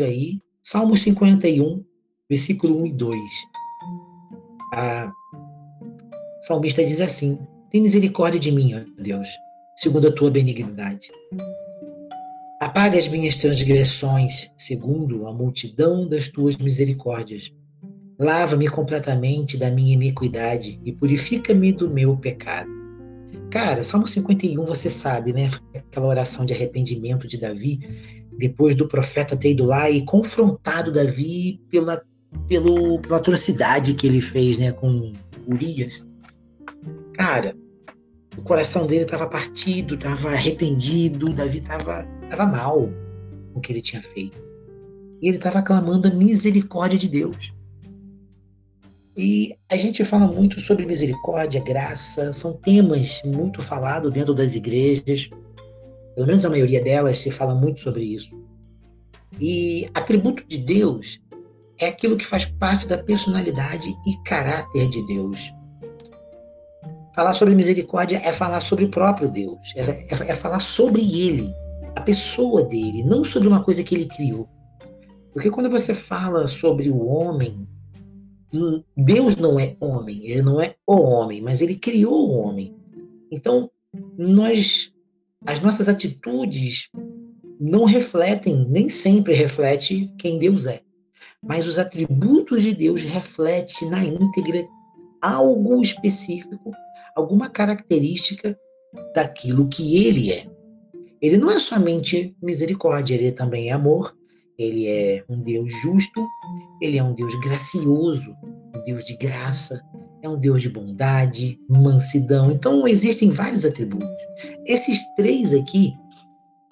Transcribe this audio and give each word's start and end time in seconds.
olho 0.00 0.04
aí. 0.04 0.38
Salmo 0.62 0.96
51, 0.96 1.84
versículo 2.28 2.80
1 2.82 2.86
e 2.86 2.92
2. 2.92 3.20
A 4.74 5.12
salmista 6.42 6.84
diz 6.84 7.00
assim: 7.00 7.38
Tem 7.70 7.80
misericórdia 7.80 8.40
de 8.40 8.50
mim, 8.50 8.74
ó 8.74 9.02
Deus, 9.02 9.28
segundo 9.76 10.08
a 10.08 10.12
tua 10.12 10.30
benignidade. 10.30 11.10
Apaga 12.60 12.98
as 12.98 13.08
minhas 13.08 13.36
transgressões, 13.36 14.52
segundo 14.58 15.26
a 15.26 15.32
multidão 15.32 16.06
das 16.08 16.28
tuas 16.28 16.56
misericórdias. 16.58 17.50
Lava-me 18.18 18.68
completamente 18.68 19.56
da 19.56 19.70
minha 19.70 19.94
iniquidade 19.94 20.78
e 20.84 20.92
purifica-me 20.92 21.72
do 21.72 21.88
meu 21.88 22.14
pecado. 22.18 22.68
Cara, 23.50 23.82
Salmo 23.82 24.06
51, 24.06 24.62
você 24.66 24.90
sabe, 24.90 25.32
né? 25.32 25.48
Aquela 25.74 26.06
oração 26.06 26.44
de 26.44 26.52
arrependimento 26.52 27.26
de 27.26 27.38
Davi, 27.38 27.80
depois 28.40 28.74
do 28.74 28.88
profeta 28.88 29.36
ter 29.36 29.50
ido 29.50 29.64
lá 29.64 29.90
e 29.90 30.02
confrontado 30.02 30.90
Davi 30.90 31.60
pela, 31.68 32.02
pelo, 32.48 32.98
pela 32.98 33.18
atrocidade 33.18 33.92
que 33.92 34.06
ele 34.06 34.20
fez, 34.20 34.58
né, 34.58 34.72
com 34.72 35.12
Urias. 35.46 36.04
Cara, 37.12 37.54
o 38.38 38.42
coração 38.42 38.86
dele 38.86 39.02
estava 39.02 39.26
partido, 39.26 39.94
estava 39.94 40.30
arrependido, 40.30 41.34
Davi 41.34 41.58
estava 41.58 42.08
tava 42.30 42.46
mal 42.46 42.88
com 43.52 43.58
o 43.58 43.60
que 43.60 43.72
ele 43.72 43.82
tinha 43.82 44.00
feito. 44.00 44.38
E 45.20 45.28
ele 45.28 45.36
estava 45.36 45.60
clamando 45.60 46.08
a 46.08 46.10
misericórdia 46.10 46.98
de 46.98 47.08
Deus. 47.08 47.52
E 49.14 49.54
a 49.70 49.76
gente 49.76 50.02
fala 50.02 50.26
muito 50.26 50.60
sobre 50.60 50.86
misericórdia, 50.86 51.60
graça, 51.60 52.32
são 52.32 52.54
temas 52.54 53.20
muito 53.22 53.60
falados 53.60 54.10
dentro 54.10 54.32
das 54.32 54.54
igrejas. 54.54 55.28
Pelo 56.20 56.28
menos 56.28 56.44
a 56.44 56.50
maioria 56.50 56.84
delas 56.84 57.18
se 57.18 57.30
fala 57.30 57.54
muito 57.54 57.80
sobre 57.80 58.04
isso. 58.04 58.38
E 59.40 59.88
atributo 59.94 60.44
de 60.46 60.58
Deus 60.58 61.18
é 61.78 61.86
aquilo 61.86 62.14
que 62.14 62.26
faz 62.26 62.44
parte 62.44 62.86
da 62.86 62.98
personalidade 62.98 63.88
e 64.06 64.22
caráter 64.22 64.90
de 64.90 65.02
Deus. 65.06 65.50
Falar 67.14 67.32
sobre 67.32 67.54
misericórdia 67.54 68.20
é 68.22 68.34
falar 68.34 68.60
sobre 68.60 68.84
o 68.84 68.90
próprio 68.90 69.30
Deus, 69.30 69.72
é, 69.74 69.80
é, 69.80 70.06
é 70.10 70.34
falar 70.34 70.60
sobre 70.60 71.00
Ele, 71.00 71.50
a 71.96 72.02
pessoa 72.02 72.64
dele, 72.64 73.02
não 73.02 73.24
sobre 73.24 73.48
uma 73.48 73.64
coisa 73.64 73.82
que 73.82 73.94
ele 73.94 74.04
criou. 74.04 74.46
Porque 75.32 75.48
quando 75.48 75.70
você 75.70 75.94
fala 75.94 76.46
sobre 76.46 76.90
o 76.90 77.06
homem, 77.06 77.66
hum, 78.52 78.84
Deus 78.94 79.36
não 79.36 79.58
é 79.58 79.74
homem, 79.80 80.26
ele 80.26 80.42
não 80.42 80.60
é 80.60 80.74
o 80.86 80.96
homem, 80.96 81.40
mas 81.40 81.62
ele 81.62 81.76
criou 81.76 82.28
o 82.28 82.36
homem. 82.36 82.76
Então, 83.32 83.70
nós 84.18 84.92
as 85.46 85.60
nossas 85.60 85.88
atitudes 85.88 86.88
não 87.60 87.84
refletem, 87.84 88.66
nem 88.68 88.88
sempre 88.88 89.34
reflete 89.34 90.12
quem 90.18 90.38
Deus 90.38 90.66
é. 90.66 90.80
Mas 91.42 91.66
os 91.66 91.78
atributos 91.78 92.62
de 92.62 92.74
Deus 92.74 93.02
refletem 93.02 93.88
na 93.88 94.04
íntegra 94.04 94.66
algo 95.20 95.82
específico 95.82 96.72
alguma 97.14 97.48
característica 97.48 98.58
daquilo 99.14 99.68
que 99.68 100.04
ele 100.04 100.32
é. 100.32 100.46
Ele 101.20 101.36
não 101.36 101.50
é 101.50 101.58
somente 101.58 102.34
misericórdia, 102.42 103.14
ele 103.14 103.32
também 103.32 103.68
é 103.68 103.72
amor, 103.72 104.16
ele 104.58 104.86
é 104.86 105.24
um 105.28 105.40
Deus 105.40 105.72
justo, 105.82 106.26
ele 106.80 106.98
é 106.98 107.02
um 107.02 107.14
Deus 107.14 107.34
gracioso, 107.40 108.34
um 108.74 108.82
Deus 108.84 109.04
de 109.04 109.16
graça, 109.16 109.80
é 110.22 110.28
um 110.28 110.38
Deus 110.38 110.62
de 110.62 110.68
bondade, 110.68 111.58
mansidão. 111.68 112.50
Então 112.50 112.86
existem 112.86 113.30
vários 113.30 113.64
atributos. 113.64 114.08
Esses 114.66 115.04
três 115.16 115.52
aqui, 115.52 115.92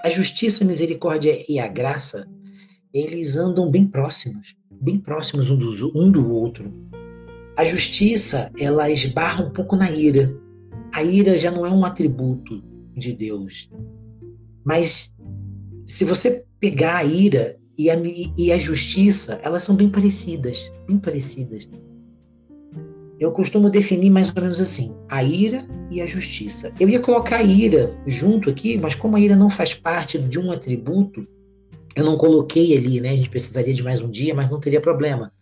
a 0.03 0.11
justiça, 0.11 0.65
a 0.65 0.67
misericórdia 0.67 1.45
e 1.49 1.59
a 1.59 1.67
graça, 1.67 2.27
eles 2.93 3.37
andam 3.37 3.71
bem 3.71 3.87
próximos, 3.87 4.57
bem 4.81 4.99
próximos 4.99 5.51
um 5.51 5.57
do, 5.57 5.93
um 5.95 6.11
do 6.11 6.31
outro. 6.31 6.73
A 7.57 7.65
justiça, 7.65 8.51
ela 8.59 8.91
esbarra 8.91 9.45
um 9.45 9.51
pouco 9.51 9.77
na 9.77 9.91
ira. 9.91 10.35
A 10.95 11.03
ira 11.03 11.37
já 11.37 11.51
não 11.51 11.67
é 11.67 11.71
um 11.71 11.85
atributo 11.85 12.63
de 12.97 13.13
Deus. 13.13 13.69
Mas 14.65 15.15
se 15.85 16.05
você 16.05 16.45
pegar 16.61 16.99
a 16.99 17.05
ira 17.05 17.59
e 17.77 17.91
a, 17.91 17.95
e 18.37 18.53
a 18.53 18.59
justiça, 18.59 19.41
elas 19.43 19.63
são 19.65 19.75
bem 19.75 19.89
parecidas, 19.89 20.71
bem 20.87 20.99
parecidas. 20.99 21.69
Eu 23.19 23.33
costumo 23.33 23.69
definir 23.69 24.11
mais 24.11 24.29
ou 24.35 24.43
menos 24.43 24.61
assim: 24.61 24.97
a 25.11 25.23
ira 25.23 25.65
e 25.91 26.01
a 26.01 26.07
justiça. 26.07 26.73
Eu 26.79 26.89
ia 26.89 27.01
colocar 27.01 27.37
a 27.37 27.43
ira 27.43 27.97
junto 28.07 28.49
aqui, 28.49 28.79
mas 28.79 28.95
como 28.95 29.17
a 29.17 29.21
ira 29.21 29.35
não 29.35 29.51
faz 29.51 29.75
parte 29.75 30.19
de 30.19 30.39
um 30.39 30.53
atributo, 30.53 31.27
eu 31.97 32.05
não 32.05 32.17
coloquei 32.17 32.77
ali, 32.77 33.01
né? 33.01 33.11
A 33.11 33.17
gente 33.17 33.31
precisaria 33.31 33.75
de 33.75 33.83
mais 33.83 34.01
um 34.01 34.11
dia, 34.11 34.35
mas 34.35 34.49
não 34.49 34.61
teria 34.61 34.81
problema. 34.81 35.33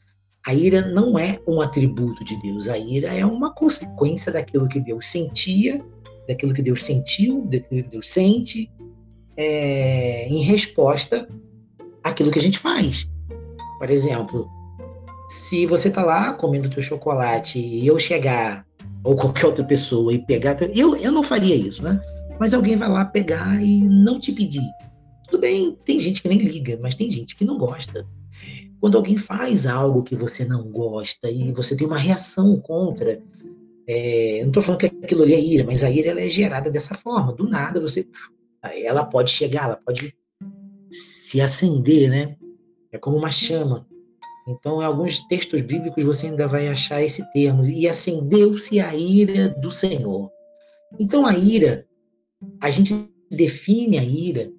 A 0.47 0.55
ira 0.55 0.81
não 0.81 1.19
é 1.19 1.39
um 1.47 1.61
atributo 1.61 2.25
de 2.25 2.41
Deus, 2.41 2.69
a 2.69 2.79
ira 2.79 3.13
é 3.13 3.27
uma 3.27 3.53
consequência 3.53 4.33
daquilo 4.33 4.69
que 4.69 4.81
Deus 4.81 5.11
sentia, 5.11 5.85
daquilo 6.27 6.55
que 6.55 6.63
Deus 6.63 6.85
sentiu, 6.85 7.45
daquilo 7.47 7.83
que 7.83 7.91
Deus 7.91 8.09
sente, 8.09 8.71
é, 9.37 10.29
em 10.29 10.43
resposta 10.43 11.29
àquilo 12.03 12.31
que 12.31 12.39
a 12.39 12.43
gente 12.43 12.59
faz. 12.59 13.09
Por 13.79 13.91
exemplo, 13.91 14.49
se 15.29 15.67
você 15.67 15.91
tá 15.91 16.05
lá 16.05 16.33
comendo 16.33 16.71
teu 16.71 16.83
chocolate 16.83 17.59
e 17.59 17.87
eu 17.87 17.99
chegar, 17.99 18.67
ou 19.03 19.17
qualquer 19.17 19.47
outra 19.47 19.65
pessoa, 19.65 20.13
e 20.13 20.19
pegar. 20.19 20.57
Eu, 20.75 20.97
eu 20.97 21.13
não 21.13 21.23
faria 21.23 21.55
isso, 21.55 21.83
né? 21.83 22.01
Mas 22.39 22.53
alguém 22.53 22.77
vai 22.77 22.89
lá 22.89 23.05
pegar 23.05 23.63
e 23.63 23.81
não 23.81 24.19
te 24.19 24.33
pedir. 24.33 24.67
Tudo 25.25 25.41
bem, 25.41 25.77
tem 25.85 25.99
gente 25.99 26.23
que 26.23 26.29
nem 26.29 26.39
liga, 26.39 26.79
mas 26.81 26.95
tem 26.95 27.11
gente 27.11 27.35
que 27.37 27.45
não 27.45 27.59
gosta. 27.59 28.07
Quando 28.81 28.97
alguém 28.97 29.17
faz 29.17 29.67
algo 29.67 30.03
que 30.03 30.15
você 30.15 30.45
não 30.45 30.71
gosta 30.71 31.31
e 31.31 31.51
você 31.53 31.75
tem 31.77 31.87
uma 31.87 31.97
reação 31.97 32.61
contra, 32.61 33.23
é, 33.89 34.41
não 34.43 34.49
estou 34.49 34.63
falando 34.63 34.81
que 34.81 34.87
aquilo 34.87 35.23
ali 35.23 35.35
é 35.35 35.41
ira, 35.41 35.65
mas 35.65 35.83
a 35.83 35.91
ira 35.91 36.21
é 36.21 36.29
gerada 36.29 36.71
dessa 36.71 36.95
forma. 36.95 37.33
Do 37.33 37.49
nada 37.49 37.81
você, 37.81 38.07
ela 38.85 39.05
pode 39.05 39.31
chegar, 39.31 39.65
ela 39.65 39.77
pode 39.77 40.15
se 40.91 41.41
acender, 41.41 42.11
né? 42.11 42.37
É 42.93 42.99
como 42.99 43.17
uma 43.17 43.31
chama. 43.31 43.87
Então, 44.49 44.81
em 44.81 44.85
alguns 44.85 45.21
textos 45.27 45.61
bíblicos 45.61 46.05
você 46.05 46.27
ainda 46.27 46.47
vai 46.47 46.69
achar 46.69 47.03
esse 47.03 47.25
termo. 47.33 47.65
E 47.65 47.89
acendeu-se 47.89 48.81
a 48.81 48.95
ira 48.95 49.49
do 49.49 49.71
Senhor. 49.71 50.31
Então, 51.01 51.27
a 51.27 51.37
ira, 51.37 51.87
a 52.61 52.71
gente 52.71 53.11
define 53.31 53.99
a 53.99 54.05
ira 54.05 54.51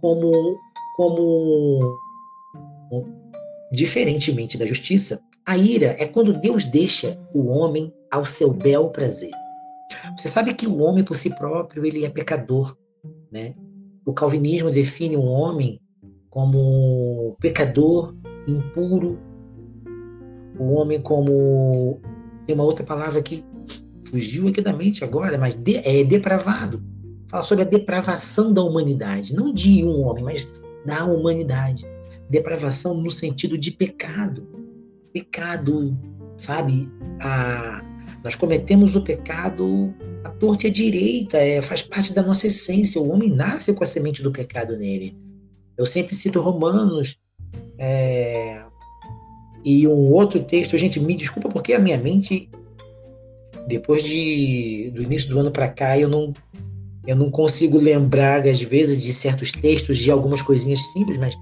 como, 0.00 0.58
como 0.96 1.98
Diferentemente 3.70 4.56
da 4.56 4.64
justiça, 4.64 5.20
a 5.46 5.56
ira 5.56 5.94
é 5.98 6.06
quando 6.06 6.32
Deus 6.32 6.64
deixa 6.64 7.20
o 7.34 7.46
homem 7.48 7.92
ao 8.10 8.24
seu 8.24 8.52
bel 8.52 8.88
prazer. 8.88 9.30
Você 10.16 10.28
sabe 10.28 10.54
que 10.54 10.66
o 10.66 10.78
homem 10.78 11.04
por 11.04 11.16
si 11.16 11.34
próprio 11.36 11.84
ele 11.84 12.04
é 12.04 12.08
pecador, 12.08 12.76
né? 13.30 13.54
O 14.06 14.14
calvinismo 14.14 14.70
define 14.70 15.16
o 15.16 15.24
homem 15.24 15.78
como 16.30 17.36
pecador, 17.40 18.14
impuro. 18.50 19.20
O 20.58 20.74
homem 20.74 21.00
como 21.00 22.00
tem 22.46 22.54
uma 22.54 22.64
outra 22.64 22.84
palavra 22.84 23.22
que 23.22 23.44
fugiu 24.08 24.48
aqui 24.48 24.60
da 24.60 24.72
mente 24.72 25.04
agora, 25.04 25.38
mas 25.38 25.54
de, 25.54 25.76
é 25.76 26.02
depravado. 26.04 26.82
Fala 27.28 27.42
sobre 27.42 27.64
a 27.64 27.68
depravação 27.68 28.52
da 28.52 28.62
humanidade, 28.62 29.34
não 29.34 29.52
de 29.52 29.84
um 29.84 30.00
homem, 30.00 30.24
mas 30.24 30.48
da 30.84 31.04
humanidade 31.04 31.86
depravação 32.28 32.94
no 32.94 33.10
sentido 33.10 33.56
de 33.56 33.70
pecado. 33.70 34.46
Pecado, 35.12 35.98
sabe? 36.36 36.90
A, 37.20 37.82
nós 38.22 38.34
cometemos 38.34 38.94
o 38.94 39.02
pecado 39.02 39.94
à 40.24 40.30
torta 40.30 40.66
e 40.66 40.70
à 40.70 40.72
direita, 40.72 41.38
é, 41.38 41.62
faz 41.62 41.82
parte 41.82 42.12
da 42.12 42.22
nossa 42.22 42.46
essência. 42.46 43.00
O 43.00 43.10
homem 43.10 43.30
nasce 43.30 43.72
com 43.72 43.82
a 43.82 43.86
semente 43.86 44.22
do 44.22 44.30
pecado 44.30 44.76
nele. 44.76 45.16
Eu 45.76 45.86
sempre 45.86 46.14
cito 46.14 46.40
Romanos 46.40 47.16
é, 47.78 48.62
e 49.64 49.86
um 49.86 50.12
outro 50.12 50.42
texto. 50.42 50.76
Gente, 50.78 51.00
me 51.00 51.14
desculpa 51.16 51.48
porque 51.48 51.72
a 51.72 51.78
minha 51.78 51.98
mente, 51.98 52.48
depois 53.66 54.02
de, 54.02 54.90
do 54.94 55.02
início 55.02 55.28
do 55.30 55.38
ano 55.38 55.50
para 55.50 55.68
cá, 55.68 55.98
eu 55.98 56.08
não, 56.08 56.32
eu 57.06 57.16
não 57.16 57.30
consigo 57.30 57.78
lembrar, 57.78 58.46
às 58.46 58.62
vezes, 58.62 59.02
de 59.02 59.12
certos 59.12 59.52
textos, 59.52 59.98
de 59.98 60.10
algumas 60.10 60.42
coisinhas 60.42 60.80
simples, 60.92 61.18
mas 61.18 61.36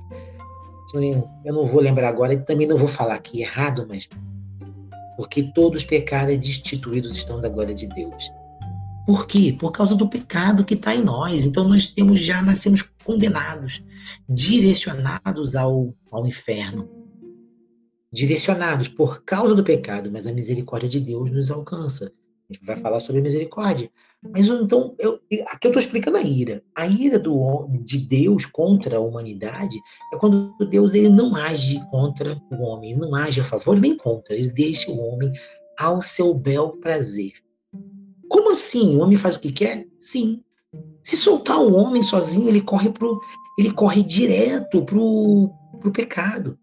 eu 1.45 1.53
não 1.53 1.67
vou 1.67 1.81
lembrar 1.81 2.09
agora 2.09 2.33
e 2.33 2.39
também 2.39 2.67
não 2.67 2.79
vou 2.79 2.89
falar 2.89 3.15
aqui 3.15 3.43
errado, 3.43 3.85
mas 3.89 4.09
porque 5.17 5.43
todos 5.43 5.85
pecaram 5.85 6.31
e 6.31 6.39
destituídos 6.39 7.17
estão 7.17 7.41
da 7.41 7.49
glória 7.49 7.75
de 7.75 7.87
Deus. 7.87 8.31
Por 9.07 9.27
quê? 9.27 9.57
Por 9.59 9.73
causa 9.73 9.95
do 9.95 10.09
pecado 10.09 10.65
que 10.65 10.75
está 10.75 10.95
em 10.95 11.03
nós. 11.03 11.45
Então 11.45 11.69
nós 11.69 11.87
temos 11.87 12.21
já 12.21 12.43
nascemos 12.43 12.83
condenados, 13.07 13.83
direcionados 14.29 15.55
ao, 15.55 15.95
ao 16.11 16.27
inferno. 16.27 16.91
Direcionados 18.13 18.89
por 18.89 19.23
causa 19.23 19.55
do 19.55 19.63
pecado, 19.63 20.11
mas 20.11 20.27
a 20.27 20.33
misericórdia 20.33 20.89
de 20.89 21.01
Deus 21.01 21.31
nos 21.31 21.51
alcança. 21.51 22.13
A 22.49 22.53
gente 22.53 22.65
vai 22.65 22.77
falar 22.77 23.01
sobre 23.01 23.23
misericórdia. 23.23 23.91
Mas 24.23 24.47
então, 24.47 24.95
eu, 24.99 25.21
aqui 25.49 25.67
eu 25.67 25.71
estou 25.71 25.81
explicando 25.81 26.17
a 26.17 26.23
ira. 26.23 26.63
A 26.75 26.87
ira 26.87 27.19
do, 27.19 27.69
de 27.85 27.99
Deus 27.99 28.45
contra 28.45 28.97
a 28.97 29.01
humanidade 29.01 29.77
é 30.13 30.17
quando 30.17 30.57
Deus 30.69 30.95
ele 30.95 31.09
não 31.09 31.37
age 31.37 31.81
contra 31.91 32.41
o 32.51 32.63
homem, 32.63 32.93
ele 32.93 33.01
não 33.01 33.15
age 33.15 33.41
a 33.41 33.45
favor 33.45 33.79
nem 33.79 33.97
contra, 33.97 34.35
ele 34.35 34.51
deixa 34.51 34.91
o 34.91 34.99
homem 34.99 35.33
ao 35.79 36.03
seu 36.03 36.35
bel 36.35 36.71
prazer. 36.79 37.33
Como 38.29 38.51
assim? 38.51 38.97
O 38.97 39.01
homem 39.01 39.17
faz 39.17 39.37
o 39.37 39.41
que 39.41 39.53
quer? 39.53 39.87
Sim. 39.99 40.43
Se 41.07 41.17
soltar 41.17 41.61
o 41.61 41.73
homem 41.73 42.03
sozinho, 42.03 42.49
ele 42.49 42.61
corre 42.61 42.91
pro, 42.91 43.21
ele 43.57 43.71
corre 43.71 44.03
direto 44.03 44.85
pro, 44.85 45.49
pro 45.79 45.93
pecado. 45.93 46.59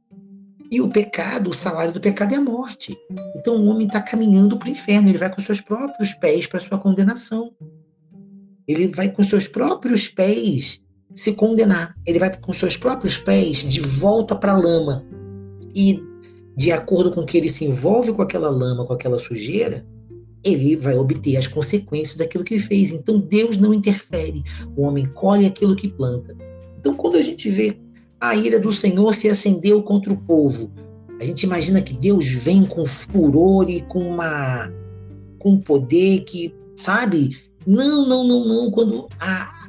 E 0.69 0.81
o 0.81 0.89
pecado, 0.89 1.51
o 1.51 1.53
salário 1.53 1.93
do 1.93 2.01
pecado 2.01 2.33
é 2.33 2.35
a 2.35 2.41
morte. 2.41 2.93
Então 3.37 3.55
o 3.55 3.67
homem 3.67 3.87
está 3.87 4.01
caminhando 4.01 4.57
para 4.57 4.67
o 4.67 4.71
inferno, 4.71 5.07
ele 5.07 5.17
vai 5.17 5.33
com 5.33 5.41
seus 5.41 5.61
próprios 5.61 6.13
pés 6.15 6.45
para 6.45 6.59
sua 6.59 6.77
condenação. 6.77 7.53
Ele 8.67 8.89
vai 8.89 9.09
com 9.09 9.23
seus 9.23 9.47
próprios 9.47 10.09
pés 10.09 10.81
se 11.15 11.31
condenar. 11.35 11.95
Ele 12.05 12.19
vai 12.19 12.37
com 12.37 12.51
seus 12.51 12.75
próprios 12.75 13.17
pés 13.17 13.59
de 13.59 13.79
volta 13.79 14.35
para 14.35 14.51
a 14.51 14.57
lama. 14.57 15.05
E 15.73 16.03
de 16.57 16.69
acordo 16.69 17.11
com 17.11 17.25
que 17.25 17.37
ele 17.37 17.47
se 17.47 17.63
envolve 17.63 18.11
com 18.11 18.21
aquela 18.21 18.49
lama, 18.49 18.85
com 18.85 18.91
aquela 18.91 19.19
sujeira, 19.19 19.87
ele 20.43 20.75
vai 20.75 20.95
obter 20.95 21.37
as 21.37 21.47
consequências 21.47 22.17
daquilo 22.17 22.43
que 22.43 22.59
fez. 22.59 22.91
Então 22.91 23.19
Deus 23.19 23.57
não 23.57 23.73
interfere. 23.73 24.43
O 24.75 24.83
homem 24.83 25.05
colhe 25.13 25.45
aquilo 25.45 25.75
que 25.75 25.87
planta. 25.87 26.35
Então 26.79 26.93
quando 26.93 27.15
a 27.15 27.23
gente 27.23 27.49
vê 27.49 27.77
a 28.19 28.35
ira 28.35 28.59
do 28.59 28.71
Senhor 28.71 29.13
se 29.13 29.29
acendeu 29.29 29.83
contra 29.83 30.11
o 30.11 30.17
povo. 30.17 30.71
A 31.19 31.25
gente 31.25 31.43
imagina 31.43 31.81
que 31.81 31.93
Deus 31.93 32.27
vem 32.27 32.65
com 32.65 32.85
furor 32.85 33.69
e 33.69 33.81
com 33.81 33.99
uma 33.99 34.71
com 35.39 35.59
poder 35.59 36.21
que, 36.21 36.55
sabe? 36.77 37.37
Não, 37.67 38.07
não, 38.07 38.25
não, 38.25 38.47
não. 38.47 38.71
Quando 38.71 39.09
a, 39.19 39.67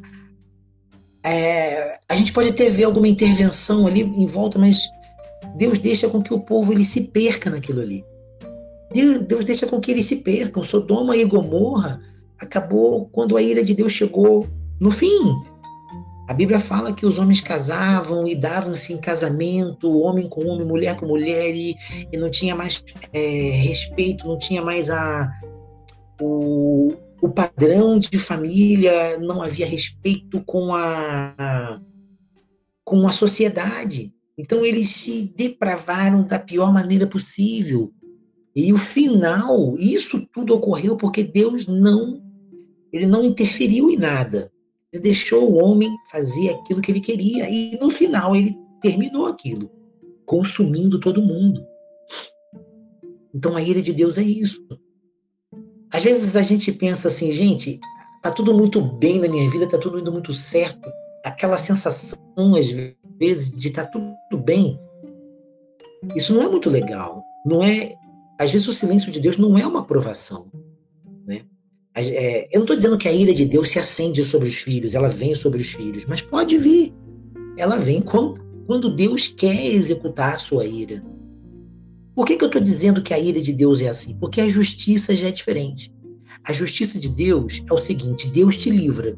é, 1.24 1.98
a 2.08 2.16
gente 2.16 2.32
pode 2.32 2.50
até 2.50 2.70
ver 2.70 2.84
alguma 2.84 3.08
intervenção 3.08 3.86
ali 3.86 4.02
em 4.02 4.26
volta, 4.26 4.56
mas 4.56 4.88
Deus 5.56 5.78
deixa 5.78 6.08
com 6.08 6.22
que 6.22 6.32
o 6.32 6.40
povo 6.40 6.72
ele 6.72 6.84
se 6.84 7.08
perca 7.08 7.50
naquilo 7.50 7.80
ali. 7.80 8.04
Deus, 8.94 9.44
deixa 9.44 9.66
com 9.66 9.80
que 9.80 9.90
eles 9.90 10.06
se 10.06 10.16
percam. 10.16 10.62
Sodoma 10.62 11.16
e 11.16 11.24
Gomorra 11.24 12.00
acabou 12.38 13.06
quando 13.06 13.36
a 13.36 13.42
ira 13.42 13.62
de 13.62 13.74
Deus 13.74 13.92
chegou 13.92 14.46
no 14.80 14.90
fim. 14.90 15.34
A 16.28 16.32
Bíblia 16.32 16.58
fala 16.58 16.92
que 16.92 17.04
os 17.04 17.18
homens 17.18 17.40
casavam 17.40 18.26
e 18.26 18.34
davam-se 18.34 18.92
em 18.92 18.98
casamento, 18.98 19.98
homem 19.98 20.26
com 20.28 20.46
homem, 20.46 20.66
mulher 20.66 20.96
com 20.96 21.06
mulher, 21.06 21.54
e, 21.54 21.76
e 22.10 22.16
não 22.16 22.30
tinha 22.30 22.54
mais 22.54 22.82
é, 23.12 23.50
respeito, 23.50 24.26
não 24.26 24.38
tinha 24.38 24.62
mais 24.62 24.88
a, 24.88 25.30
o, 26.18 26.94
o 27.20 27.28
padrão 27.28 27.98
de 27.98 28.18
família, 28.18 29.18
não 29.18 29.42
havia 29.42 29.66
respeito 29.66 30.42
com 30.44 30.74
a, 30.74 31.80
com 32.84 33.06
a 33.06 33.12
sociedade. 33.12 34.12
Então 34.38 34.64
eles 34.64 34.88
se 34.88 35.32
depravaram 35.36 36.22
da 36.22 36.38
pior 36.38 36.72
maneira 36.72 37.06
possível. 37.06 37.92
E 38.54 38.72
o 38.72 38.78
final, 38.78 39.76
isso 39.78 40.26
tudo 40.32 40.54
ocorreu 40.54 40.96
porque 40.96 41.24
Deus 41.24 41.66
não, 41.66 42.22
ele 42.92 43.06
não 43.06 43.24
interferiu 43.24 43.90
em 43.90 43.96
nada. 43.96 44.52
Ele 44.92 45.02
deixou 45.02 45.50
o 45.50 45.56
homem 45.56 45.90
fazer 46.10 46.50
aquilo 46.50 46.80
que 46.80 46.92
ele 46.92 47.00
queria 47.00 47.50
e 47.50 47.76
no 47.80 47.90
final 47.90 48.36
ele 48.36 48.56
terminou 48.80 49.26
aquilo, 49.26 49.70
consumindo 50.24 51.00
todo 51.00 51.22
mundo. 51.22 51.66
Então 53.34 53.56
a 53.56 53.62
ira 53.62 53.82
de 53.82 53.92
Deus 53.92 54.16
é 54.16 54.22
isso. 54.22 54.64
Às 55.90 56.02
vezes 56.02 56.36
a 56.36 56.42
gente 56.42 56.72
pensa 56.72 57.08
assim, 57.08 57.32
gente, 57.32 57.80
tá 58.22 58.30
tudo 58.30 58.54
muito 58.54 58.80
bem 58.80 59.20
na 59.20 59.28
minha 59.28 59.48
vida, 59.50 59.68
tá 59.68 59.78
tudo 59.78 59.98
indo 59.98 60.10
muito 60.10 60.32
certo. 60.32 60.90
Aquela 61.24 61.58
sensação, 61.58 62.18
às 62.56 62.66
vezes, 63.18 63.50
de 63.50 63.70
tá 63.70 63.84
tudo 63.84 64.38
bem. 64.42 64.78
Isso 66.14 66.34
não 66.34 66.42
é 66.42 66.48
muito 66.48 66.70
legal. 66.70 67.22
Não 67.44 67.62
é. 67.62 67.94
Às 68.38 68.50
vezes 68.50 68.66
o 68.66 68.72
silêncio 68.72 69.12
de 69.12 69.20
Deus 69.20 69.36
não 69.36 69.56
é 69.56 69.66
uma 69.66 69.80
aprovação. 69.80 70.50
É, 71.96 72.48
eu 72.50 72.58
não 72.58 72.64
estou 72.64 72.76
dizendo 72.76 72.98
que 72.98 73.06
a 73.06 73.12
ira 73.12 73.32
de 73.32 73.44
Deus 73.44 73.68
se 73.68 73.78
acende 73.78 74.24
sobre 74.24 74.48
os 74.48 74.56
filhos, 74.56 74.96
ela 74.96 75.08
vem 75.08 75.34
sobre 75.34 75.62
os 75.62 75.68
filhos, 75.68 76.04
mas 76.08 76.20
pode 76.20 76.58
vir. 76.58 76.92
Ela 77.56 77.76
vem 77.76 78.02
quando, 78.02 78.42
quando 78.66 78.94
Deus 78.94 79.28
quer 79.28 79.64
executar 79.64 80.34
a 80.34 80.38
sua 80.40 80.66
ira. 80.66 81.04
Por 82.12 82.26
que, 82.26 82.36
que 82.36 82.44
eu 82.44 82.48
estou 82.48 82.60
dizendo 82.60 83.00
que 83.00 83.14
a 83.14 83.18
ira 83.18 83.40
de 83.40 83.52
Deus 83.52 83.80
é 83.80 83.88
assim? 83.88 84.16
Porque 84.18 84.40
a 84.40 84.48
justiça 84.48 85.14
já 85.14 85.28
é 85.28 85.30
diferente. 85.30 85.94
A 86.42 86.52
justiça 86.52 86.98
de 86.98 87.08
Deus 87.08 87.62
é 87.70 87.72
o 87.72 87.78
seguinte: 87.78 88.28
Deus 88.28 88.56
te 88.56 88.70
livra. 88.70 89.16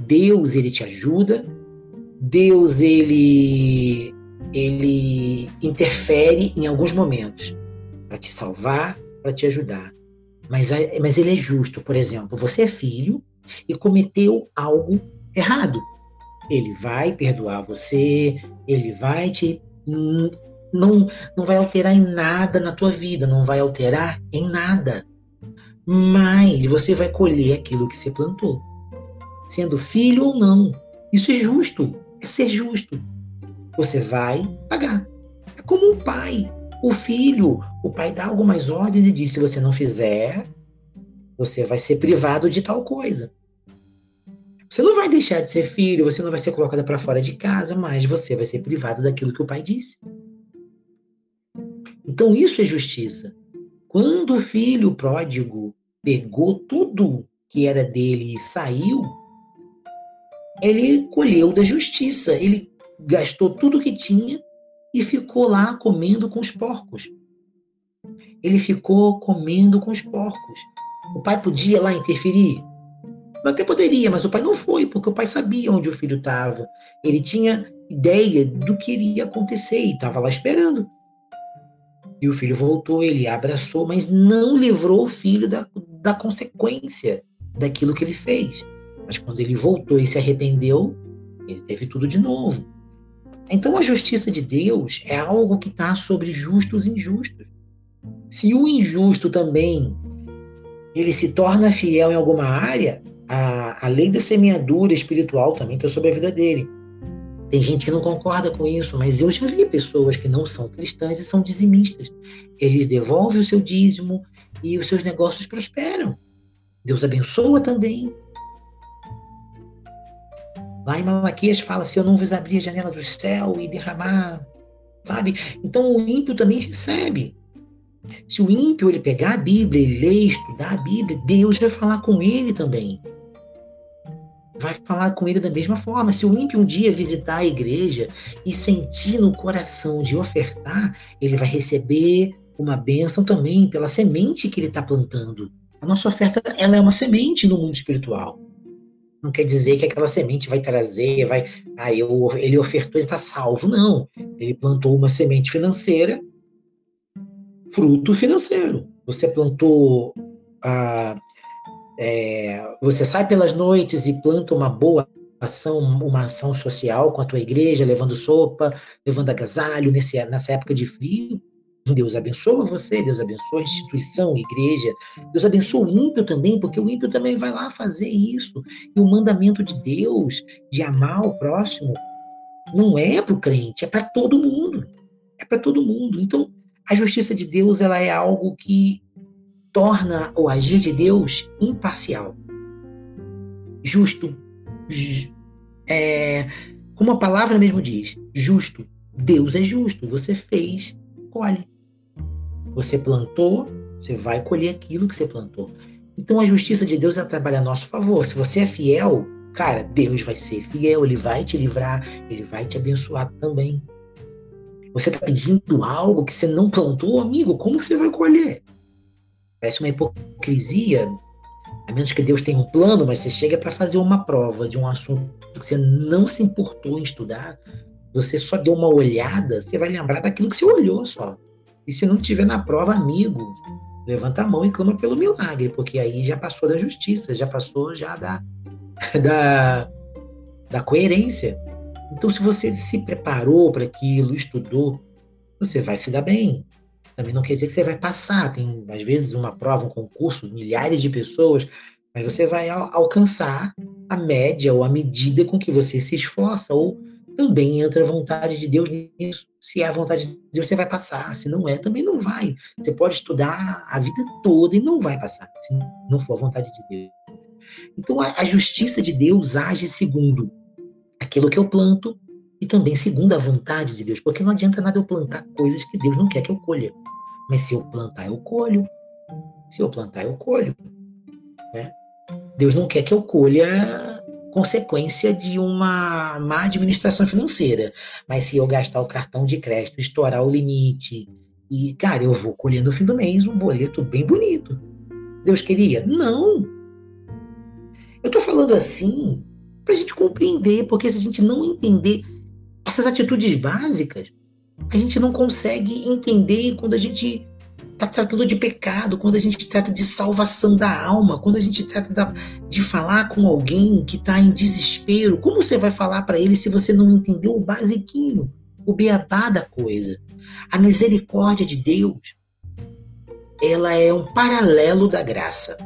Deus 0.00 0.54
ele 0.54 0.70
te 0.70 0.82
ajuda. 0.84 1.44
Deus 2.18 2.80
ele 2.80 4.14
ele 4.54 5.50
interfere 5.60 6.52
em 6.56 6.66
alguns 6.66 6.92
momentos 6.92 7.54
para 8.14 8.18
te 8.18 8.32
salvar, 8.32 8.96
para 9.22 9.32
te 9.32 9.44
ajudar. 9.46 9.92
Mas, 10.48 10.70
mas 11.00 11.18
ele 11.18 11.32
é 11.32 11.36
justo. 11.36 11.80
Por 11.80 11.96
exemplo, 11.96 12.38
você 12.38 12.62
é 12.62 12.66
filho 12.66 13.20
e 13.68 13.74
cometeu 13.74 14.48
algo 14.54 15.00
errado. 15.34 15.80
Ele 16.48 16.72
vai 16.74 17.12
perdoar 17.12 17.62
você, 17.62 18.36
ele 18.68 18.92
vai 18.92 19.30
te. 19.30 19.60
Não, 20.72 21.08
não 21.36 21.44
vai 21.44 21.56
alterar 21.56 21.92
em 21.92 22.00
nada 22.00 22.60
na 22.60 22.70
tua 22.70 22.90
vida, 22.90 23.26
não 23.26 23.44
vai 23.44 23.58
alterar 23.58 24.20
em 24.32 24.48
nada. 24.48 25.04
Mas 25.84 26.66
você 26.66 26.94
vai 26.94 27.08
colher 27.08 27.58
aquilo 27.58 27.88
que 27.88 27.96
você 27.96 28.12
plantou. 28.12 28.62
Sendo 29.48 29.76
filho 29.76 30.26
ou 30.26 30.38
não. 30.38 30.72
Isso 31.12 31.32
é 31.32 31.34
justo. 31.34 31.96
É 32.22 32.26
ser 32.26 32.48
justo. 32.48 33.00
Você 33.76 33.98
vai 33.98 34.46
pagar. 34.68 35.04
É 35.58 35.62
como 35.62 35.92
um 35.92 35.96
pai. 35.96 36.50
O 36.84 36.92
filho, 36.92 37.60
o 37.82 37.88
pai 37.88 38.12
dá 38.12 38.26
algumas 38.26 38.68
ordens 38.68 39.06
e 39.06 39.10
diz: 39.10 39.32
se 39.32 39.40
você 39.40 39.58
não 39.58 39.72
fizer, 39.72 40.46
você 41.34 41.64
vai 41.64 41.78
ser 41.78 41.96
privado 41.96 42.50
de 42.50 42.60
tal 42.60 42.84
coisa. 42.84 43.32
Você 44.68 44.82
não 44.82 44.94
vai 44.94 45.08
deixar 45.08 45.40
de 45.40 45.50
ser 45.50 45.64
filho, 45.64 46.04
você 46.04 46.22
não 46.22 46.28
vai 46.28 46.38
ser 46.38 46.52
colocada 46.52 46.84
para 46.84 46.98
fora 46.98 47.22
de 47.22 47.36
casa, 47.36 47.74
mas 47.74 48.04
você 48.04 48.36
vai 48.36 48.44
ser 48.44 48.58
privado 48.58 49.02
daquilo 49.02 49.32
que 49.32 49.40
o 49.40 49.46
pai 49.46 49.62
disse. 49.62 49.96
Então 52.06 52.34
isso 52.34 52.60
é 52.60 52.66
justiça. 52.66 53.34
Quando 53.88 54.34
o 54.34 54.40
filho 54.42 54.94
pródigo 54.94 55.74
pegou 56.02 56.58
tudo 56.58 57.26
que 57.48 57.66
era 57.66 57.82
dele 57.82 58.34
e 58.34 58.40
saiu, 58.40 59.00
ele 60.62 61.08
colheu 61.14 61.50
da 61.50 61.64
justiça. 61.64 62.34
Ele 62.34 62.70
gastou 63.00 63.48
tudo 63.48 63.80
que 63.80 63.94
tinha 63.94 64.38
e 64.94 65.02
ficou 65.02 65.48
lá 65.48 65.74
comendo 65.74 66.28
com 66.28 66.38
os 66.38 66.52
porcos. 66.52 67.10
Ele 68.40 68.58
ficou 68.58 69.18
comendo 69.18 69.80
com 69.80 69.90
os 69.90 70.00
porcos. 70.00 70.60
O 71.16 71.20
pai 71.20 71.42
podia 71.42 71.82
lá 71.82 71.92
interferir? 71.92 72.62
Até 73.44 73.64
poderia, 73.64 74.10
mas 74.10 74.24
o 74.24 74.30
pai 74.30 74.40
não 74.40 74.54
foi, 74.54 74.86
porque 74.86 75.08
o 75.08 75.12
pai 75.12 75.26
sabia 75.26 75.70
onde 75.72 75.88
o 75.88 75.92
filho 75.92 76.16
estava. 76.16 76.66
Ele 77.04 77.20
tinha 77.20 77.66
ideia 77.90 78.46
do 78.46 78.76
que 78.78 78.92
iria 78.92 79.24
acontecer 79.24 79.80
e 79.80 79.92
estava 79.92 80.20
lá 80.20 80.28
esperando. 80.28 80.88
E 82.22 82.28
o 82.28 82.32
filho 82.32 82.56
voltou, 82.56 83.02
ele 83.02 83.26
abraçou, 83.26 83.86
mas 83.86 84.08
não 84.08 84.56
livrou 84.56 85.04
o 85.04 85.08
filho 85.08 85.46
da, 85.46 85.66
da 86.00 86.14
consequência 86.14 87.22
daquilo 87.58 87.92
que 87.92 88.04
ele 88.04 88.14
fez. 88.14 88.64
Mas 89.06 89.18
quando 89.18 89.40
ele 89.40 89.54
voltou 89.54 89.98
e 89.98 90.06
se 90.06 90.16
arrependeu, 90.16 90.96
ele 91.46 91.60
teve 91.62 91.86
tudo 91.86 92.06
de 92.06 92.18
novo. 92.18 92.64
Então 93.50 93.76
a 93.76 93.82
justiça 93.82 94.30
de 94.30 94.40
Deus 94.40 95.02
é 95.06 95.18
algo 95.18 95.58
que 95.58 95.68
está 95.68 95.94
sobre 95.94 96.32
justos 96.32 96.86
e 96.86 96.90
injustos. 96.90 97.46
Se 98.30 98.54
o 98.54 98.66
injusto 98.66 99.30
também 99.30 99.94
ele 100.94 101.12
se 101.12 101.32
torna 101.32 101.72
fiel 101.72 102.12
em 102.12 102.14
alguma 102.14 102.44
área, 102.44 103.02
a, 103.28 103.86
a 103.86 103.88
lei 103.88 104.10
da 104.10 104.20
semeadura 104.20 104.92
espiritual 104.92 105.52
também 105.52 105.76
está 105.76 105.88
sobre 105.88 106.10
a 106.10 106.14
vida 106.14 106.30
dele. 106.30 106.68
Tem 107.50 107.62
gente 107.62 107.84
que 107.84 107.90
não 107.90 108.00
concorda 108.00 108.50
com 108.50 108.66
isso, 108.66 108.98
mas 108.98 109.20
eu 109.20 109.30
já 109.30 109.46
vi 109.46 109.66
pessoas 109.66 110.16
que 110.16 110.28
não 110.28 110.46
são 110.46 110.68
cristãs 110.68 111.20
e 111.20 111.24
são 111.24 111.42
dizimistas. 111.42 112.10
Eles 112.58 112.86
devolvem 112.86 113.40
o 113.40 113.44
seu 113.44 113.60
dízimo 113.60 114.22
e 114.62 114.78
os 114.78 114.86
seus 114.86 115.02
negócios 115.02 115.46
prosperam. 115.46 116.16
Deus 116.84 117.04
abençoa 117.04 117.60
também. 117.60 118.12
Lá 120.86 120.98
em 120.98 121.02
Malaquias 121.02 121.60
fala: 121.60 121.84
se 121.84 121.98
eu 121.98 122.04
não 122.04 122.16
vos 122.16 122.32
abrir 122.32 122.58
a 122.58 122.60
janela 122.60 122.90
do 122.90 123.02
céu 123.02 123.54
e 123.58 123.68
derramar, 123.68 124.46
sabe? 125.04 125.34
Então 125.62 125.94
o 125.94 126.00
ímpio 126.00 126.34
também 126.34 126.58
recebe. 126.58 127.36
Se 128.28 128.42
o 128.42 128.50
ímpio 128.50 128.90
ele 128.90 129.00
pegar 129.00 129.34
a 129.34 129.36
Bíblia, 129.38 130.00
ler, 130.00 130.28
estudar 130.28 130.74
a 130.74 130.82
Bíblia, 130.82 131.18
Deus 131.26 131.58
vai 131.58 131.70
falar 131.70 132.02
com 132.02 132.20
ele 132.20 132.52
também. 132.52 133.00
Vai 134.58 134.74
falar 134.84 135.12
com 135.12 135.26
ele 135.26 135.40
da 135.40 135.50
mesma 135.50 135.74
forma. 135.74 136.12
Se 136.12 136.26
o 136.26 136.38
ímpio 136.38 136.60
um 136.60 136.64
dia 136.64 136.92
visitar 136.92 137.36
a 137.36 137.46
igreja 137.46 138.08
e 138.44 138.52
sentir 138.52 139.18
no 139.18 139.32
coração 139.32 140.02
de 140.02 140.16
ofertar, 140.16 140.96
ele 141.20 141.36
vai 141.36 141.48
receber 141.48 142.30
uma 142.58 142.76
bênção 142.76 143.24
também 143.24 143.68
pela 143.68 143.88
semente 143.88 144.48
que 144.48 144.60
ele 144.60 144.68
está 144.68 144.82
plantando. 144.82 145.50
A 145.80 145.86
nossa 145.86 146.08
oferta 146.08 146.42
ela 146.56 146.76
é 146.76 146.80
uma 146.80 146.92
semente 146.92 147.48
no 147.48 147.58
mundo 147.58 147.74
espiritual. 147.74 148.38
Não 149.24 149.32
quer 149.32 149.44
dizer 149.44 149.78
que 149.78 149.86
aquela 149.86 150.06
semente 150.06 150.50
vai 150.50 150.60
trazer, 150.60 151.24
vai. 151.24 151.46
Ah, 151.78 151.94
eu, 151.94 152.28
ele 152.36 152.58
ofertou, 152.58 153.00
ele 153.00 153.06
está 153.06 153.16
salvo. 153.16 153.66
Não. 153.66 154.06
Ele 154.38 154.52
plantou 154.52 154.94
uma 154.94 155.08
semente 155.08 155.50
financeira, 155.50 156.20
fruto 157.72 158.12
financeiro. 158.12 158.86
Você 159.06 159.26
plantou. 159.26 160.12
Ah, 160.62 161.16
é, 161.98 162.76
você 162.82 163.02
sai 163.06 163.26
pelas 163.26 163.54
noites 163.54 164.06
e 164.06 164.20
planta 164.20 164.54
uma 164.54 164.68
boa 164.68 165.08
ação, 165.40 165.78
uma 165.78 166.26
ação 166.26 166.52
social 166.52 167.10
com 167.10 167.22
a 167.22 167.24
tua 167.24 167.40
igreja, 167.40 167.86
levando 167.86 168.14
sopa, 168.14 168.74
levando 169.06 169.30
agasalho 169.30 169.90
nesse, 169.90 170.22
nessa 170.26 170.52
época 170.52 170.74
de 170.74 170.84
frio. 170.84 171.40
Deus 171.92 172.14
abençoa 172.14 172.64
você, 172.64 173.02
Deus 173.02 173.20
abençoa 173.20 173.60
a 173.60 173.62
instituição, 173.62 174.34
a 174.34 174.38
igreja. 174.38 174.92
Deus 175.32 175.44
abençoa 175.44 175.86
o 175.86 175.90
ímpio 175.90 176.24
também, 176.24 176.58
porque 176.58 176.80
o 176.80 176.88
ímpio 176.88 177.10
também 177.10 177.36
vai 177.36 177.50
lá 177.50 177.70
fazer 177.70 178.08
isso. 178.08 178.62
E 178.96 179.00
o 179.00 179.04
mandamento 179.04 179.62
de 179.62 179.74
Deus 179.82 180.42
de 180.72 180.82
amar 180.82 181.22
o 181.26 181.38
próximo 181.38 181.92
não 182.74 182.96
é 182.96 183.20
para 183.20 183.34
o 183.34 183.40
crente, 183.40 183.84
é 183.84 183.88
para 183.88 184.02
todo 184.02 184.38
mundo. 184.38 184.88
É 185.38 185.44
para 185.44 185.58
todo 185.58 185.84
mundo. 185.84 186.20
Então, 186.20 186.50
a 186.88 186.94
justiça 186.94 187.34
de 187.34 187.46
Deus 187.46 187.82
ela 187.82 187.98
é 187.98 188.10
algo 188.10 188.56
que 188.56 189.02
torna 189.70 190.32
o 190.36 190.48
agir 190.48 190.78
de 190.78 190.92
Deus 190.92 191.50
imparcial, 191.60 192.36
justo, 193.82 194.36
é, 195.88 196.46
como 196.94 197.10
a 197.10 197.18
palavra 197.18 197.58
mesmo 197.58 197.82
diz, 197.82 198.16
justo. 198.32 198.88
Deus 199.16 199.54
é 199.54 199.62
justo. 199.62 200.08
Você 200.08 200.34
fez, 200.34 200.96
colhe. 201.30 201.73
Você 202.74 202.98
plantou, 202.98 203.68
você 204.00 204.16
vai 204.16 204.42
colher 204.42 204.70
aquilo 204.70 205.08
que 205.08 205.14
você 205.14 205.26
plantou. 205.26 205.70
Então 206.18 206.40
a 206.40 206.46
justiça 206.46 206.84
de 206.84 206.96
Deus 206.96 207.16
ela 207.16 207.26
trabalha 207.26 207.58
a 207.58 207.62
nosso 207.62 207.86
favor. 207.86 208.24
Se 208.24 208.34
você 208.34 208.60
é 208.60 208.66
fiel, 208.66 209.26
cara, 209.52 209.82
Deus 209.82 210.22
vai 210.22 210.36
ser 210.36 210.62
fiel, 210.62 211.04
ele 211.04 211.16
vai 211.16 211.44
te 211.44 211.56
livrar, 211.56 212.06
ele 212.30 212.42
vai 212.42 212.64
te 212.64 212.76
abençoar 212.76 213.32
também. 213.40 213.82
Você 214.92 215.10
está 215.10 215.24
pedindo 215.24 215.82
algo 215.82 216.24
que 216.24 216.32
você 216.32 216.46
não 216.46 216.70
plantou, 216.70 217.20
amigo, 217.20 217.56
como 217.56 217.80
você 217.80 217.96
vai 217.96 218.10
colher? 218.10 218.62
Parece 219.60 219.80
uma 219.80 219.88
hipocrisia, 219.88 221.08
a 221.88 221.92
menos 221.92 222.12
que 222.12 222.22
Deus 222.22 222.42
tenha 222.42 222.58
um 222.58 222.70
plano, 222.70 223.04
mas 223.04 223.18
você 223.18 223.30
chega 223.30 223.58
para 223.58 223.72
fazer 223.72 223.98
uma 223.98 224.24
prova 224.24 224.68
de 224.68 224.78
um 224.78 224.86
assunto 224.86 225.32
que 225.58 225.66
você 225.66 225.76
não 225.76 226.26
se 226.26 226.42
importou 226.42 226.98
em 226.98 227.02
estudar, 227.02 227.58
você 228.12 228.38
só 228.38 228.56
deu 228.56 228.74
uma 228.74 228.88
olhada, 228.88 229.60
você 229.60 229.76
vai 229.76 229.88
lembrar 229.88 230.20
daquilo 230.20 230.48
que 230.48 230.56
você 230.56 230.64
olhou 230.64 231.04
só. 231.04 231.36
E 231.86 231.92
se 231.92 232.06
não 232.06 232.16
tiver 232.16 232.46
na 232.46 232.58
prova, 232.58 232.94
amigo, 232.94 233.54
levanta 234.06 234.42
a 234.42 234.46
mão 234.46 234.64
e 234.64 234.70
clama 234.70 234.96
pelo 234.96 235.16
milagre, 235.16 235.68
porque 235.68 235.98
aí 235.98 236.24
já 236.24 236.36
passou 236.36 236.68
da 236.68 236.78
justiça, 236.78 237.34
já 237.34 237.46
passou 237.46 237.94
já 237.94 238.16
da, 238.16 238.42
da, 239.22 239.90
da 240.70 240.82
coerência. 240.82 241.58
Então, 242.12 242.30
se 242.30 242.42
você 242.42 242.74
se 242.74 243.04
preparou 243.04 243.72
para 243.72 243.84
aquilo, 243.84 244.34
estudou, 244.34 245.00
você 245.58 245.80
vai 245.80 245.98
se 245.98 246.10
dar 246.10 246.22
bem. 246.22 246.64
Também 247.16 247.32
não 247.32 247.42
quer 247.42 247.54
dizer 247.54 247.66
que 247.66 247.72
você 247.72 247.84
vai 247.84 247.96
passar. 247.96 248.52
Tem, 248.52 248.84
às 248.88 249.02
vezes, 249.02 249.34
uma 249.34 249.56
prova, 249.56 249.86
um 249.86 249.88
concurso, 249.88 250.52
milhares 250.52 251.00
de 251.00 251.08
pessoas, 251.08 251.66
mas 252.14 252.24
você 252.24 252.46
vai 252.46 252.68
al 252.68 252.90
alcançar 252.92 253.72
a 254.08 254.16
média 254.16 254.72
ou 254.72 254.84
a 254.84 254.88
medida 254.88 255.44
com 255.44 255.58
que 255.58 255.72
você 255.72 256.00
se 256.00 256.14
esforça, 256.14 256.74
ou 256.74 257.00
também 257.36 257.80
entra 257.80 258.02
a 258.02 258.06
vontade 258.06 258.58
de 258.58 258.66
Deus 258.68 258.88
nisso. 258.90 259.46
Se 259.60 259.82
é 259.82 259.86
a 259.86 259.92
vontade 259.92 260.26
de 260.26 260.40
Deus, 260.52 260.66
você 260.66 260.76
vai 260.76 260.88
passar. 260.88 261.34
Se 261.34 261.48
não 261.48 261.68
é, 261.68 261.78
também 261.78 262.02
não 262.02 262.20
vai. 262.20 262.54
Você 262.78 262.92
pode 262.92 263.16
estudar 263.16 263.86
a 263.88 263.98
vida 263.98 264.22
toda 264.42 264.76
e 264.76 264.80
não 264.80 265.00
vai 265.00 265.18
passar, 265.18 265.50
se 265.62 265.74
não 266.10 266.20
for 266.20 266.34
a 266.34 266.40
vontade 266.40 266.70
de 266.72 266.88
Deus. 266.88 267.10
Então, 267.98 268.20
a, 268.20 268.44
justiça 268.44 269.00
de 269.00 269.12
Deus 269.12 269.56
age 269.56 269.88
segundo 269.88 270.50
aquilo 271.20 271.48
que 271.48 271.58
eu 271.58 271.68
planto 271.68 272.18
e 272.60 272.66
também 272.66 272.94
segundo 272.94 273.34
a 273.34 273.38
vontade 273.38 273.96
de 273.96 274.04
Deus, 274.04 274.20
porque 274.20 274.42
não 274.42 274.52
adianta 274.52 274.80
nada 274.80 274.98
eu 274.98 275.04
plantar 275.04 275.42
coisas 275.56 275.82
que 275.90 275.98
Deus 275.98 276.16
não 276.16 276.28
quer 276.28 276.42
que 276.42 276.50
eu 276.50 276.56
colha. 276.60 276.92
Mas 277.48 277.62
se 277.62 277.74
eu 277.74 277.84
plantar, 277.86 278.26
eu 278.26 278.38
colho. 278.38 278.86
Se 279.70 279.82
eu 279.82 279.90
plantar, 279.90 280.24
eu 280.24 280.36
colho. 280.36 280.76
Né? 281.74 281.90
Deus 282.56 282.74
não 282.74 282.86
quer 282.86 283.02
que 283.02 283.12
eu 283.12 283.22
colha 283.22 284.13
consequência 284.54 285.34
de 285.34 285.58
uma 285.58 286.38
má 286.38 286.62
administração 286.62 287.26
financeira. 287.26 287.92
Mas 288.28 288.44
se 288.44 288.56
eu 288.56 288.66
gastar 288.68 289.00
o 289.00 289.08
cartão 289.08 289.44
de 289.44 289.56
crédito, 289.58 289.98
estourar 289.98 290.44
o 290.44 290.50
limite, 290.50 291.28
e, 291.68 291.92
cara, 291.94 292.22
eu 292.22 292.32
vou 292.32 292.54
colher 292.54 292.84
no 292.84 292.92
fim 292.92 293.04
do 293.04 293.16
mês 293.16 293.48
um 293.48 293.58
boleto 293.58 294.04
bem 294.04 294.24
bonito. 294.24 294.80
Deus 295.44 295.60
queria? 295.60 296.06
Não. 296.06 296.64
Eu 298.22 298.30
tô 298.30 298.40
falando 298.40 298.72
assim 298.74 299.42
pra 299.84 299.96
gente 299.96 300.14
compreender, 300.14 300.86
porque 300.86 301.10
se 301.10 301.18
a 301.18 301.20
gente 301.20 301.42
não 301.42 301.64
entender 301.64 302.22
essas 302.86 303.06
atitudes 303.06 303.56
básicas, 303.56 304.32
a 304.88 304.96
gente 304.96 305.18
não 305.18 305.32
consegue 305.32 306.08
entender 306.08 306.76
quando 306.76 306.94
a 306.94 306.98
gente 306.98 307.44
está 307.94 308.06
tratando 308.06 308.44
de 308.44 308.56
pecado, 308.56 309.16
quando 309.16 309.36
a 309.36 309.38
gente 309.40 309.66
trata 309.66 309.92
de 309.92 310.02
salvação 310.02 310.76
da 310.76 311.04
alma, 311.04 311.38
quando 311.38 311.56
a 311.56 311.60
gente 311.60 311.84
trata 311.84 312.34
de 312.68 312.82
falar 312.82 313.28
com 313.28 313.46
alguém 313.46 314.04
que 314.04 314.16
está 314.16 314.38
em 314.38 314.50
desespero. 314.50 315.38
Como 315.38 315.62
você 315.62 315.78
vai 315.78 315.90
falar 315.90 316.22
para 316.22 316.38
ele 316.38 316.56
se 316.56 316.68
você 316.68 316.92
não 316.92 317.10
entendeu 317.10 317.54
o 317.54 317.60
basiquinho, 317.60 318.52
o 318.84 318.92
beabá 318.92 319.48
da 319.48 319.62
coisa? 319.62 320.18
A 320.70 320.78
misericórdia 320.78 321.64
de 321.64 321.76
Deus, 321.76 322.34
ela 323.62 323.92
é 323.94 324.12
um 324.12 324.32
paralelo 324.34 325.08
da 325.08 325.22
graça. 325.22 325.76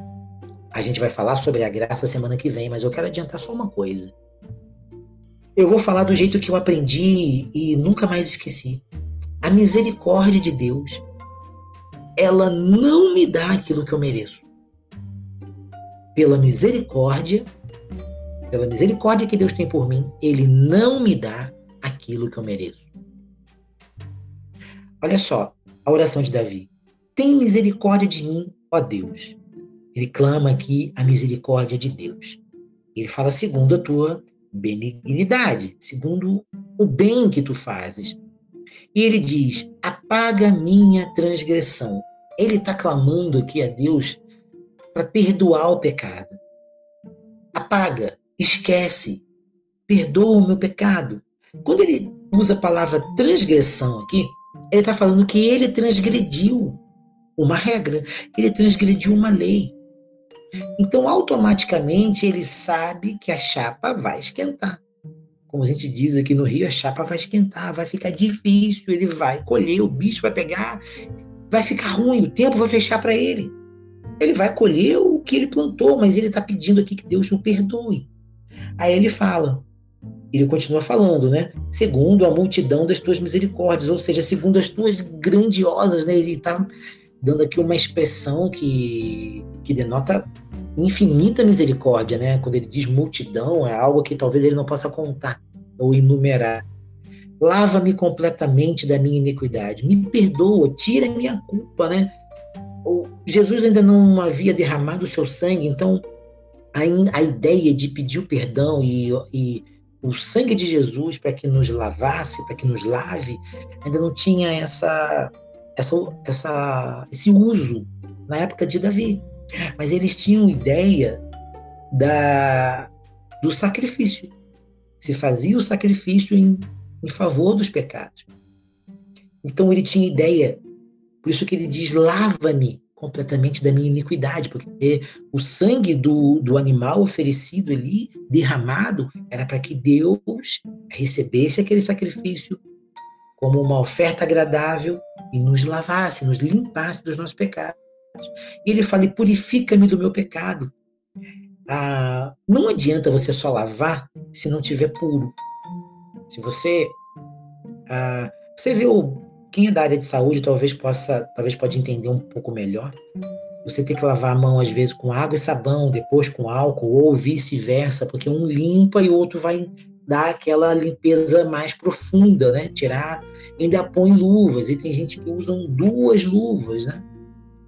A 0.73 0.81
gente 0.81 1.01
vai 1.01 1.11
falar 1.11 1.37
sobre 1.37 1.63
a 1.63 1.69
graça 1.69 2.07
semana 2.07 2.37
que 2.37 2.49
vem, 2.49 2.69
mas 2.69 2.83
eu 2.83 2.91
quero 2.91 3.07
adiantar 3.07 3.39
só 3.39 3.53
uma 3.53 3.69
coisa. 3.69 4.13
Eu 5.55 5.69
vou 5.69 5.79
falar 5.79 6.05
do 6.05 6.15
jeito 6.15 6.39
que 6.39 6.51
eu 6.51 6.57
aprendi 6.57 7.51
e 7.53 7.77
nunca 7.77 8.07
mais 8.07 8.31
esqueci. 8.31 8.83
A 9.43 9.51
misericórdia 9.51 10.41
de 10.41 10.53
Deus, 10.53 11.03
ela 12.19 12.51
não 12.51 13.15
me 13.15 13.25
dá 13.25 13.53
aquilo 13.53 13.85
que 13.85 13.93
eu 13.93 13.99
mereço. 13.99 14.43
Pela 16.17 16.37
misericórdia, 16.37 17.45
pela 18.51 18.67
misericórdia 18.67 19.27
que 19.27 19.37
Deus 19.37 19.53
tem 19.53 19.69
por 19.69 19.89
mim, 19.89 20.11
ele 20.21 20.45
não 20.49 20.99
me 20.99 21.15
dá 21.15 21.53
aquilo 21.81 22.29
que 22.29 22.37
eu 22.37 22.43
mereço. 22.43 22.85
Olha 25.01 25.17
só 25.17 25.55
a 25.85 25.93
oração 25.93 26.21
de 26.21 26.33
Davi. 26.33 26.69
Tem 27.15 27.37
misericórdia 27.37 28.09
de 28.09 28.25
mim, 28.25 28.53
ó 28.73 28.81
Deus. 28.81 29.37
Ele 29.95 30.09
clama 30.09 30.51
aqui 30.51 30.93
a 30.97 31.05
misericórdia 31.05 31.79
de 31.79 31.89
Deus. 31.89 32.41
Ele 32.97 33.07
fala 33.07 33.31
segundo 33.31 33.77
a 33.77 33.79
tua 33.79 34.25
benignidade, 34.53 35.77
segundo 35.79 36.45
o 36.77 36.85
bem 36.85 37.31
que 37.31 37.43
tu 37.43 37.55
fazes. 37.55 38.19
E 38.95 39.03
ele 39.03 39.19
diz: 39.19 39.71
apaga 39.83 40.51
minha 40.51 41.13
transgressão. 41.15 42.03
Ele 42.39 42.57
está 42.57 42.75
clamando 42.75 43.39
aqui 43.39 43.63
a 43.63 43.69
Deus 43.69 44.21
para 44.95 45.05
perdoar 45.05 45.71
o 45.71 45.81
pecado. 45.81 46.29
Apaga, 47.55 48.17
esquece, 48.39 49.23
perdoa 49.87 50.39
o 50.39 50.47
meu 50.47 50.57
pecado. 50.57 51.23
Quando 51.65 51.83
ele 51.83 52.15
usa 52.33 52.55
a 52.55 52.61
palavra 52.61 53.03
transgressão 53.17 54.01
aqui, 54.01 54.25
ele 54.73 54.81
está 54.81 54.95
falando 54.95 55.27
que 55.27 55.39
ele 55.39 55.69
transgrediu 55.69 56.79
uma 57.37 57.57
regra, 57.57 58.03
ele 58.37 58.51
transgrediu 58.51 59.15
uma 59.15 59.31
lei. 59.31 59.73
Então, 60.81 61.09
automaticamente, 61.09 62.27
ele 62.27 62.45
sabe 62.45 63.19
que 63.19 63.31
a 63.31 63.39
chapa 63.39 63.93
vai 63.93 64.19
esquentar. 64.19 64.81
Como 65.49 65.65
a 65.65 65.67
gente 65.67 65.89
diz 65.89 66.17
aqui 66.17 66.35
no 66.35 66.45
Rio, 66.45 66.67
a 66.67 66.71
chapa 66.71 67.03
vai 67.05 67.17
esquentar, 67.17 67.73
vai 67.73 67.87
ficar 67.87 68.11
difícil, 68.11 68.85
ele 68.89 69.07
vai 69.07 69.43
colher, 69.43 69.81
o 69.81 69.89
bicho 69.89 70.21
vai 70.21 70.31
pegar, 70.31 70.81
vai 71.51 71.63
ficar 71.63 71.89
ruim, 71.89 72.23
o 72.23 72.31
tempo 72.31 72.59
vai 72.59 72.69
fechar 72.69 73.01
para 73.01 73.15
ele. 73.15 73.51
Ele 74.21 74.35
vai 74.35 74.55
colher 74.55 74.99
o 74.99 75.21
que 75.21 75.37
ele 75.37 75.47
plantou, 75.47 75.99
mas 75.99 76.17
ele 76.19 76.27
está 76.27 76.41
pedindo 76.41 76.81
aqui 76.81 76.95
que 76.95 77.07
Deus 77.07 77.33
o 77.33 77.39
perdoe. 77.39 78.07
Aí 78.77 78.95
ele 78.95 79.09
fala, 79.09 79.65
ele 80.33 80.47
continua 80.47 80.83
falando, 80.83 81.31
né? 81.31 81.51
Segundo 81.71 82.27
a 82.27 82.31
multidão 82.31 82.87
das 82.87 83.01
tuas 83.01 83.19
misericórdias, 83.19 83.89
ou 83.89 83.99
seja, 83.99 84.21
segundo 84.21 84.59
as 84.59 84.69
tuas 84.69 85.01
grandiosas, 85.01 86.05
né? 86.05 86.15
Ele 86.15 86.33
está 86.33 86.67
dando 87.23 87.43
aqui 87.43 87.59
uma 87.59 87.75
expressão 87.75 88.51
que, 88.51 89.43
que 89.65 89.73
denota 89.73 90.29
infinita 90.85 91.45
misericórdia, 91.45 92.19
né? 92.19 92.39
Quando 92.39 92.55
ele 92.55 92.67
diz 92.67 92.87
multidão, 92.87 93.67
é 93.67 93.75
algo 93.75 94.03
que 94.03 94.15
talvez 94.15 94.45
ele 94.45 94.55
não 94.55 94.65
possa 94.65 94.89
contar 94.89 95.41
ou 95.79 95.95
enumerar. 95.95 96.67
Lava-me 97.41 97.95
completamente 97.95 98.87
da 98.87 98.99
minha 98.99 99.17
iniquidade, 99.17 99.87
me 99.87 99.97
perdoa, 99.97 100.71
tira 100.71 101.09
minha 101.09 101.41
culpa, 101.49 101.89
né? 101.89 102.11
Jesus 103.27 103.65
ainda 103.65 103.83
não 103.83 104.21
havia 104.21 104.55
derramado 104.55 105.05
o 105.05 105.09
seu 105.09 105.27
sangue, 105.27 105.67
então 105.67 106.03
a, 106.75 106.81
a 107.17 107.23
ideia 107.23 107.75
de 107.75 107.89
pedir 107.89 108.19
o 108.21 108.27
perdão 108.27 108.83
e, 108.83 109.13
e 109.33 109.65
o 110.03 110.13
sangue 110.15 110.55
de 110.55 110.65
Jesus 110.65 111.19
para 111.19 111.33
que 111.33 111.47
nos 111.47 111.69
lavasse, 111.69 112.45
para 112.47 112.57
que 112.57 112.67
nos 112.67 112.83
lave, 112.85 113.37
ainda 113.85 114.01
não 114.01 114.13
tinha 114.13 114.51
essa 114.51 115.31
essa, 115.79 115.97
essa, 116.27 117.09
esse 117.13 117.31
uso 117.31 117.87
na 118.29 118.39
época 118.39 118.67
de 118.67 118.79
Davi. 118.79 119.23
Mas 119.77 119.93
eles 119.93 120.15
tinham 120.15 120.49
ideia 120.49 121.21
da, 121.93 122.91
do 123.43 123.51
sacrifício. 123.51 124.29
Se 124.99 125.15
fazia 125.15 125.57
o 125.57 125.63
sacrifício 125.63 126.37
em, 126.37 126.59
em 127.03 127.09
favor 127.09 127.55
dos 127.55 127.69
pecados. 127.69 128.27
Então 129.45 129.73
ele 129.73 129.83
tinha 129.83 130.07
ideia, 130.07 130.59
por 131.23 131.31
isso 131.31 131.47
que 131.47 131.55
ele 131.55 131.67
diz: 131.67 131.93
lava-me 131.93 132.83
completamente 132.95 133.63
da 133.63 133.71
minha 133.71 133.87
iniquidade, 133.87 134.49
porque 134.49 135.03
o 135.33 135.39
sangue 135.39 135.95
do, 135.95 136.41
do 136.41 136.59
animal 136.59 137.01
oferecido 137.01 137.73
ali, 137.73 138.11
derramado, 138.29 139.09
era 139.31 139.47
para 139.47 139.61
que 139.61 139.73
Deus 139.73 140.61
recebesse 140.91 141.61
aquele 141.61 141.81
sacrifício 141.81 142.59
como 143.37 143.63
uma 143.63 143.79
oferta 143.79 144.25
agradável 144.25 145.01
e 145.33 145.39
nos 145.39 145.63
lavasse, 145.63 146.25
nos 146.25 146.39
limpasse 146.39 147.05
dos 147.05 147.17
nossos 147.17 147.35
pecados. 147.35 147.81
E 148.67 148.71
ele 148.71 148.83
fala: 148.83 149.09
purifica-me 149.09 149.87
do 149.87 149.99
meu 149.99 150.11
pecado. 150.11 150.73
Ah, 151.69 152.35
não 152.49 152.69
adianta 152.69 153.11
você 153.11 153.33
só 153.33 153.53
lavar 153.53 154.09
se 154.33 154.49
não 154.49 154.61
tiver 154.61 154.89
puro. 154.89 155.33
Se 156.29 156.41
você 156.41 156.87
ah, 157.91 158.31
você 158.57 158.75
vê 158.75 158.87
o 158.87 159.29
quem 159.51 159.69
é 159.69 159.71
da 159.71 159.83
área 159.83 159.97
de 159.97 160.05
saúde 160.05 160.43
talvez 160.43 160.73
possa, 160.73 161.29
talvez 161.35 161.55
pode 161.55 161.79
entender 161.79 162.09
um 162.09 162.19
pouco 162.19 162.53
melhor. 162.53 162.93
Você 163.65 163.83
tem 163.83 163.97
que 163.97 164.05
lavar 164.05 164.37
a 164.37 164.39
mão 164.39 164.61
às 164.61 164.69
vezes 164.69 164.95
com 164.95 165.13
água 165.13 165.37
e 165.37 165.39
sabão, 165.39 165.91
depois 165.91 166.29
com 166.29 166.49
álcool 166.49 167.05
ou 167.05 167.15
vice-versa, 167.15 168.07
porque 168.07 168.29
um 168.29 168.47
limpa 168.47 169.03
e 169.03 169.09
o 169.09 169.15
outro 169.15 169.39
vai 169.39 169.71
dar 170.07 170.31
aquela 170.31 170.73
limpeza 170.73 171.45
mais 171.45 171.75
profunda, 171.75 172.51
né? 172.53 172.69
Tirar, 172.69 173.23
ainda 173.61 173.85
põe 173.85 174.13
luvas 174.13 174.71
e 174.71 174.77
tem 174.77 174.93
gente 174.93 175.21
que 175.21 175.31
usa 175.31 175.53
duas 175.69 176.25
luvas, 176.25 176.87
né? 176.87 177.03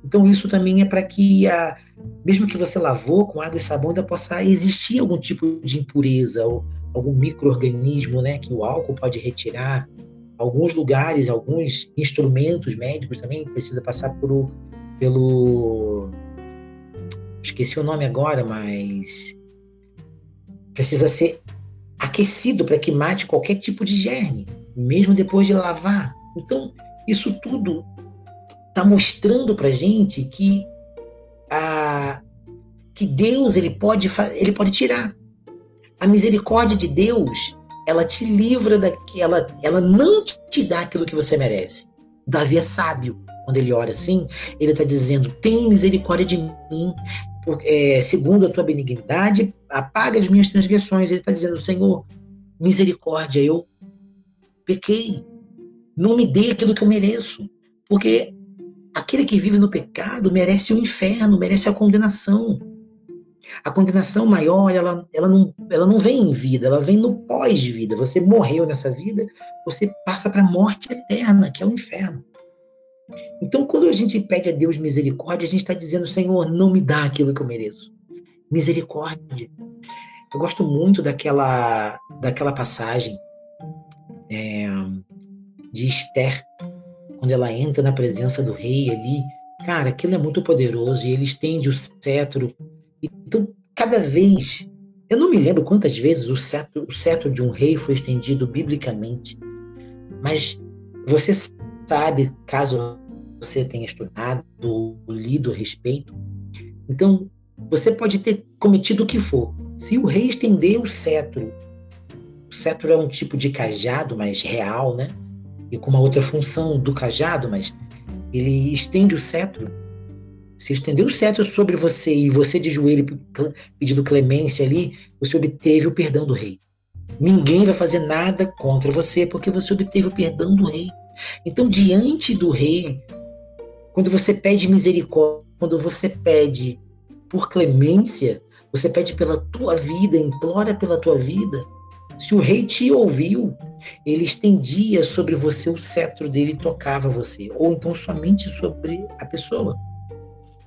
Então 0.04 0.26
isso 0.26 0.48
também 0.48 0.80
é 0.80 0.84
para 0.84 1.02
que 1.02 1.46
a, 1.46 1.76
mesmo 2.24 2.46
que 2.46 2.56
você 2.56 2.78
lavou 2.78 3.26
com 3.26 3.40
água 3.40 3.56
e 3.56 3.60
sabão 3.60 3.90
ainda 3.90 4.02
possa 4.02 4.42
existir 4.42 4.98
algum 4.98 5.18
tipo 5.18 5.60
de 5.62 5.78
impureza 5.78 6.46
ou 6.46 6.64
algum 6.94 7.14
microorganismo, 7.14 8.20
né, 8.22 8.38
que 8.38 8.52
o 8.52 8.64
álcool 8.64 8.94
pode 8.94 9.18
retirar 9.18 9.88
alguns 10.38 10.74
lugares, 10.74 11.28
alguns 11.28 11.92
instrumentos 11.96 12.74
médicos 12.74 13.18
também 13.18 13.44
precisa 13.44 13.82
passar 13.82 14.10
por, 14.14 14.50
pelo 14.98 16.10
esqueci 17.42 17.78
o 17.78 17.84
nome 17.84 18.06
agora, 18.06 18.44
mas 18.44 19.36
precisa 20.72 21.08
ser 21.08 21.40
aquecido 21.98 22.64
para 22.64 22.78
que 22.78 22.90
mate 22.90 23.26
qualquer 23.26 23.56
tipo 23.56 23.84
de 23.84 23.94
germe, 23.94 24.46
mesmo 24.74 25.14
depois 25.14 25.46
de 25.46 25.52
lavar. 25.52 26.14
Então, 26.36 26.72
isso 27.06 27.38
tudo 27.42 27.84
está 28.70 28.84
mostrando 28.84 29.54
para 29.54 29.70
gente 29.70 30.24
que 30.24 30.64
a 31.50 32.22
que 32.94 33.06
Deus 33.06 33.56
ele 33.56 33.70
pode 33.70 34.10
ele 34.34 34.52
pode 34.52 34.70
tirar 34.70 35.14
a 35.98 36.06
misericórdia 36.06 36.76
de 36.76 36.88
Deus 36.88 37.56
ela 37.90 38.04
te 38.04 38.24
livra 38.24 38.78
daquela, 38.78 39.46
ela 39.62 39.80
não 39.80 40.22
te 40.24 40.62
dá 40.62 40.80
aquilo 40.80 41.04
que 41.04 41.14
você 41.14 41.36
merece. 41.36 41.88
Davi 42.26 42.56
é 42.56 42.62
sábio. 42.62 43.18
Quando 43.44 43.56
ele 43.56 43.72
ora 43.72 43.90
assim, 43.90 44.28
ele 44.60 44.72
está 44.72 44.84
dizendo: 44.84 45.30
tem 45.40 45.68
misericórdia 45.68 46.24
de 46.24 46.36
mim, 46.36 46.94
é, 47.64 48.00
segundo 48.00 48.46
a 48.46 48.50
tua 48.50 48.62
benignidade, 48.62 49.52
apaga 49.68 50.18
as 50.18 50.28
minhas 50.28 50.50
transgressões. 50.50 51.10
Ele 51.10 51.20
está 51.20 51.32
dizendo: 51.32 51.60
Senhor, 51.60 52.06
misericórdia, 52.60 53.40
eu 53.40 53.66
pequei. 54.64 55.24
Não 55.96 56.16
me 56.16 56.26
dê 56.26 56.52
aquilo 56.52 56.74
que 56.74 56.82
eu 56.82 56.88
mereço. 56.88 57.50
Porque 57.88 58.32
aquele 58.94 59.24
que 59.24 59.38
vive 59.38 59.58
no 59.58 59.70
pecado 59.70 60.32
merece 60.32 60.72
o 60.72 60.78
inferno, 60.78 61.38
merece 61.38 61.68
a 61.68 61.72
condenação. 61.72 62.58
A 63.64 63.70
condenação 63.70 64.26
maior, 64.26 64.70
ela, 64.70 65.06
ela, 65.12 65.28
não, 65.28 65.52
ela 65.70 65.86
não 65.86 65.98
vem 65.98 66.30
em 66.30 66.32
vida, 66.32 66.66
ela 66.66 66.80
vem 66.80 66.96
no 66.96 67.16
pós-vida. 67.22 67.96
Você 67.96 68.20
morreu 68.20 68.64
nessa 68.64 68.90
vida, 68.90 69.26
você 69.64 69.90
passa 70.04 70.30
para 70.30 70.40
a 70.40 70.50
morte 70.50 70.92
eterna, 70.92 71.50
que 71.50 71.62
é 71.62 71.66
o 71.66 71.72
inferno. 71.72 72.24
Então, 73.42 73.66
quando 73.66 73.88
a 73.88 73.92
gente 73.92 74.20
pede 74.20 74.50
a 74.50 74.52
Deus 74.52 74.78
misericórdia, 74.78 75.46
a 75.46 75.50
gente 75.50 75.60
está 75.60 75.74
dizendo, 75.74 76.06
Senhor, 76.06 76.50
não 76.50 76.70
me 76.70 76.80
dá 76.80 77.04
aquilo 77.04 77.34
que 77.34 77.42
eu 77.42 77.46
mereço. 77.46 77.92
Misericórdia. 78.50 79.50
Eu 80.32 80.38
gosto 80.38 80.62
muito 80.62 81.02
daquela, 81.02 81.98
daquela 82.20 82.52
passagem 82.52 83.18
é, 84.30 84.68
de 85.72 85.88
Esther, 85.88 86.44
quando 87.20 87.30
ela 87.30 87.52
entra 87.52 87.82
na 87.82 87.92
presença 87.92 88.42
do 88.42 88.52
rei 88.52 88.90
ali. 88.90 89.22
Cara, 89.64 89.90
aquilo 89.90 90.14
é 90.14 90.18
muito 90.18 90.42
poderoso 90.42 91.06
e 91.06 91.12
ele 91.12 91.24
estende 91.24 91.68
o 91.68 91.74
cetro 91.74 92.52
então, 93.02 93.48
cada 93.74 93.98
vez, 93.98 94.70
eu 95.08 95.18
não 95.18 95.30
me 95.30 95.38
lembro 95.38 95.64
quantas 95.64 95.96
vezes 95.96 96.28
o 96.28 96.36
cetro, 96.36 96.86
o 96.88 96.92
cetro 96.92 97.30
de 97.30 97.42
um 97.42 97.50
rei 97.50 97.76
foi 97.76 97.94
estendido 97.94 98.46
biblicamente, 98.46 99.38
mas 100.22 100.60
você 101.06 101.32
sabe, 101.86 102.30
caso 102.46 102.98
você 103.40 103.64
tenha 103.64 103.86
estudado 103.86 104.44
ou 104.62 104.98
lido 105.08 105.50
a 105.50 105.54
respeito, 105.54 106.14
então 106.88 107.30
você 107.70 107.90
pode 107.92 108.18
ter 108.18 108.44
cometido 108.58 109.04
o 109.04 109.06
que 109.06 109.18
for. 109.18 109.54
Se 109.78 109.96
o 109.96 110.04
rei 110.04 110.28
estender 110.28 110.78
o 110.78 110.88
cetro, 110.88 111.50
o 112.50 112.54
cetro 112.54 112.92
é 112.92 112.96
um 112.96 113.08
tipo 113.08 113.36
de 113.36 113.50
cajado, 113.50 114.16
mas 114.16 114.42
real, 114.42 114.94
né? 114.94 115.08
E 115.70 115.78
com 115.78 115.90
uma 115.90 116.00
outra 116.00 116.22
função 116.22 116.78
do 116.78 116.92
cajado, 116.92 117.48
mas 117.48 117.74
ele 118.32 118.72
estende 118.72 119.14
o 119.14 119.18
cetro 119.18 119.70
se 120.60 120.74
estendeu 120.74 121.06
o 121.06 121.10
cetro 121.10 121.42
sobre 121.42 121.74
você 121.74 122.14
e 122.14 122.28
você 122.28 122.58
de 122.58 122.68
joelho 122.68 123.18
pedindo 123.78 124.04
clemência 124.04 124.62
ali, 124.62 124.92
você 125.18 125.34
obteve 125.34 125.86
o 125.86 125.90
perdão 125.90 126.26
do 126.26 126.34
rei. 126.34 126.60
Ninguém 127.18 127.64
vai 127.64 127.72
fazer 127.72 128.00
nada 128.00 128.46
contra 128.58 128.92
você 128.92 129.24
porque 129.24 129.50
você 129.50 129.72
obteve 129.72 130.08
o 130.08 130.14
perdão 130.14 130.54
do 130.54 130.66
rei. 130.66 130.88
Então, 131.46 131.66
diante 131.66 132.36
do 132.36 132.50
rei, 132.50 133.00
quando 133.94 134.10
você 134.10 134.34
pede 134.34 134.68
misericórdia, 134.68 135.46
quando 135.58 135.78
você 135.78 136.10
pede 136.10 136.78
por 137.30 137.48
clemência, 137.48 138.42
você 138.70 138.90
pede 138.90 139.14
pela 139.14 139.38
tua 139.38 139.76
vida, 139.76 140.18
implora 140.18 140.74
pela 140.74 140.98
tua 140.98 141.16
vida. 141.16 141.64
Se 142.20 142.34
o 142.34 142.38
rei 142.38 142.66
te 142.66 142.92
ouviu, 142.92 143.56
ele 144.04 144.24
estendia 144.24 145.02
sobre 145.02 145.34
você 145.34 145.70
o 145.70 145.78
cetro 145.78 146.28
dele 146.28 146.52
e 146.52 146.56
tocava 146.56 147.08
você, 147.08 147.50
ou 147.56 147.72
então 147.72 147.94
somente 147.94 148.46
sobre 148.50 149.06
a 149.18 149.24
pessoa. 149.24 149.74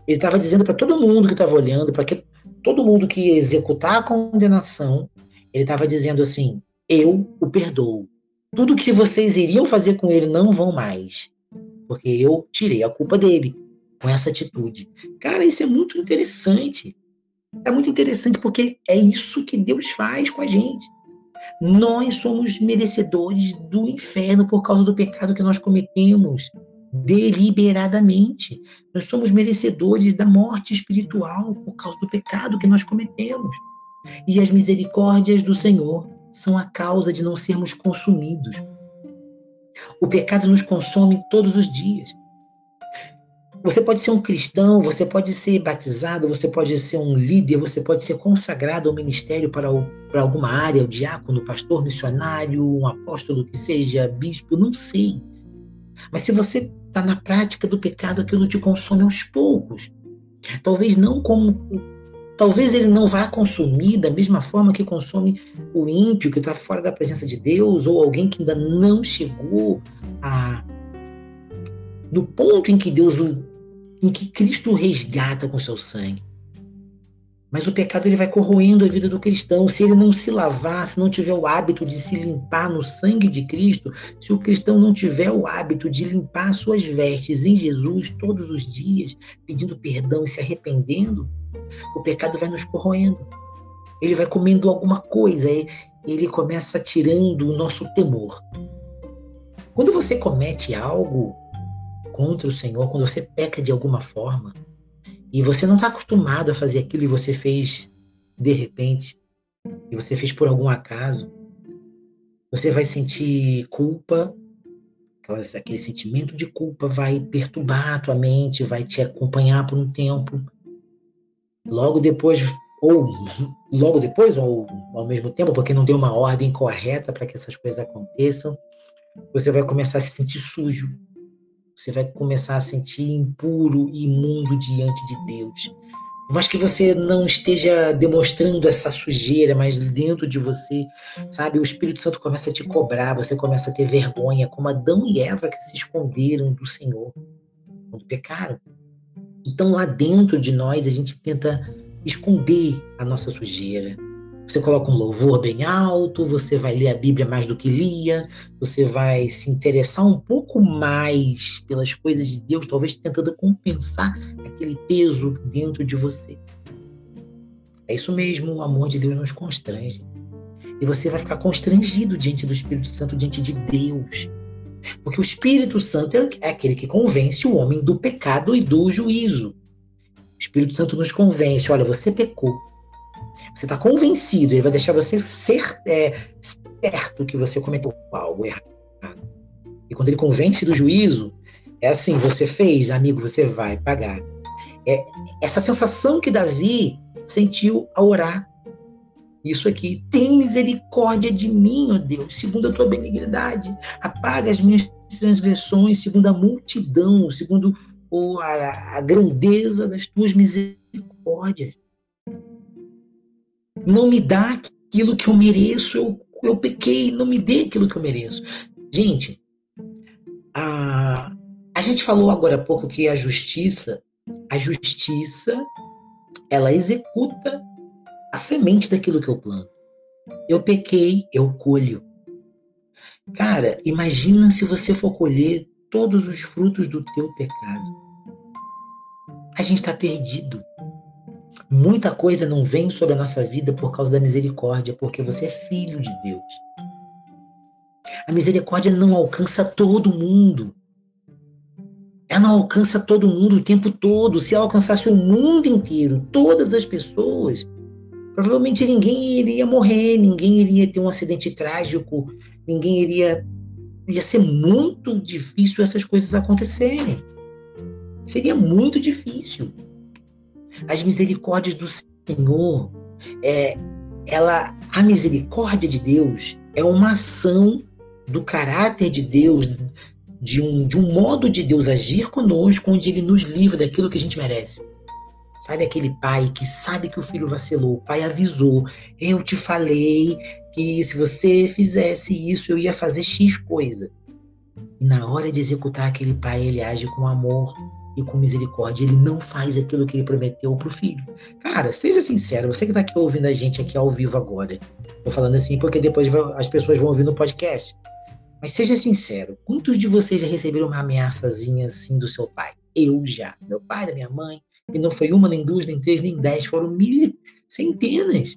Ele 0.08 0.18
estava 0.18 0.40
dizendo 0.40 0.64
para 0.64 0.74
todo 0.74 1.00
mundo 1.00 1.28
que 1.28 1.36
estava 1.36 1.54
olhando, 1.54 1.94
para 1.94 2.06
que 2.06 2.26
todo 2.64 2.84
mundo 2.84 3.08
que 3.08 3.22
ia 3.22 3.38
executar 3.38 3.98
a 3.98 4.04
condenação, 4.04 5.08
ele 5.54 5.64
estava 5.64 5.86
dizendo 5.86 6.24
assim: 6.24 6.60
eu 6.90 7.32
o 7.40 7.48
perdoo. 7.48 8.10
Tudo 8.56 8.76
que 8.76 8.92
vocês 8.92 9.38
iriam 9.38 9.64
fazer 9.64 9.94
com 9.94 10.10
ele 10.10 10.26
não 10.26 10.52
vão 10.52 10.72
mais, 10.72 11.30
porque 11.88 12.10
eu 12.10 12.48
tirei 12.52 12.84
a 12.84 12.90
culpa 12.90 13.16
dele 13.16 13.56
com 14.02 14.10
essa 14.10 14.32
atitude. 14.32 14.90
Cara, 15.20 15.46
isso 15.46 15.62
é 15.62 15.68
muito 15.68 16.00
interessante. 16.00 16.98
É 17.64 17.70
muito 17.70 17.92
interessante 17.92 18.40
porque 18.40 18.80
é 18.90 18.98
isso 18.98 19.46
que 19.46 19.56
Deus 19.56 19.92
faz 19.92 20.32
com 20.32 20.42
a 20.42 20.48
gente. 20.48 20.84
Nós 21.62 22.16
somos 22.16 22.60
merecedores 22.60 23.54
do 23.70 23.88
inferno 23.88 24.48
por 24.48 24.62
causa 24.62 24.84
do 24.84 24.96
pecado 24.96 25.34
que 25.34 25.44
nós 25.44 25.58
cometemos 25.58 26.50
deliberadamente. 26.94 28.62
Nós 28.94 29.06
somos 29.06 29.32
merecedores 29.32 30.14
da 30.14 30.26
morte 30.26 30.74
espiritual 30.74 31.56
por 31.56 31.76
causa 31.76 31.98
do 32.00 32.08
pecado 32.08 32.60
que 32.60 32.68
nós 32.68 32.84
cometemos. 32.84 33.56
E 34.28 34.40
as 34.40 34.52
misericórdias 34.52 35.42
do 35.42 35.56
Senhor 35.56 36.08
são 36.32 36.58
a 36.58 36.66
causa 36.66 37.12
de 37.12 37.24
não 37.24 37.36
sermos 37.36 37.74
consumidos. 37.74 38.56
O 40.02 40.08
pecado 40.08 40.48
nos 40.48 40.62
consome 40.62 41.24
todos 41.30 41.56
os 41.56 41.72
dias. 41.72 42.10
Você 43.64 43.80
pode 43.80 44.02
ser 44.02 44.12
um 44.12 44.22
cristão, 44.22 44.82
você 44.82 45.06
pode 45.06 45.34
ser 45.34 45.58
batizado, 45.60 46.28
você 46.28 46.50
pode 46.50 46.78
ser 46.78 46.98
um 46.98 47.18
líder, 47.18 47.56
você 47.56 47.80
pode 47.80 48.04
ser 48.04 48.18
consagrado 48.18 48.90
ao 48.90 48.96
ministério 48.96 49.50
para, 49.50 49.72
o, 49.72 49.86
para 50.12 50.22
alguma 50.22 50.50
área, 50.50 50.84
o 50.84 50.88
diácono, 50.88 51.46
pastor, 51.46 51.82
missionário, 51.82 52.62
um 52.62 52.86
apóstolo 52.86 53.46
que 53.46 53.58
seja 53.58 54.10
bispo, 54.10 54.58
não 54.58 54.74
sei. 54.74 55.22
Mas 56.12 56.24
se 56.24 56.34
você 56.34 56.70
está 56.88 57.02
na 57.02 57.16
prática 57.16 57.66
do 57.66 57.80
pecado, 57.80 58.22
aquilo 58.22 58.50
te 58.50 58.60
consome 58.60 59.02
aos 59.02 59.24
poucos. 59.24 59.90
Talvez 60.62 60.98
não 60.98 61.22
como. 61.22 61.82
Talvez 62.36 62.74
ele 62.74 62.88
não 62.88 63.08
vá 63.08 63.28
consumir 63.28 63.98
da 63.98 64.10
mesma 64.10 64.42
forma 64.42 64.74
que 64.74 64.84
consome 64.84 65.40
o 65.74 65.88
ímpio 65.88 66.32
que 66.32 66.40
está 66.40 66.54
fora 66.54 66.82
da 66.82 66.92
presença 66.92 67.26
de 67.26 67.38
Deus, 67.38 67.88
ou 67.88 68.04
alguém 68.04 68.28
que 68.28 68.42
ainda 68.42 68.56
não 68.56 69.04
chegou 69.04 69.82
a, 70.22 70.66
no 72.12 72.26
ponto 72.26 72.70
em 72.70 72.78
que 72.78 72.92
Deus, 72.92 73.22
em 74.04 74.12
que 74.12 74.28
Cristo 74.28 74.74
resgata 74.74 75.48
com 75.48 75.58
seu 75.58 75.78
sangue. 75.78 76.22
Mas 77.50 77.68
o 77.68 77.72
pecado 77.72 78.06
ele 78.06 78.18
vai 78.18 78.28
corroendo 78.28 78.84
a 78.84 78.88
vida 78.88 79.08
do 79.08 79.20
cristão. 79.20 79.70
Se 79.70 79.84
ele 79.84 79.96
não 79.96 80.12
se 80.12 80.30
lavar, 80.30 80.86
se 80.86 81.00
não 81.00 81.10
tiver 81.10 81.34
o 81.34 81.48
hábito 81.48 81.86
de 81.86 81.94
se 81.94 82.16
limpar 82.16 82.70
no 82.70 82.84
sangue 82.84 83.30
de 83.30 83.46
Cristo, 83.46 83.94
se 84.20 84.34
o 84.34 84.40
cristão 84.40 84.78
não 84.78 84.94
tiver 84.94 85.32
o 85.32 85.48
hábito 85.48 85.90
de 85.90 86.04
limpar 86.04 86.54
suas 86.54 86.84
vestes 86.84 87.46
em 87.46 87.56
Jesus 87.56 88.10
todos 88.20 88.50
os 88.50 88.66
dias, 88.66 89.16
pedindo 89.46 89.78
perdão 89.78 90.26
e 90.26 90.28
se 90.28 90.42
arrependendo, 90.42 91.30
o 91.96 92.02
pecado 92.02 92.38
vai 92.38 92.50
nos 92.50 92.66
corroendo. 92.66 93.26
Ele 94.02 94.16
vai 94.16 94.26
comendo 94.26 94.68
alguma 94.68 95.00
coisa, 95.00 95.48
ele 96.06 96.28
começa 96.28 96.78
tirando 96.78 97.48
o 97.48 97.56
nosso 97.56 97.86
temor. 97.94 98.42
Quando 99.74 99.94
você 99.94 100.18
comete 100.18 100.76
algo 100.76 101.36
contra 102.14 102.48
o 102.48 102.52
Senhor, 102.52 102.90
quando 102.90 103.06
você 103.06 103.24
peca 103.24 103.62
de 103.62 103.72
alguma 103.72 104.00
forma, 104.00 104.54
e 105.34 105.42
você 105.42 105.66
não 105.66 105.76
está 105.76 105.88
acostumado 105.88 106.52
a 106.52 106.56
fazer 106.56 106.80
aquilo 106.80 107.04
e 107.04 107.08
você 107.08 107.34
fez 107.34 107.92
de 108.38 108.54
repente, 108.54 109.20
e 109.90 109.96
você 109.96 110.16
fez 110.16 110.32
por 110.32 110.48
algum 110.48 110.70
acaso, 110.70 111.32
você 112.52 112.70
vai 112.70 112.86
sentir 112.86 113.68
culpa, 113.68 114.34
aquele 115.58 115.80
sentimento 115.80 116.36
de 116.36 116.46
culpa 116.46 116.88
vai 116.88 117.20
perturbar 117.20 117.96
a 117.96 118.00
tua 118.00 118.16
mente, 118.16 118.64
vai 118.64 118.84
te 118.84 119.02
acompanhar 119.02 119.66
por 119.66 119.78
um 119.78 119.90
tempo. 119.90 120.40
Logo 121.66 122.00
depois, 122.00 122.42
ou 122.82 123.08
logo 123.72 124.00
depois, 124.00 124.38
ou 124.38 124.68
ao 124.94 125.08
mesmo 125.08 125.32
tempo, 125.32 125.54
porque 125.54 125.74
não 125.74 125.86
tem 125.86 125.96
uma 125.96 126.14
ordem 126.14 126.52
correta 126.52 127.12
para 127.12 127.26
que 127.26 127.36
essas 127.36 127.56
coisas 127.56 127.80
aconteçam, 127.80 128.56
você 129.34 129.52
vai 129.52 129.66
começar 129.66 129.98
a 129.98 130.02
se 130.02 130.12
sentir 130.12 130.40
sujo, 130.40 130.88
você 131.76 131.92
vai 131.92 132.06
começar 132.06 132.56
a 132.56 132.62
sentir 132.62 133.12
impuro 133.12 133.90
e 133.90 134.06
imundo 134.06 134.58
diante 134.60 135.08
de 135.08 135.26
Deus. 135.26 135.76
Mas 136.30 136.48
que 136.48 136.58
você 136.58 136.96
não 136.96 137.26
esteja 137.26 137.92
demonstrando 137.92 138.68
essa 138.68 138.90
sujeira, 138.90 139.54
mas 139.54 139.78
dentro 139.78 140.28
de 140.28 140.40
você, 140.40 140.86
sabe, 141.30 141.60
o 141.60 141.64
Espírito 141.64 142.02
Santo 142.02 142.20
começa 142.20 142.50
a 142.50 142.54
te 142.54 142.64
cobrar, 142.64 143.14
você 143.14 143.36
começa 143.36 143.70
a 143.70 143.74
ter 143.74 143.86
vergonha, 143.86 144.48
como 144.48 144.70
Adão 144.70 145.06
e 145.06 145.20
Eva 145.20 145.50
que 145.50 145.58
se 145.58 145.76
esconderam 145.76 146.54
do 146.54 146.66
Senhor 146.66 147.14
quando 147.90 148.06
pecaram. 148.06 148.60
Então 149.46 149.72
lá 149.72 149.86
dentro 149.86 150.40
de 150.40 150.52
nós 150.52 150.88
a 150.88 150.90
gente 150.90 151.20
tenta 151.22 151.60
esconder 152.06 152.82
a 152.98 153.06
nossa 153.06 153.30
sujeira, 153.30 153.96
você 154.48 154.60
coloca 154.60 154.92
um 154.92 154.96
louvor 154.96 155.40
bem 155.40 155.64
alto, 155.64 156.26
você 156.26 156.58
vai 156.58 156.76
ler 156.76 156.90
a 156.90 156.98
Bíblia 156.98 157.26
mais 157.26 157.46
do 157.46 157.56
que 157.56 157.70
lia, 157.70 158.28
você 158.60 158.86
vai 158.86 159.30
se 159.30 159.50
interessar 159.50 160.06
um 160.06 160.20
pouco 160.20 160.62
mais 160.62 161.64
pelas 161.68 161.94
coisas 161.94 162.28
de 162.30 162.44
Deus, 162.44 162.68
talvez 162.68 162.96
tentando 162.96 163.34
compensar 163.36 164.18
aquele 164.46 164.76
peso 164.88 165.32
dentro 165.46 165.84
de 165.84 165.96
você. 165.96 166.38
É 167.88 167.96
isso 167.96 168.12
mesmo, 168.12 168.54
o 168.54 168.62
amor 168.62 168.90
de 168.90 169.00
Deus 169.00 169.16
nos 169.16 169.32
constrange. 169.32 170.04
E 170.82 170.86
você 170.86 171.10
vai 171.10 171.20
ficar 171.20 171.38
constrangido 171.38 172.18
diante 172.18 172.46
do 172.46 172.54
Espírito 172.54 172.88
Santo, 172.88 173.16
diante 173.16 173.42
de 173.42 173.54
Deus. 173.54 174.30
Porque 175.04 175.20
o 175.20 175.24
Espírito 175.24 175.80
Santo 175.80 176.18
é 176.42 176.50
aquele 176.50 176.76
que 176.76 176.88
convence 176.88 177.48
o 177.48 177.56
homem 177.56 177.82
do 177.82 177.96
pecado 177.96 178.54
e 178.54 178.62
do 178.62 178.92
juízo. 178.92 179.56
O 180.18 180.40
Espírito 180.40 180.74
Santo 180.74 180.98
nos 180.98 181.12
convence: 181.12 181.72
olha, 181.72 181.86
você 181.86 182.12
pecou 182.12 182.54
você 183.56 183.66
está 183.66 183.78
convencido, 183.78 184.54
ele 184.54 184.62
vai 184.62 184.72
deixar 184.72 184.94
você 184.94 185.20
ser 185.20 185.80
é, 185.88 186.16
certo 186.42 187.26
que 187.26 187.38
você 187.38 187.60
cometeu 187.60 187.94
algo 188.12 188.46
errado. 188.46 188.74
E 189.90 189.96
quando 189.96 190.08
ele 190.08 190.18
convence 190.18 190.66
do 190.66 190.76
juízo, 190.76 191.34
é 191.82 191.90
assim: 191.90 192.18
você 192.18 192.48
fez, 192.48 192.90
amigo, 192.90 193.22
você 193.22 193.46
vai 193.46 193.78
pagar. 193.78 194.20
É 194.88 195.04
essa 195.42 195.62
sensação 195.62 196.20
que 196.20 196.32
Davi 196.32 197.00
sentiu 197.28 197.88
ao 197.96 198.10
orar. 198.10 198.50
Isso 199.44 199.68
aqui, 199.68 200.04
tem 200.10 200.38
misericórdia 200.38 201.32
de 201.32 201.50
mim, 201.50 201.90
ó 201.92 201.98
Deus, 201.98 202.40
segundo 202.40 202.70
a 202.70 202.72
tua 202.72 202.88
benignidade. 202.88 203.76
Apaga 204.02 204.50
as 204.50 204.62
minhas 204.62 204.90
transgressões, 205.20 206.02
segundo 206.02 206.28
a 206.28 206.34
multidão, 206.34 207.30
segundo 207.30 207.78
a, 208.42 208.98
a 208.98 209.02
grandeza 209.02 209.88
das 209.88 210.08
tuas 210.08 210.34
misericórdias. 210.34 211.76
Não 213.86 214.08
me 214.08 214.20
dá 214.20 214.52
aquilo 214.52 215.16
que 215.16 215.28
eu 215.28 215.34
mereço, 215.34 215.98
eu, 215.98 216.20
eu 216.44 216.58
pequei, 216.58 217.12
não 217.12 217.26
me 217.26 217.40
dê 217.40 217.62
aquilo 217.62 217.88
que 217.88 217.96
eu 217.96 218.02
mereço. 218.02 218.44
Gente, 218.94 219.42
a, 220.56 221.32
a 221.76 221.82
gente 221.82 222.04
falou 222.04 222.30
agora 222.30 222.56
há 222.56 222.64
pouco 222.64 222.88
que 222.88 223.08
a 223.08 223.16
justiça, 223.16 224.02
a 224.52 224.58
justiça, 224.58 225.66
ela 226.50 226.72
executa 226.72 227.62
a 228.34 228.38
semente 228.38 228.90
daquilo 228.90 229.20
que 229.20 229.28
eu 229.28 229.40
planto. 229.40 229.70
Eu 230.48 230.62
pequei, 230.62 231.26
eu 231.34 231.54
colho. 231.54 232.04
Cara, 233.34 233.78
imagina 233.86 234.52
se 234.52 234.66
você 234.66 234.94
for 234.94 235.14
colher 235.14 235.68
todos 235.90 236.28
os 236.28 236.42
frutos 236.42 236.88
do 236.88 237.04
teu 237.14 237.34
pecado. 237.36 238.04
A 239.58 239.64
gente 239.64 239.78
está 239.78 239.94
perdido. 239.94 240.62
Muita 241.74 242.12
coisa 242.12 242.48
não 242.48 242.64
vem 242.64 242.92
sobre 242.92 243.16
a 243.16 243.18
nossa 243.18 243.44
vida 243.44 243.74
por 243.74 243.92
causa 243.92 244.12
da 244.12 244.20
misericórdia, 244.20 244.94
porque 244.94 245.24
você 245.24 245.46
é 245.46 245.50
filho 245.50 246.00
de 246.00 246.10
Deus. 246.22 246.44
A 248.28 248.32
misericórdia 248.32 248.92
não 248.92 249.16
alcança 249.16 249.66
todo 249.66 250.14
mundo. 250.14 250.76
Ela 252.30 252.42
não 252.42 252.52
alcança 252.58 253.00
todo 253.00 253.28
mundo 253.28 253.56
o 253.56 253.64
tempo 253.64 253.90
todo. 253.90 254.40
Se 254.40 254.54
ela 254.54 254.66
alcançasse 254.66 255.10
o 255.10 255.16
mundo 255.16 255.66
inteiro, 255.66 256.24
todas 256.32 256.76
as 256.76 256.86
pessoas, 256.86 257.68
provavelmente 258.36 258.86
ninguém 258.86 259.40
iria 259.40 259.66
morrer, 259.66 260.20
ninguém 260.20 260.60
iria 260.60 260.94
ter 260.94 261.00
um 261.00 261.10
acidente 261.10 261.50
trágico, 261.50 262.32
ninguém 262.68 263.02
iria. 263.02 263.44
Ia 264.08 264.22
ser 264.22 264.40
muito 264.40 265.20
difícil 265.20 265.84
essas 265.84 266.06
coisas 266.06 266.36
acontecerem. 266.36 267.18
Seria 268.28 268.54
muito 268.54 269.00
difícil. 269.00 269.74
As 270.88 271.04
misericórdias 271.04 271.76
do 271.76 271.88
Senhor, 271.88 272.92
é, 273.44 273.78
ela, 274.28 274.76
a 274.94 275.04
misericórdia 275.04 275.88
de 275.88 276.00
Deus 276.00 276.58
é 276.76 276.84
uma 276.84 277.12
ação 277.12 277.84
do 278.28 278.44
caráter 278.44 279.10
de 279.10 279.22
Deus, 279.22 279.68
de 280.42 280.62
um, 280.62 280.88
de 280.88 280.98
um 280.98 281.14
modo 281.14 281.50
de 281.50 281.64
Deus 281.64 281.88
agir 281.88 282.30
conosco, 282.30 282.92
onde 282.92 283.10
ele 283.10 283.22
nos 283.22 283.42
livra 283.44 283.78
daquilo 283.78 284.10
que 284.10 284.18
a 284.18 284.22
gente 284.22 284.38
merece. 284.38 284.82
Sabe 285.62 285.86
aquele 285.86 286.10
pai 286.22 286.52
que 286.54 286.66
sabe 286.66 287.10
que 287.10 287.20
o 287.20 287.24
filho 287.24 287.48
vacilou, 287.48 287.94
o 287.94 288.02
pai 288.02 288.24
avisou, 288.24 288.86
eu 289.20 289.42
te 289.42 289.56
falei 289.56 290.38
que 290.74 291.02
se 291.04 291.18
você 291.18 291.70
fizesse 291.70 292.52
isso 292.52 292.72
eu 292.72 292.78
ia 292.78 292.92
fazer 292.92 293.24
X 293.24 293.56
coisa. 293.56 294.12
E 295.00 295.06
na 295.06 295.26
hora 295.26 295.52
de 295.52 295.62
executar 295.62 296.08
aquele 296.08 296.34
pai, 296.34 296.68
ele 296.68 296.82
age 296.82 297.06
com 297.08 297.28
amor, 297.28 297.74
e 298.18 298.24
com 298.24 298.38
misericórdia. 298.38 299.04
Ele 299.06 299.16
não 299.16 299.40
faz 299.40 299.78
aquilo 299.78 300.06
que 300.06 300.18
ele 300.18 300.24
prometeu 300.24 300.76
para 300.76 300.88
o 300.88 300.92
filho. 300.92 301.24
Cara, 301.60 301.92
seja 301.92 302.22
sincero, 302.22 302.74
você 302.74 302.86
que 302.86 302.92
está 302.92 303.02
aqui 303.02 303.18
ouvindo 303.18 303.46
a 303.46 303.54
gente 303.54 303.82
aqui 303.82 303.98
ao 303.98 304.10
vivo 304.10 304.38
agora. 304.38 304.80
Tô 305.24 305.32
falando 305.32 305.56
assim 305.56 305.80
porque 305.80 306.00
depois 306.00 306.28
as 306.56 306.68
pessoas 306.68 306.98
vão 306.98 307.08
ouvir 307.08 307.24
no 307.24 307.34
podcast. 307.34 307.96
Mas 308.62 308.72
seja 308.72 308.96
sincero, 308.96 309.58
quantos 309.66 309.98
de 309.98 310.08
vocês 310.08 310.40
já 310.40 310.48
receberam 310.48 310.88
uma 310.88 311.00
ameaçazinha 311.00 311.88
assim 311.88 312.18
do 312.18 312.28
seu 312.28 312.48
pai? 312.48 312.72
Eu 312.96 313.26
já. 313.26 313.56
Meu 313.68 313.82
pai, 313.82 314.08
da 314.08 314.14
minha 314.14 314.30
mãe. 314.30 314.62
E 314.94 315.00
não 315.00 315.12
foi 315.12 315.32
uma, 315.32 315.50
nem 315.50 315.66
duas, 315.66 315.86
nem 315.86 316.00
três, 316.00 316.22
nem 316.22 316.38
dez. 316.40 316.66
Foram 316.66 316.90
mil, 316.90 317.34
centenas. 317.68 318.56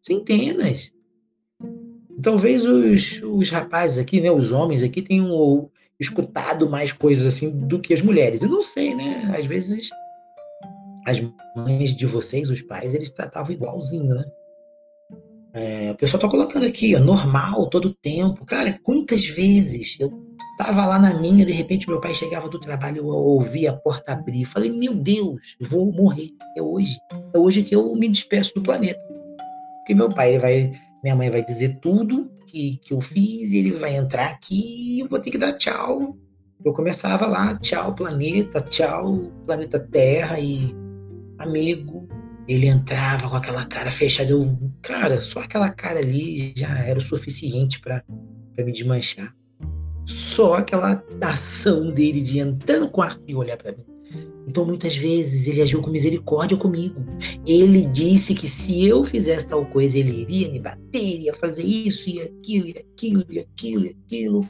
Centenas. 0.00 0.92
Talvez 2.22 2.64
os, 2.64 3.22
os 3.22 3.50
rapazes 3.50 3.98
aqui, 3.98 4.20
né, 4.20 4.30
os 4.30 4.52
homens 4.52 4.82
aqui, 4.82 5.02
tenham 5.02 5.70
escutado 5.98 6.68
mais 6.68 6.92
coisas 6.92 7.26
assim 7.26 7.50
do 7.50 7.80
que 7.80 7.94
as 7.94 8.02
mulheres. 8.02 8.42
Eu 8.42 8.48
não 8.48 8.62
sei, 8.62 8.94
né? 8.94 9.32
Às 9.36 9.46
vezes 9.46 9.90
as 11.06 11.22
mães 11.54 11.94
de 11.94 12.06
vocês, 12.06 12.48
os 12.48 12.62
pais, 12.62 12.94
eles 12.94 13.10
tratavam 13.10 13.52
igualzinho, 13.52 14.14
né? 14.14 14.24
É, 15.54 15.92
o 15.92 15.94
pessoal 15.94 16.20
tá 16.20 16.28
colocando 16.28 16.66
aqui, 16.66 16.96
ó, 16.96 17.00
normal, 17.00 17.68
todo 17.68 17.94
tempo. 17.94 18.44
Cara, 18.44 18.76
quantas 18.82 19.26
vezes 19.26 19.96
eu 20.00 20.10
tava 20.58 20.84
lá 20.84 20.98
na 20.98 21.14
minha, 21.20 21.46
de 21.46 21.52
repente 21.52 21.88
meu 21.88 22.00
pai 22.00 22.12
chegava 22.12 22.48
do 22.48 22.58
trabalho, 22.58 22.98
eu 22.98 23.06
ouvia 23.06 23.70
a 23.70 23.76
porta 23.76 24.12
abrir. 24.12 24.44
Falei, 24.44 24.70
meu 24.70 24.94
Deus, 24.94 25.56
vou 25.60 25.92
morrer. 25.92 26.30
É 26.56 26.62
hoje. 26.62 26.98
É 27.32 27.38
hoje 27.38 27.62
que 27.62 27.74
eu 27.74 27.94
me 27.94 28.08
despeço 28.08 28.52
do 28.54 28.62
planeta. 28.62 29.00
Porque 29.78 29.94
meu 29.94 30.08
pai, 30.12 30.30
ele 30.30 30.38
vai, 30.38 30.72
minha 31.04 31.14
mãe 31.14 31.30
vai 31.30 31.42
dizer 31.42 31.78
tudo 31.80 32.33
que, 32.54 32.76
que 32.76 32.94
eu 32.94 33.00
fiz 33.00 33.52
ele 33.52 33.72
vai 33.72 33.96
entrar 33.96 34.26
aqui 34.26 34.96
e 34.96 35.00
eu 35.00 35.08
vou 35.08 35.18
ter 35.18 35.30
que 35.30 35.38
dar 35.38 35.52
tchau. 35.54 36.16
Eu 36.64 36.72
começava 36.72 37.26
lá, 37.26 37.58
tchau 37.58 37.94
planeta, 37.94 38.60
tchau 38.60 39.32
planeta 39.44 39.80
Terra 39.80 40.38
e 40.38 40.72
amigo. 41.38 42.08
Ele 42.46 42.66
entrava 42.66 43.28
com 43.28 43.36
aquela 43.36 43.64
cara 43.64 43.90
fechada. 43.90 44.30
Eu, 44.30 44.58
cara, 44.80 45.20
só 45.20 45.40
aquela 45.40 45.68
cara 45.70 45.98
ali 45.98 46.54
já 46.56 46.78
era 46.78 46.98
o 46.98 47.02
suficiente 47.02 47.80
para 47.80 48.04
me 48.56 48.72
desmanchar. 48.72 49.34
Só 50.06 50.54
aquela 50.54 51.02
ação 51.22 51.90
dele 51.90 52.20
de 52.20 52.38
entrar 52.38 52.78
no 52.78 52.88
quarto 52.88 53.22
e 53.26 53.34
olhar 53.34 53.56
para 53.56 53.72
mim. 53.72 53.84
Então, 54.46 54.64
muitas 54.64 54.96
vezes, 54.96 55.46
ele 55.46 55.62
agiu 55.62 55.80
com 55.80 55.90
misericórdia 55.90 56.56
comigo. 56.56 57.04
Ele 57.46 57.86
disse 57.86 58.34
que 58.34 58.48
se 58.48 58.84
eu 58.86 59.04
fizesse 59.04 59.48
tal 59.48 59.64
coisa, 59.66 59.98
ele 59.98 60.20
iria 60.20 60.50
me 60.50 60.60
bater, 60.60 61.20
ia 61.20 61.34
fazer 61.34 61.64
isso, 61.64 62.08
e 62.10 62.20
aquilo, 62.20 62.68
e 62.68 62.78
aquilo, 62.78 63.26
e 63.30 63.38
aquilo, 63.38 63.86
e 63.86 63.96
aquilo. 64.04 64.48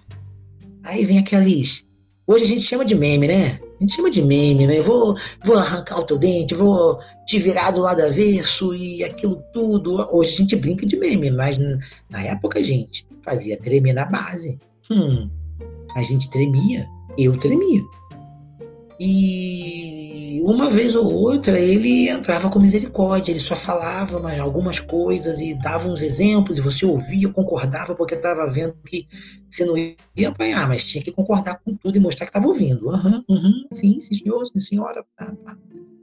Aí 0.82 1.04
vem 1.04 1.18
aqueles. 1.18 1.86
Hoje 2.26 2.44
a 2.44 2.46
gente 2.46 2.62
chama 2.62 2.84
de 2.84 2.94
meme, 2.94 3.28
né? 3.28 3.60
A 3.78 3.82
gente 3.82 3.96
chama 3.96 4.10
de 4.10 4.22
meme, 4.22 4.66
né? 4.66 4.80
Vou, 4.80 5.14
vou 5.44 5.56
arrancar 5.58 6.00
o 6.00 6.04
teu 6.04 6.16
dente, 6.16 6.54
vou 6.54 6.98
te 7.26 7.38
virar 7.38 7.70
do 7.70 7.80
lado 7.80 8.00
avesso 8.00 8.74
e 8.74 9.04
aquilo 9.04 9.42
tudo. 9.52 10.08
Hoje 10.10 10.34
a 10.34 10.36
gente 10.38 10.56
brinca 10.56 10.86
de 10.86 10.96
meme, 10.96 11.30
mas 11.30 11.58
na 11.58 12.22
época 12.22 12.58
a 12.60 12.62
gente 12.62 13.06
fazia 13.22 13.58
tremer 13.58 13.92
na 13.92 14.06
base. 14.06 14.58
Hum, 14.90 15.28
a 15.94 16.02
gente 16.02 16.30
tremia, 16.30 16.86
eu 17.18 17.36
tremia. 17.36 17.82
E 18.98 20.40
uma 20.44 20.70
vez 20.70 20.94
ou 20.94 21.12
outra 21.12 21.58
ele 21.58 22.08
entrava 22.08 22.48
com 22.48 22.60
misericórdia, 22.60 23.32
ele 23.32 23.40
só 23.40 23.56
falava 23.56 24.20
mas, 24.20 24.38
algumas 24.38 24.78
coisas 24.78 25.40
e 25.40 25.54
dava 25.54 25.88
uns 25.88 26.02
exemplos, 26.02 26.58
e 26.58 26.60
você 26.60 26.86
ouvia, 26.86 27.28
concordava, 27.28 27.94
porque 27.94 28.14
estava 28.14 28.46
vendo 28.46 28.76
que 28.86 29.06
você 29.50 29.64
não 29.64 29.76
ia 29.76 30.28
apanhar, 30.28 30.68
mas 30.68 30.84
tinha 30.84 31.02
que 31.02 31.10
concordar 31.10 31.60
com 31.64 31.74
tudo 31.74 31.96
e 31.96 32.00
mostrar 32.00 32.26
que 32.26 32.30
estava 32.30 32.46
ouvindo. 32.46 32.88
Uhum, 32.88 33.24
uhum, 33.28 33.66
sim, 33.72 33.98
senhor, 34.00 34.44
senhora. 34.56 35.04
Tá, 35.16 35.34
tá. 35.44 35.56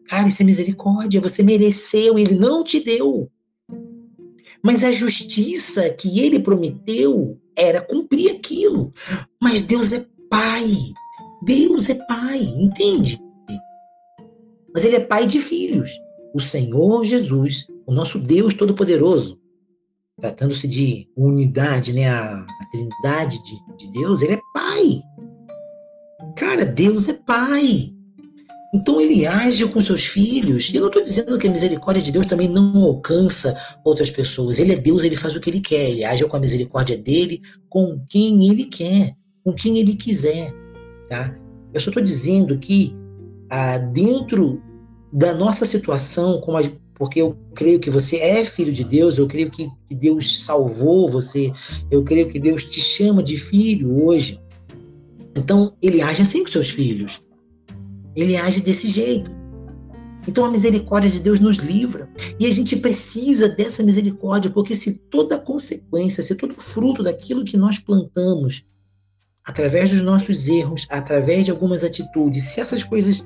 Cara, 0.08 0.28
isso 0.28 0.42
é 0.42 0.46
misericórdia, 0.46 1.22
você 1.22 1.42
mereceu, 1.42 2.20
ele 2.20 2.36
não 2.36 2.64
te 2.64 2.84
deu. 2.84 3.32
Mas 4.64 4.84
a 4.84 4.92
justiça 4.92 5.90
que 5.90 6.20
ele 6.20 6.40
prometeu 6.40 7.40
era 7.56 7.82
cumprir 7.82 8.32
aquilo. 8.32 8.94
Mas 9.42 9.62
Deus 9.62 9.92
é 9.92 10.06
Pai. 10.30 10.94
Deus 11.44 11.90
é 11.90 11.96
Pai, 11.96 12.40
entende? 12.40 13.20
Mas 14.74 14.86
Ele 14.86 14.96
é 14.96 15.00
Pai 15.00 15.26
de 15.26 15.40
filhos. 15.40 15.92
O 16.34 16.40
Senhor 16.40 17.04
Jesus, 17.04 17.68
o 17.86 17.94
nosso 17.94 18.20
Deus 18.20 18.54
Todo-Poderoso, 18.54 19.40
tratando-se 20.20 20.68
de 20.68 21.10
unidade, 21.18 21.94
né, 21.94 22.10
a, 22.10 22.36
a 22.36 22.66
trindade 22.72 23.42
de, 23.44 23.78
de 23.78 23.92
Deus, 23.92 24.22
Ele 24.22 24.34
é 24.34 24.42
Pai. 24.54 25.02
Cara, 26.36 26.66
Deus 26.66 27.10
é 27.10 27.14
Pai. 27.14 27.94
Então 28.74 29.02
ele 29.02 29.28
age 29.28 29.68
com 29.68 29.82
seus 29.82 30.06
filhos. 30.06 30.72
Eu 30.74 30.80
não 30.80 30.88
estou 30.88 31.04
dizendo 31.04 31.38
que 31.38 31.48
a 31.48 31.52
misericórdia 31.52 32.02
de 32.02 32.12
Deus 32.12 32.26
também 32.26 32.48
não 32.48 32.82
alcança 32.84 33.58
outras 33.84 34.10
pessoas. 34.10 34.60
Ele 34.60 34.72
é 34.72 34.78
Deus, 34.78 35.04
ele 35.04 35.16
faz 35.16 35.36
o 35.36 35.42
que 35.42 35.50
ele 35.50 35.60
quer. 35.60 35.90
Ele 35.90 36.06
age 36.06 36.26
com 36.26 36.38
a 36.38 36.40
misericórdia 36.40 36.98
dele, 36.98 37.42
com 37.68 38.02
quem 38.08 38.48
ele 38.48 38.66
quer, 38.66 39.14
com 39.44 39.54
quem 39.54 39.78
ele 39.78 39.96
quiser. 39.96 40.54
Tá? 41.12 41.36
Eu 41.74 41.80
só 41.82 41.90
estou 41.90 42.02
dizendo 42.02 42.58
que 42.58 42.96
ah, 43.50 43.78
dentro 43.78 44.64
da 45.12 45.36
nossa 45.36 45.66
situação, 45.66 46.40
como 46.40 46.58
a, 46.58 46.62
porque 46.96 47.22
eu 47.22 47.38
creio 47.54 47.82
que 47.82 47.90
você 47.90 48.16
é 48.16 48.46
filho 48.46 48.72
de 48.72 48.86
Deus, 48.86 49.18
eu 49.18 49.28
creio 49.28 49.52
que, 49.52 49.70
que 49.88 49.94
Deus 49.94 50.46
salvou 50.46 51.10
você, 51.10 51.52
eu 51.92 52.02
creio 52.06 52.30
que 52.30 52.40
Deus 52.40 52.64
te 52.64 52.80
chama 52.80 53.22
de 53.22 53.36
filho 53.36 54.06
hoje. 54.06 54.40
Então 55.36 55.76
ele 55.82 56.02
age 56.02 56.22
assim 56.22 56.46
com 56.46 56.50
seus 56.50 56.70
filhos. 56.70 57.22
Ele 58.16 58.38
age 58.38 58.62
desse 58.62 58.88
jeito. 58.88 59.30
Então 60.26 60.46
a 60.46 60.50
misericórdia 60.50 61.12
de 61.12 61.20
Deus 61.20 61.42
nos 61.42 61.58
livra. 61.58 62.10
E 62.40 62.46
a 62.46 62.54
gente 62.54 62.78
precisa 62.78 63.50
dessa 63.50 63.84
misericórdia, 63.84 64.50
porque 64.50 64.74
se 64.74 64.98
toda 65.10 65.38
consequência, 65.38 66.24
se 66.24 66.36
todo 66.36 66.54
fruto 66.54 67.04
daquilo 67.04 67.44
que 67.44 67.58
nós 67.58 67.78
plantamos, 67.78 68.64
através 69.46 69.90
dos 69.90 70.02
nossos 70.02 70.48
erros, 70.48 70.88
através 70.90 71.46
de 71.46 71.52
algumas 71.52 71.84
atitudes, 71.84 72.44
se 72.44 72.60
essas 72.60 72.84
coisas 72.84 73.26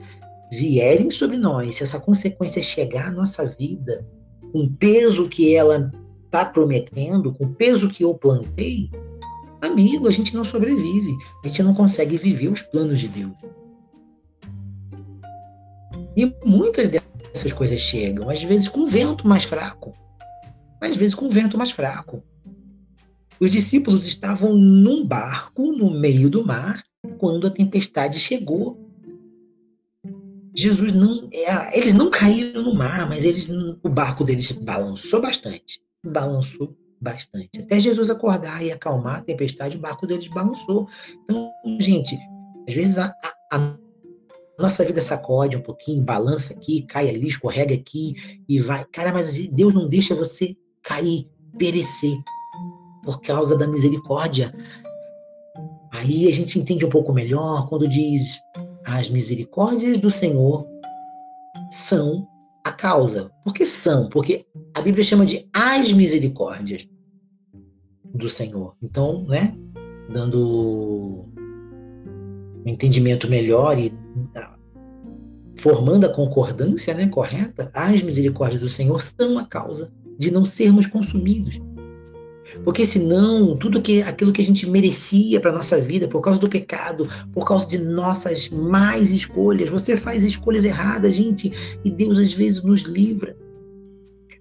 vierem 0.52 1.10
sobre 1.10 1.38
nós, 1.38 1.76
se 1.76 1.84
essa 1.84 2.00
consequência 2.00 2.62
chegar 2.62 3.08
à 3.08 3.12
nossa 3.12 3.46
vida, 3.46 4.06
com 4.52 4.60
o 4.60 4.72
peso 4.72 5.28
que 5.28 5.56
ela 5.56 5.92
está 6.26 6.46
prometendo, 6.46 7.34
com 7.34 7.46
o 7.46 7.54
peso 7.54 7.90
que 7.90 8.04
eu 8.04 8.16
plantei, 8.16 8.90
amigo, 9.62 10.08
a 10.08 10.12
gente 10.12 10.34
não 10.34 10.44
sobrevive, 10.44 11.16
a 11.44 11.48
gente 11.48 11.64
não 11.64 11.74
consegue 11.74 12.18
viver 12.18 12.50
os 12.50 12.62
planos 12.62 13.00
de 13.00 13.08
Deus. 13.08 13.34
E 16.16 16.34
muitas 16.46 16.90
dessas 16.90 17.52
coisas 17.52 17.80
chegam, 17.80 18.30
às 18.30 18.42
vezes 18.42 18.70
com 18.70 18.86
vento 18.86 19.28
mais 19.28 19.44
fraco. 19.44 19.94
Às 20.80 20.96
vezes 20.96 21.14
com 21.14 21.28
vento 21.28 21.58
mais 21.58 21.72
fraco. 21.72 22.24
Os 23.40 23.52
discípulos 23.52 24.06
estavam 24.06 24.56
num 24.56 25.06
barco 25.06 25.72
no 25.72 25.92
meio 25.92 26.30
do 26.30 26.46
mar 26.46 26.84
quando 27.18 27.48
a 27.48 27.52
tempestade 27.52 28.20
chegou. 28.20 28.82
Jesus 30.56 30.94
não. 30.94 31.30
É, 31.34 31.78
eles 31.78 31.94
não 31.94 32.10
caíram 32.10 32.64
no 32.64 32.76
mar, 32.76 33.08
mas 33.10 33.26
eles, 33.26 33.50
o 33.84 33.90
barco 33.90 34.24
deles 34.24 34.52
balançou 34.54 35.22
bastante. 35.22 35.82
Balançou 36.06 36.76
bastante. 37.02 37.60
Até 37.60 37.80
Jesus 37.80 38.10
acordar 38.10 38.64
e 38.64 38.72
acalmar 38.72 39.18
a 39.18 39.22
tempestade, 39.22 39.76
o 39.76 39.82
barco 39.82 40.08
deles 40.08 40.28
balançou. 40.30 40.88
Então, 41.24 41.52
gente, 41.80 42.18
às 42.68 42.74
vezes 42.74 42.98
a, 42.98 43.14
a, 43.52 43.58
a 43.58 43.78
nossa 44.58 44.86
vida 44.86 45.02
sacode 45.02 45.58
um 45.58 45.62
pouquinho, 45.62 46.02
balança 46.02 46.54
aqui, 46.54 46.84
cai 46.84 47.10
ali, 47.10 47.28
escorrega 47.28 47.76
aqui 47.76 48.16
e 48.48 48.58
vai. 48.60 48.86
Cara, 48.86 49.12
mas 49.12 49.36
Deus 49.48 49.74
não 49.74 49.90
deixa 49.90 50.16
você 50.16 50.56
cair, 50.82 51.28
perecer 51.58 52.18
por 53.06 53.22
causa 53.22 53.56
da 53.58 53.68
misericórdia. 53.68 54.54
Aí 55.92 56.28
a 56.28 56.34
gente 56.34 56.60
entende 56.60 56.86
um 56.86 56.90
pouco 56.90 57.14
melhor 57.14 57.70
quando 57.70 57.88
diz 57.88 58.42
as 58.86 59.10
misericórdias 59.10 59.98
do 59.98 60.12
Senhor 60.12 60.68
são 61.72 62.28
a 62.64 62.72
causa. 62.72 63.32
Por 63.44 63.54
que 63.54 63.66
são? 63.66 64.10
Porque 64.10 64.46
a 64.74 64.82
Bíblia 64.82 65.04
chama 65.04 65.26
de 65.26 65.48
as 65.54 65.94
misericórdias 65.94 66.88
do 68.14 68.30
Senhor. 68.30 68.76
Então, 68.82 69.24
né, 69.26 69.56
dando 70.12 71.30
um 72.66 72.70
entendimento 72.70 73.30
melhor 73.30 73.78
e 73.78 73.94
formando 75.58 76.06
a 76.06 76.14
concordância 76.14 76.94
né, 76.94 77.08
correta, 77.08 77.72
as 77.74 78.02
misericórdias 78.02 78.62
do 78.62 78.70
Senhor 78.70 79.02
são 79.02 79.38
a 79.38 79.46
causa 79.46 79.92
de 80.18 80.32
não 80.32 80.46
sermos 80.46 80.86
consumidos. 80.86 81.60
Porque 82.64 82.86
senão, 82.86 83.58
tudo 83.58 83.82
que, 83.82 84.02
aquilo 84.02 84.32
que 84.32 84.42
a 84.42 84.46
gente 84.46 84.70
merecia 84.70 85.40
para 85.40 85.52
nossa 85.52 85.80
vida, 85.80 86.08
por 86.08 86.22
causa 86.22 86.40
do 86.40 86.50
pecado, 86.50 87.08
por 87.34 87.46
causa 87.46 87.68
de 87.68 87.78
nossas 87.78 88.50
más 88.50 89.12
escolhas, 89.12 89.70
você 89.70 89.98
faz 89.98 90.24
escolhas 90.24 90.64
erradas, 90.64 91.16
gente, 91.16 91.52
e 91.84 91.90
Deus 91.90 92.18
às 92.20 92.34
vezes 92.34 92.64
nos 92.64 92.82
livra 92.82 93.36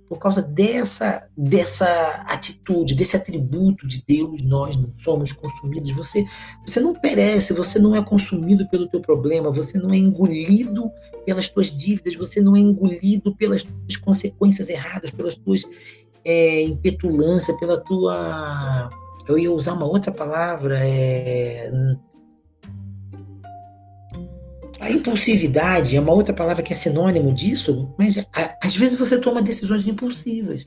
por 0.09 0.19
causa 0.19 0.43
dessa, 0.43 1.27
dessa 1.37 1.87
atitude, 2.29 2.95
desse 2.95 3.17
atributo 3.17 3.87
de 3.87 4.03
Deus, 4.07 4.43
nós 4.43 4.77
não 4.77 4.93
somos 4.97 5.33
consumidos. 5.33 5.91
Você, 5.93 6.25
você 6.65 6.79
não 6.79 6.95
perece, 6.95 7.53
você 7.53 7.79
não 7.79 7.97
é 7.97 8.03
consumido 8.03 8.69
pelo 8.69 8.89
teu 8.89 9.01
problema, 9.01 9.51
você 9.51 9.79
não 9.79 9.93
é 9.93 9.97
engolido 9.97 10.91
pelas 11.25 11.49
tuas 11.49 11.77
dívidas, 11.77 12.15
você 12.15 12.41
não 12.41 12.55
é 12.55 12.61
engolido 12.61 13.35
pelas 13.35 13.65
tuas 13.65 13.97
consequências 13.97 14.69
erradas, 14.69 15.11
pelas 15.11 15.35
tuas 15.35 15.65
é, 16.25 16.63
impetulância, 16.63 17.57
pela 17.59 17.79
tua. 17.79 18.91
Eu 19.27 19.39
ia 19.39 19.51
usar 19.51 19.73
uma 19.73 19.87
outra 19.87 20.13
palavra, 20.13 20.79
é, 20.79 21.71
a 24.85 24.91
impulsividade 24.91 25.97
é 25.97 26.01
uma 26.01 26.13
outra 26.13 26.35
palavra 26.35 26.63
que 26.63 26.73
é 26.73 26.77
sinônimo 26.77 27.33
disso, 27.33 27.95
mas 27.99 28.19
a, 28.19 28.59
às 28.63 28.77
vezes 28.77 28.99
você 28.99 29.19
toma 29.19 29.41
decisões 29.41 29.87
impulsivas. 29.87 30.67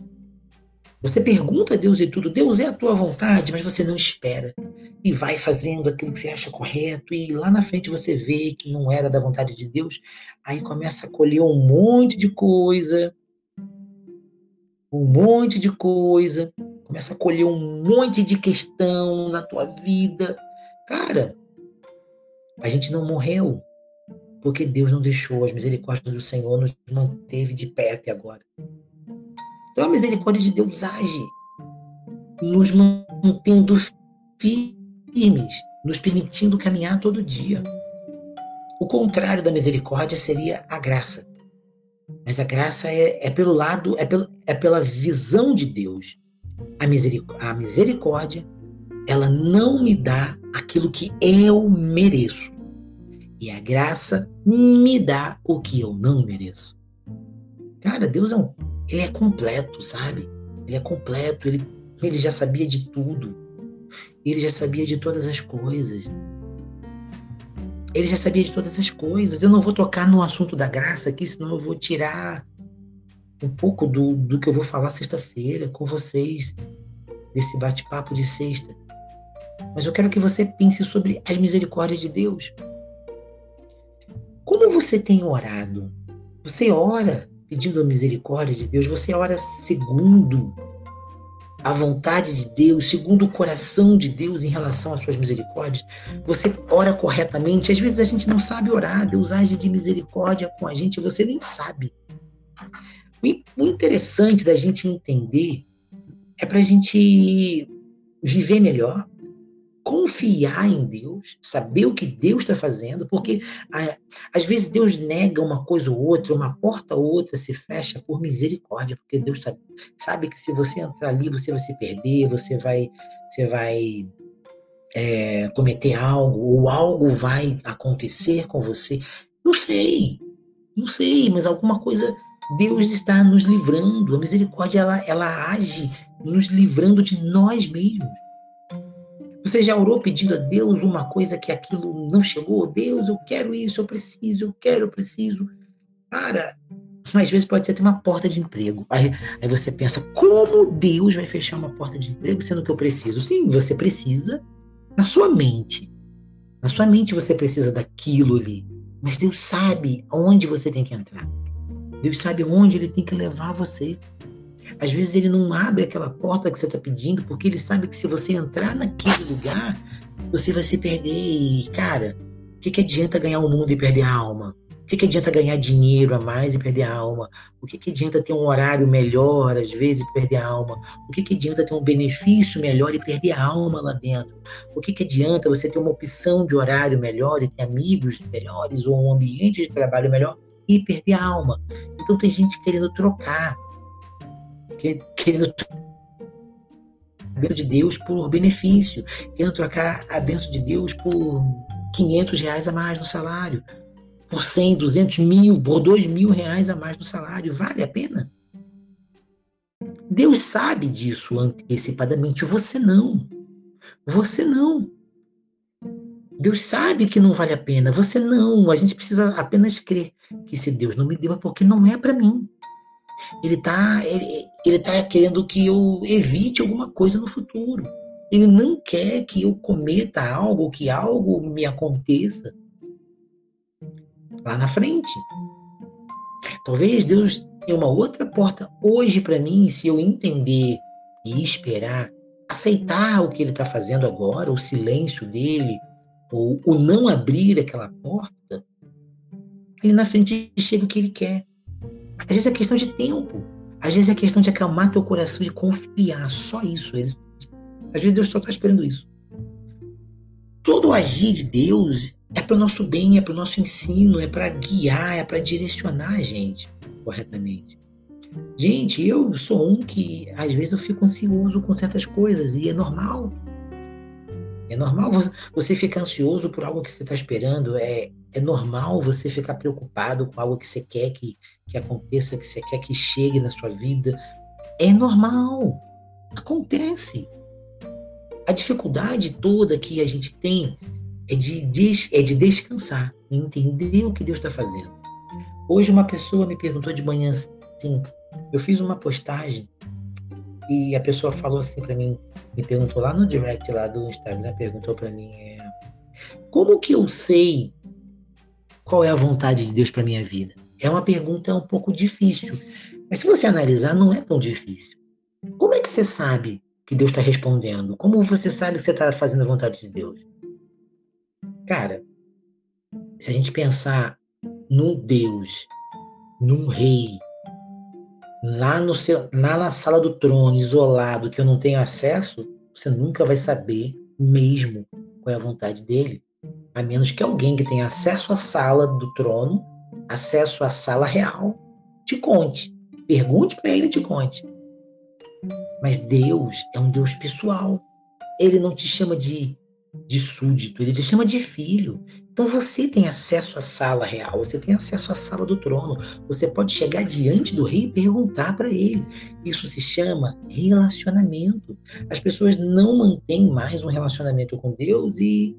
Você 1.04 1.22
pergunta 1.22 1.76
a 1.76 1.78
Deus 1.78 2.00
e 2.00 2.08
tudo, 2.08 2.28
Deus 2.28 2.60
é 2.60 2.66
a 2.66 2.74
tua 2.74 2.96
vontade, 2.96 3.52
mas 3.52 3.62
você 3.62 3.84
não 3.84 3.96
espera. 3.96 4.56
E 5.04 5.12
vai 5.12 5.38
fazendo 5.38 5.90
aquilo 5.90 6.12
que 6.12 6.18
você 6.18 6.30
acha 6.30 6.50
correto, 6.50 7.14
e 7.14 7.32
lá 7.32 7.52
na 7.52 7.62
frente 7.62 7.92
você 7.92 8.16
vê 8.16 8.56
que 8.58 8.72
não 8.72 8.92
era 8.92 9.08
da 9.08 9.20
vontade 9.20 9.56
de 9.56 9.68
Deus, 9.68 10.02
aí 10.44 10.62
começa 10.62 11.06
a 11.06 11.12
colher 11.12 11.42
um 11.42 11.68
monte 11.68 12.18
de 12.18 12.30
coisa, 12.30 13.14
um 14.92 15.06
monte 15.06 15.60
de 15.60 15.72
coisa, 15.72 16.52
começa 16.86 17.14
a 17.14 17.18
colher 17.18 17.46
um 17.46 17.84
monte 17.84 18.24
de 18.24 18.38
questão 18.38 19.30
na 19.30 19.42
tua 19.42 19.66
vida. 19.66 20.38
Cara, 20.88 21.36
a 22.62 22.70
gente 22.70 22.92
não 22.92 23.06
morreu, 23.06 23.62
porque 24.42 24.66
Deus 24.66 24.92
não 24.92 25.02
deixou, 25.02 25.44
as 25.44 25.52
misericórdias 25.52 26.14
do 26.14 26.22
Senhor 26.22 26.60
nos 26.60 26.76
manteve 26.90 27.54
de 27.54 27.68
pé 27.68 27.94
até 27.94 28.12
agora. 28.12 28.42
Então 29.72 29.86
a 29.86 29.90
misericórdia 29.90 30.42
de 30.42 30.54
Deus 30.54 30.84
age, 30.84 31.28
nos 32.42 32.72
mantendo 32.72 33.76
firmes, 34.40 35.54
nos 35.84 36.00
permitindo 36.00 36.58
caminhar 36.58 37.00
todo 37.00 37.22
dia. 37.22 37.62
O 38.80 38.88
contrário 38.88 39.44
da 39.44 39.52
misericórdia 39.52 40.16
seria 40.16 40.64
a 40.70 40.80
graça. 40.80 41.27
Mas 42.26 42.40
a 42.40 42.44
graça 42.44 42.90
é, 42.90 43.26
é 43.26 43.30
pelo 43.30 43.54
lado, 43.54 43.98
é, 43.98 44.06
pelo, 44.06 44.28
é 44.46 44.54
pela 44.54 44.82
visão 44.82 45.54
de 45.54 45.66
Deus. 45.66 46.18
A 46.80 46.88
misericórdia, 46.88 47.50
a 47.50 47.54
misericórdia, 47.54 48.48
ela 49.08 49.30
não 49.30 49.84
me 49.84 49.96
dá 49.96 50.38
aquilo 50.54 50.92
que 50.92 51.12
eu 51.22 51.70
mereço 51.70 52.58
e 53.40 53.52
a 53.52 53.60
graça 53.60 54.30
me 54.46 55.00
dá 55.00 55.40
o 55.44 55.62
que 55.62 55.80
eu 55.80 55.94
não 55.94 56.26
mereço. 56.26 56.78
Cara, 57.82 58.08
Deus 58.08 58.32
é 58.32 58.36
um, 58.36 58.52
ele 58.90 59.02
é 59.02 59.08
completo, 59.10 59.82
sabe? 59.82 60.28
Ele 60.66 60.76
é 60.76 60.80
completo, 60.80 61.48
ele, 61.48 61.64
ele 62.02 62.18
já 62.18 62.32
sabia 62.32 62.68
de 62.68 62.90
tudo. 62.90 63.36
Ele 64.26 64.40
já 64.40 64.52
sabia 64.52 64.86
de 64.86 64.98
todas 64.98 65.26
as 65.26 65.40
coisas. 65.40 66.06
Ele 67.94 68.08
já 68.08 68.18
sabia 68.18 68.44
de 68.44 68.52
todas 68.52 68.78
as 68.78 68.90
coisas. 68.90 69.42
Eu 69.42 69.50
não 69.50 69.62
vou 69.62 69.74
tocar 69.74 70.10
no 70.10 70.22
assunto 70.22 70.56
da 70.56 70.68
graça 70.68 71.10
aqui, 71.10 71.26
senão 71.26 71.52
eu 71.52 71.60
vou 71.60 71.76
tirar 71.76 72.46
um 73.44 73.50
pouco 73.50 73.86
do, 73.86 74.16
do 74.16 74.40
que 74.40 74.50
eu 74.50 74.54
vou 74.54 74.64
falar 74.64 74.90
sexta-feira 74.90 75.68
com 75.70 75.86
vocês, 75.86 76.56
desse 77.34 77.58
bate-papo 77.60 78.14
de 78.14 78.24
sexta. 78.24 78.76
Mas 79.76 79.86
eu 79.86 79.92
quero 79.92 80.10
que 80.10 80.20
você 80.20 80.46
pense 80.46 80.84
sobre 80.84 81.22
as 81.28 81.38
misericórdias 81.38 82.00
de 82.00 82.10
Deus. 82.10 82.54
Como 84.44 84.72
você 84.72 84.98
tem 85.00 85.24
orado? 85.24 85.92
Você 86.44 86.72
ora 86.72 87.30
pedindo 87.50 87.82
a 87.82 87.84
misericórdia 87.84 88.56
de 88.56 88.68
Deus? 88.68 88.88
Você 88.88 89.14
ora 89.14 89.38
segundo 89.38 90.56
a 91.68 91.74
vontade 91.74 92.34
de 92.34 92.50
Deus, 92.56 92.90
segundo 92.90 93.26
o 93.26 93.30
coração 93.30 93.98
de 93.98 94.08
Deus 94.08 94.42
em 94.42 94.48
relação 94.48 94.94
às 94.94 95.02
suas 95.02 95.18
misericórdias? 95.18 95.86
Você 96.26 96.54
ora 96.72 96.94
corretamente? 96.94 97.74
Às 97.74 97.80
vezes 97.80 98.00
a 98.00 98.06
gente 98.06 98.30
não 98.30 98.40
sabe 98.40 98.72
orar, 98.72 99.06
Deus 99.06 99.34
age 99.34 99.58
de 99.58 99.70
misericórdia 99.70 100.50
com 100.58 100.66
a 100.66 100.74
gente, 100.74 101.02
você 101.02 101.26
nem 101.26 101.42
sabe. 101.42 101.94
O 103.58 103.66
interessante 103.66 104.46
da 104.46 104.56
gente 104.56 104.88
entender 104.88 105.66
é 106.40 106.46
para 106.46 106.60
a 106.60 106.64
gente 106.64 107.68
viver 108.24 108.62
melhor, 108.62 109.06
confiar 109.88 110.68
em 110.68 110.86
Deus, 110.86 111.38
saber 111.42 111.86
o 111.86 111.94
que 111.94 112.06
Deus 112.06 112.44
está 112.44 112.54
fazendo, 112.54 113.08
porque 113.08 113.42
às 114.34 114.44
vezes 114.44 114.70
Deus 114.70 114.98
nega 114.98 115.42
uma 115.42 115.64
coisa 115.64 115.90
ou 115.90 115.98
outra, 115.98 116.34
uma 116.34 116.58
porta 116.58 116.94
ou 116.94 117.06
outra 117.06 117.38
se 117.38 117.54
fecha 117.54 118.04
por 118.06 118.20
misericórdia, 118.20 118.98
porque 118.98 119.18
Deus 119.18 119.42
sabe, 119.42 119.60
sabe 119.98 120.28
que 120.28 120.38
se 120.38 120.52
você 120.52 120.82
entrar 120.82 121.08
ali 121.08 121.30
você 121.30 121.52
vai 121.52 121.60
se 121.62 121.80
perder, 121.80 122.28
você 122.28 122.58
vai, 122.58 122.90
você 123.30 123.48
vai 123.48 124.06
é, 124.94 125.48
cometer 125.56 125.94
algo 125.94 126.38
ou 126.38 126.68
algo 126.68 127.08
vai 127.08 127.58
acontecer 127.64 128.46
com 128.46 128.62
você. 128.62 129.00
Não 129.46 129.54
sei, 129.54 130.20
não 130.76 130.86
sei, 130.86 131.30
mas 131.30 131.46
alguma 131.46 131.80
coisa 131.80 132.14
Deus 132.58 132.92
está 132.92 133.24
nos 133.24 133.44
livrando. 133.44 134.18
A 134.18 134.20
misericórdia 134.20 134.82
ela, 134.82 134.98
ela 135.08 135.52
age 135.54 135.90
nos 136.26 136.48
livrando 136.48 137.02
de 137.02 137.24
nós 137.24 137.70
mesmos. 137.70 138.27
Você 139.48 139.64
já 139.64 139.78
orou 139.78 140.02
pedindo 140.02 140.34
a 140.34 140.38
Deus 140.38 140.84
uma 140.84 141.06
coisa 141.06 141.38
que 141.38 141.54
aquilo 141.54 142.10
não 142.12 142.22
chegou? 142.22 142.68
Deus, 142.68 143.08
eu 143.08 143.18
quero 143.20 143.56
isso, 143.56 143.80
eu 143.80 143.86
preciso, 143.86 144.44
eu 144.44 144.54
quero, 144.54 144.86
eu 144.86 144.90
preciso. 144.90 145.48
Cara, 146.12 146.54
às 147.14 147.30
vezes 147.30 147.46
pode 147.46 147.66
ser 147.66 147.72
até 147.72 147.82
uma 147.82 148.02
porta 148.02 148.28
de 148.28 148.42
emprego. 148.42 148.86
Aí, 148.90 149.10
aí 149.42 149.48
você 149.48 149.72
pensa, 149.72 150.02
como 150.14 150.70
Deus 150.74 151.16
vai 151.16 151.26
fechar 151.26 151.56
uma 151.56 151.70
porta 151.70 151.98
de 151.98 152.12
emprego 152.12 152.42
sendo 152.42 152.62
que 152.62 152.70
eu 152.70 152.76
preciso? 152.76 153.22
Sim, 153.22 153.48
você 153.48 153.74
precisa 153.74 154.44
na 154.98 155.06
sua 155.06 155.34
mente. 155.34 155.90
Na 156.62 156.68
sua 156.68 156.86
mente 156.86 157.14
você 157.14 157.34
precisa 157.34 157.72
daquilo 157.72 158.36
ali. 158.36 158.68
Mas 159.02 159.16
Deus 159.16 159.40
sabe 159.40 160.06
onde 160.12 160.46
você 160.46 160.70
tem 160.70 160.84
que 160.84 160.94
entrar. 160.94 161.26
Deus 162.02 162.20
sabe 162.20 162.44
onde 162.44 162.76
Ele 162.76 162.90
tem 162.90 163.06
que 163.06 163.16
levar 163.16 163.54
você. 163.54 163.98
Às 164.80 164.92
vezes 164.92 165.16
ele 165.16 165.30
não 165.30 165.54
abre 165.54 165.84
aquela 165.84 166.10
porta 166.10 166.52
que 166.52 166.60
você 166.60 166.68
está 166.68 166.78
pedindo, 166.78 167.24
porque 167.24 167.48
ele 167.48 167.60
sabe 167.60 167.88
que 167.88 167.96
se 167.96 168.08
você 168.08 168.34
entrar 168.34 168.76
naquele 168.76 169.24
lugar, 169.30 169.80
você 170.32 170.54
vai 170.54 170.64
se 170.64 170.78
perder. 170.78 171.10
E, 171.10 171.70
cara, 171.74 172.16
o 172.56 172.60
que, 172.60 172.72
que 172.72 172.82
adianta 172.82 173.20
ganhar 173.20 173.40
o 173.40 173.50
mundo 173.50 173.72
e 173.72 173.78
perder 173.78 174.04
a 174.04 174.14
alma? 174.14 174.56
O 174.70 174.86
que, 174.88 174.96
que 174.96 175.06
adianta 175.06 175.30
ganhar 175.30 175.58
dinheiro 175.58 176.16
a 176.16 176.20
mais 176.22 176.56
e 176.56 176.60
perder 176.60 176.84
a 176.84 176.96
alma? 176.96 177.30
O 177.62 177.66
que, 177.66 177.78
que 177.78 177.92
adianta 177.92 178.24
ter 178.24 178.32
um 178.32 178.48
horário 178.48 178.88
melhor, 178.88 179.58
às 179.58 179.70
vezes, 179.70 180.02
e 180.02 180.14
perder 180.14 180.38
a 180.38 180.48
alma? 180.48 180.80
O 181.10 181.12
que, 181.12 181.22
que 181.24 181.36
adianta 181.36 181.66
ter 181.66 181.74
um 181.74 181.84
benefício 181.84 182.62
melhor 182.62 182.96
e 182.96 183.00
perder 183.04 183.34
a 183.34 183.44
alma 183.44 183.82
lá 183.82 183.92
dentro? 183.92 184.34
O 184.74 184.80
que, 184.80 184.94
que 184.94 185.04
adianta 185.04 185.50
você 185.50 185.70
ter 185.70 185.78
uma 185.78 185.90
opção 185.90 186.46
de 186.46 186.56
horário 186.56 186.98
melhor 186.98 187.44
e 187.44 187.50
ter 187.50 187.64
amigos 187.64 188.22
melhores 188.32 188.86
ou 188.86 189.08
um 189.08 189.12
ambiente 189.12 189.62
de 189.62 189.70
trabalho 189.70 190.10
melhor 190.10 190.38
e 190.70 190.80
perder 190.80 191.14
a 191.14 191.26
alma? 191.26 191.62
Então 192.00 192.18
tem 192.18 192.30
gente 192.30 192.58
querendo 192.64 192.90
trocar 192.94 193.58
querendo 194.78 195.54
de 197.54 197.64
Deus 197.64 197.98
por 197.98 198.30
benefício, 198.30 199.04
querendo 199.36 199.54
trocar 199.54 200.06
a 200.10 200.20
bênção 200.20 200.50
de 200.50 200.60
Deus 200.60 200.94
por 200.94 201.44
500 201.96 202.42
reais 202.42 202.68
a 202.68 202.72
mais 202.72 202.98
no 202.98 203.06
salário, 203.06 203.64
por 204.30 204.44
100, 204.44 204.76
200 204.76 205.20
mil, 205.20 205.62
por 205.62 205.80
2 205.80 206.08
mil 206.08 206.30
reais 206.30 206.70
a 206.70 206.76
mais 206.76 206.98
no 206.98 207.04
salário. 207.04 207.54
Vale 207.54 207.84
a 207.84 207.88
pena? 207.88 208.32
Deus 210.10 210.40
sabe 210.40 210.88
disso 210.88 211.40
antecipadamente, 211.40 212.46
você 212.46 212.80
não. 212.80 213.28
Você 214.06 214.44
não. 214.44 214.90
Deus 216.40 216.62
sabe 216.62 217.08
que 217.08 217.20
não 217.20 217.34
vale 217.34 217.54
a 217.54 217.58
pena, 217.58 217.92
você 217.92 218.20
não. 218.20 218.70
A 218.70 218.76
gente 218.76 218.96
precisa 218.96 219.30
apenas 219.40 219.80
crer 219.80 220.12
que 220.46 220.56
se 220.56 220.72
Deus 220.72 220.96
não 220.96 221.06
me 221.06 221.18
deu 221.18 221.34
é 221.34 221.38
porque 221.38 221.64
não 221.64 221.86
é 221.86 221.98
para 221.98 222.14
mim. 222.14 222.48
Ele 223.44 223.56
está 223.56 224.06
ele, 224.06 224.46
ele 224.66 224.80
tá 224.80 225.02
querendo 225.04 225.46
que 225.46 225.66
eu 225.66 226.02
evite 226.06 226.62
alguma 226.62 226.90
coisa 226.90 227.20
no 227.20 227.28
futuro. 227.28 227.86
Ele 228.32 228.48
não 228.48 228.80
quer 228.80 229.24
que 229.26 229.44
eu 229.44 229.56
cometa 229.56 230.22
algo, 230.22 230.70
que 230.70 230.90
algo 230.90 231.42
me 231.42 231.66
aconteça 231.66 232.54
lá 234.44 234.58
na 234.58 234.68
frente. 234.68 235.12
Talvez 236.66 237.06
Deus 237.06 237.46
tenha 237.66 237.78
uma 237.78 237.88
outra 237.88 238.26
porta 238.26 238.70
hoje 238.82 239.22
para 239.22 239.40
mim, 239.40 239.70
se 239.70 239.88
eu 239.88 240.00
entender 240.00 240.78
e 241.26 241.42
esperar, 241.42 242.10
aceitar 242.50 243.22
o 243.22 243.30
que 243.30 243.42
ele 243.42 243.52
está 243.52 243.66
fazendo 243.66 244.06
agora, 244.06 244.52
o 244.52 244.58
silêncio 244.58 245.30
dele, 245.30 245.78
ou 246.32 246.62
o 246.66 246.76
não 246.76 247.08
abrir 247.08 247.60
aquela 247.60 247.90
porta, 248.02 248.64
ele 249.84 249.94
na 249.94 250.06
frente 250.06 250.52
chega 250.58 250.86
o 250.86 250.88
que 250.88 251.00
ele 251.00 251.10
quer. 251.10 251.46
Às 252.18 252.26
vezes 252.28 252.46
é 252.46 252.52
questão 252.52 252.78
de 252.78 252.88
tempo. 252.94 253.44
Às 253.80 253.94
vezes 253.94 254.10
é 254.10 254.16
questão 254.16 254.42
de 254.42 254.50
acalmar 254.50 254.92
teu 254.92 255.04
coração 255.04 255.46
e 255.46 255.50
confiar. 255.50 256.30
Só 256.30 256.62
isso. 256.62 256.94
Às 257.94 258.02
vezes 258.02 258.14
Deus 258.14 258.30
só 258.30 258.40
está 258.40 258.50
esperando 258.50 258.84
isso. 258.84 259.08
Todo 260.64 260.92
agir 260.92 261.34
de 261.34 261.44
Deus 261.44 262.18
é 262.36 262.42
para 262.42 262.56
o 262.56 262.60
nosso 262.60 262.84
bem, 262.84 263.18
é 263.18 263.22
para 263.22 263.34
o 263.34 263.36
nosso 263.36 263.62
ensino, 263.62 264.20
é 264.20 264.28
para 264.28 264.50
guiar, 264.50 265.18
é 265.18 265.24
para 265.24 265.40
direcionar 265.40 266.14
a 266.14 266.22
gente 266.22 266.70
corretamente. 267.06 267.80
Gente, 268.58 269.08
eu 269.08 269.36
sou 269.38 269.72
um 269.72 269.82
que 269.82 270.30
às 270.32 270.52
vezes 270.54 270.74
eu 270.74 270.78
fico 270.78 271.06
ansioso 271.06 271.62
com 271.62 271.74
certas 271.74 272.06
coisas 272.06 272.54
e 272.54 272.70
é 272.70 272.74
normal. 272.74 273.32
É 274.70 274.76
normal 274.76 275.12
você 275.56 275.74
ficar 275.74 276.02
ansioso 276.02 276.50
por 276.50 276.66
algo 276.66 276.82
que 276.82 276.92
você 276.92 277.04
está 277.04 277.16
esperando. 277.16 277.78
É, 277.78 278.12
é 278.34 278.40
normal 278.40 279.02
você 279.02 279.30
ficar 279.30 279.56
preocupado 279.56 280.28
com 280.28 280.40
algo 280.40 280.58
que 280.58 280.68
você 280.68 280.82
quer 280.82 281.10
que, 281.12 281.38
que 281.68 281.78
aconteça, 281.78 282.38
que 282.38 282.46
você 282.46 282.62
quer 282.62 282.80
que 282.80 282.94
chegue 282.94 283.40
na 283.40 283.50
sua 283.50 283.70
vida. 283.70 284.20
É 284.80 284.92
normal. 284.94 285.74
Acontece. 286.38 287.28
A 288.48 288.52
dificuldade 288.52 289.34
toda 289.34 289.78
que 289.78 290.02
a 290.02 290.08
gente 290.08 290.36
tem 290.36 290.78
é 291.30 291.36
de, 291.36 291.62
des, 291.62 292.10
é 292.14 292.22
de 292.22 292.36
descansar, 292.36 293.14
entender 293.30 294.06
o 294.06 294.14
que 294.14 294.24
Deus 294.24 294.38
está 294.38 294.50
fazendo. 294.50 294.92
Hoje 295.70 295.92
uma 295.92 296.06
pessoa 296.06 296.46
me 296.46 296.58
perguntou 296.58 296.94
de 296.94 297.04
manhã 297.04 297.32
assim, 297.32 298.02
eu 298.54 298.60
fiz 298.60 298.80
uma 298.80 298.96
postagem 298.96 299.68
e 300.70 300.96
a 300.96 301.02
pessoa 301.02 301.32
falou 301.32 301.60
assim 301.60 301.82
para 301.82 301.96
mim, 301.96 302.18
me 302.56 302.64
perguntou 302.64 303.02
lá 303.02 303.14
no 303.14 303.26
direct 303.26 303.70
lá 303.72 303.88
do 303.88 304.10
Instagram, 304.10 304.54
perguntou 304.56 304.96
para 304.96 305.12
mim, 305.12 305.30
é, 305.34 305.58
como 306.50 306.80
que 306.80 306.94
eu 306.94 307.08
sei 307.08 307.74
qual 308.88 309.04
é 309.04 309.10
a 309.10 309.16
vontade 309.16 309.66
de 309.66 309.74
Deus 309.74 309.92
para 309.92 310.02
minha 310.02 310.24
vida? 310.24 310.56
É 310.80 310.90
uma 310.90 311.02
pergunta 311.02 311.54
um 311.54 311.62
pouco 311.62 311.92
difícil, 311.92 312.58
mas 313.10 313.20
se 313.20 313.28
você 313.28 313.46
analisar, 313.46 313.94
não 313.94 314.14
é 314.14 314.22
tão 314.22 314.40
difícil. 314.40 314.98
Como 315.58 315.74
é 315.74 315.80
que 315.80 315.90
você 315.90 316.04
sabe 316.04 316.64
que 316.86 316.96
Deus 316.96 317.12
está 317.12 317.22
respondendo? 317.22 317.98
Como 317.98 318.22
você 318.24 318.50
sabe 318.50 318.78
que 318.78 318.84
você 318.84 318.92
está 318.92 319.12
fazendo 319.12 319.42
a 319.42 319.48
vontade 319.48 319.82
de 319.82 319.90
Deus? 319.90 320.22
Cara, 321.68 322.02
se 323.20 323.30
a 323.30 323.34
gente 323.34 323.52
pensar 323.52 324.18
num 324.70 324.96
Deus, 324.96 325.68
num 326.42 326.68
rei, 326.68 327.20
lá, 328.44 328.80
no 328.80 328.96
seu, 328.96 329.30
lá 329.34 329.58
na 329.58 329.70
sala 329.70 330.00
do 330.00 330.18
trono, 330.18 330.58
isolado, 330.58 331.30
que 331.30 331.42
eu 331.42 331.46
não 331.46 331.60
tenho 331.60 331.80
acesso, 331.80 332.48
você 332.74 332.90
nunca 332.90 333.26
vai 333.26 333.36
saber 333.36 333.94
mesmo 334.18 334.88
qual 335.22 335.34
é 335.34 335.36
a 335.36 335.44
vontade 335.44 335.84
dele, 335.84 336.24
a 336.74 336.84
menos 336.84 337.12
que 337.12 337.24
alguém 337.24 337.56
que 337.56 337.64
tenha 337.64 337.88
acesso 337.88 338.32
à 338.32 338.38
sala 338.38 338.86
do 338.86 339.14
trono, 339.14 339.66
acesso 340.08 340.64
à 340.64 340.70
sala 340.70 341.06
real, 341.06 341.60
te 342.06 342.18
conte. 342.18 342.74
Pergunte 343.08 343.56
para 343.56 343.72
ele 343.72 343.88
e 343.88 343.90
te 343.90 344.00
conte. 344.00 344.44
Mas 345.82 345.98
Deus 345.98 346.56
é 346.76 346.80
um 346.80 346.92
Deus 346.92 347.14
pessoal. 347.14 347.82
Ele 348.40 348.60
não 348.60 348.76
te 348.76 348.88
chama 348.88 349.16
de, 349.16 349.58
de 350.08 350.20
súdito, 350.20 350.82
ele 350.82 350.94
te 350.94 351.04
chama 351.04 351.26
de 351.26 351.40
filho. 351.40 352.04
Então 352.32 352.48
você 352.48 352.88
tem 352.88 353.08
acesso 353.08 353.58
à 353.58 353.62
sala 353.64 354.06
real, 354.06 354.38
você 354.38 354.60
tem 354.60 354.76
acesso 354.76 355.12
à 355.12 355.16
sala 355.16 355.44
do 355.44 355.58
trono. 355.58 355.98
Você 356.28 356.48
pode 356.48 356.72
chegar 356.72 357.04
diante 357.04 357.56
do 357.56 357.64
rei 357.64 357.86
e 357.86 357.92
perguntar 357.92 358.56
para 358.56 358.70
ele. 358.70 359.04
Isso 359.44 359.66
se 359.66 359.82
chama 359.82 360.38
relacionamento. 360.48 361.76
As 362.12 362.20
pessoas 362.20 362.56
não 362.56 363.00
mantêm 363.00 363.50
mais 363.50 363.84
um 363.84 363.88
relacionamento 363.88 364.56
com 364.58 364.76
Deus 364.78 365.20
e 365.20 365.58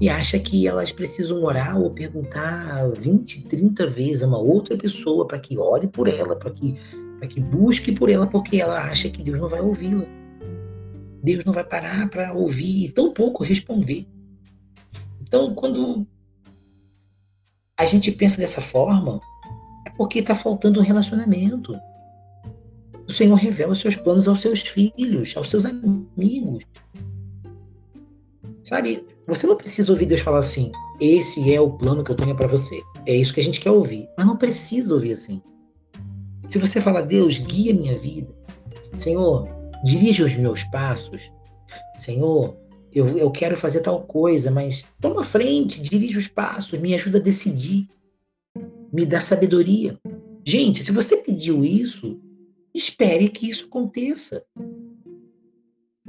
e 0.00 0.08
acha 0.08 0.38
que 0.38 0.66
elas 0.66 0.92
precisam 0.92 1.42
orar 1.42 1.76
ou 1.78 1.90
perguntar 1.90 2.88
20, 2.98 3.44
30 3.46 3.86
vezes 3.86 4.22
a 4.22 4.28
uma 4.28 4.38
outra 4.38 4.76
pessoa 4.76 5.26
para 5.26 5.40
que 5.40 5.58
ore 5.58 5.88
por 5.88 6.08
ela, 6.08 6.36
para 6.36 6.50
que, 6.50 6.76
que 7.28 7.40
busque 7.40 7.90
por 7.90 8.08
ela, 8.08 8.26
porque 8.26 8.60
ela 8.60 8.84
acha 8.84 9.10
que 9.10 9.22
Deus 9.22 9.40
não 9.40 9.48
vai 9.48 9.60
ouvi-la. 9.60 10.06
Deus 11.22 11.44
não 11.44 11.52
vai 11.52 11.64
parar 11.64 12.08
para 12.08 12.32
ouvir 12.32 12.84
e 12.84 12.88
tão 12.88 13.12
pouco 13.12 13.42
responder. 13.42 14.06
Então, 15.20 15.52
quando 15.54 16.06
a 17.76 17.84
gente 17.84 18.12
pensa 18.12 18.38
dessa 18.38 18.60
forma, 18.60 19.20
é 19.86 19.90
porque 19.90 20.20
está 20.20 20.34
faltando 20.34 20.78
um 20.78 20.82
relacionamento. 20.82 21.76
O 23.06 23.12
Senhor 23.12 23.34
revela 23.34 23.72
os 23.72 23.80
seus 23.80 23.96
planos 23.96 24.28
aos 24.28 24.40
seus 24.40 24.60
filhos, 24.60 25.36
aos 25.36 25.50
seus 25.50 25.64
amigos. 25.64 26.64
Sabe, 28.62 29.04
você 29.28 29.46
não 29.46 29.56
precisa 29.56 29.92
ouvir 29.92 30.06
Deus 30.06 30.22
falar 30.22 30.38
assim: 30.38 30.72
esse 30.98 31.52
é 31.52 31.60
o 31.60 31.70
plano 31.70 32.02
que 32.02 32.10
eu 32.10 32.16
tenho 32.16 32.34
para 32.34 32.48
você. 32.48 32.80
É 33.04 33.14
isso 33.14 33.34
que 33.34 33.40
a 33.40 33.42
gente 33.42 33.60
quer 33.60 33.70
ouvir. 33.70 34.08
Mas 34.16 34.26
não 34.26 34.38
precisa 34.38 34.94
ouvir 34.94 35.12
assim. 35.12 35.42
Se 36.48 36.58
você 36.58 36.80
falar, 36.80 37.02
Deus, 37.02 37.36
guia 37.36 37.74
minha 37.74 37.96
vida. 37.98 38.34
Senhor, 38.98 39.46
dirija 39.84 40.24
os 40.24 40.34
meus 40.36 40.64
passos. 40.64 41.30
Senhor, 41.98 42.56
eu, 42.90 43.18
eu 43.18 43.30
quero 43.30 43.54
fazer 43.54 43.80
tal 43.80 44.00
coisa, 44.02 44.50
mas 44.50 44.86
toma 44.98 45.22
frente, 45.22 45.82
dirija 45.82 46.18
os 46.18 46.26
passos, 46.26 46.78
me 46.80 46.94
ajuda 46.94 47.18
a 47.18 47.22
decidir. 47.22 47.86
Me 48.90 49.04
dá 49.04 49.20
sabedoria. 49.20 49.98
Gente, 50.42 50.82
se 50.82 50.90
você 50.90 51.18
pediu 51.18 51.62
isso, 51.62 52.18
espere 52.74 53.28
que 53.28 53.50
isso 53.50 53.66
aconteça. 53.66 54.42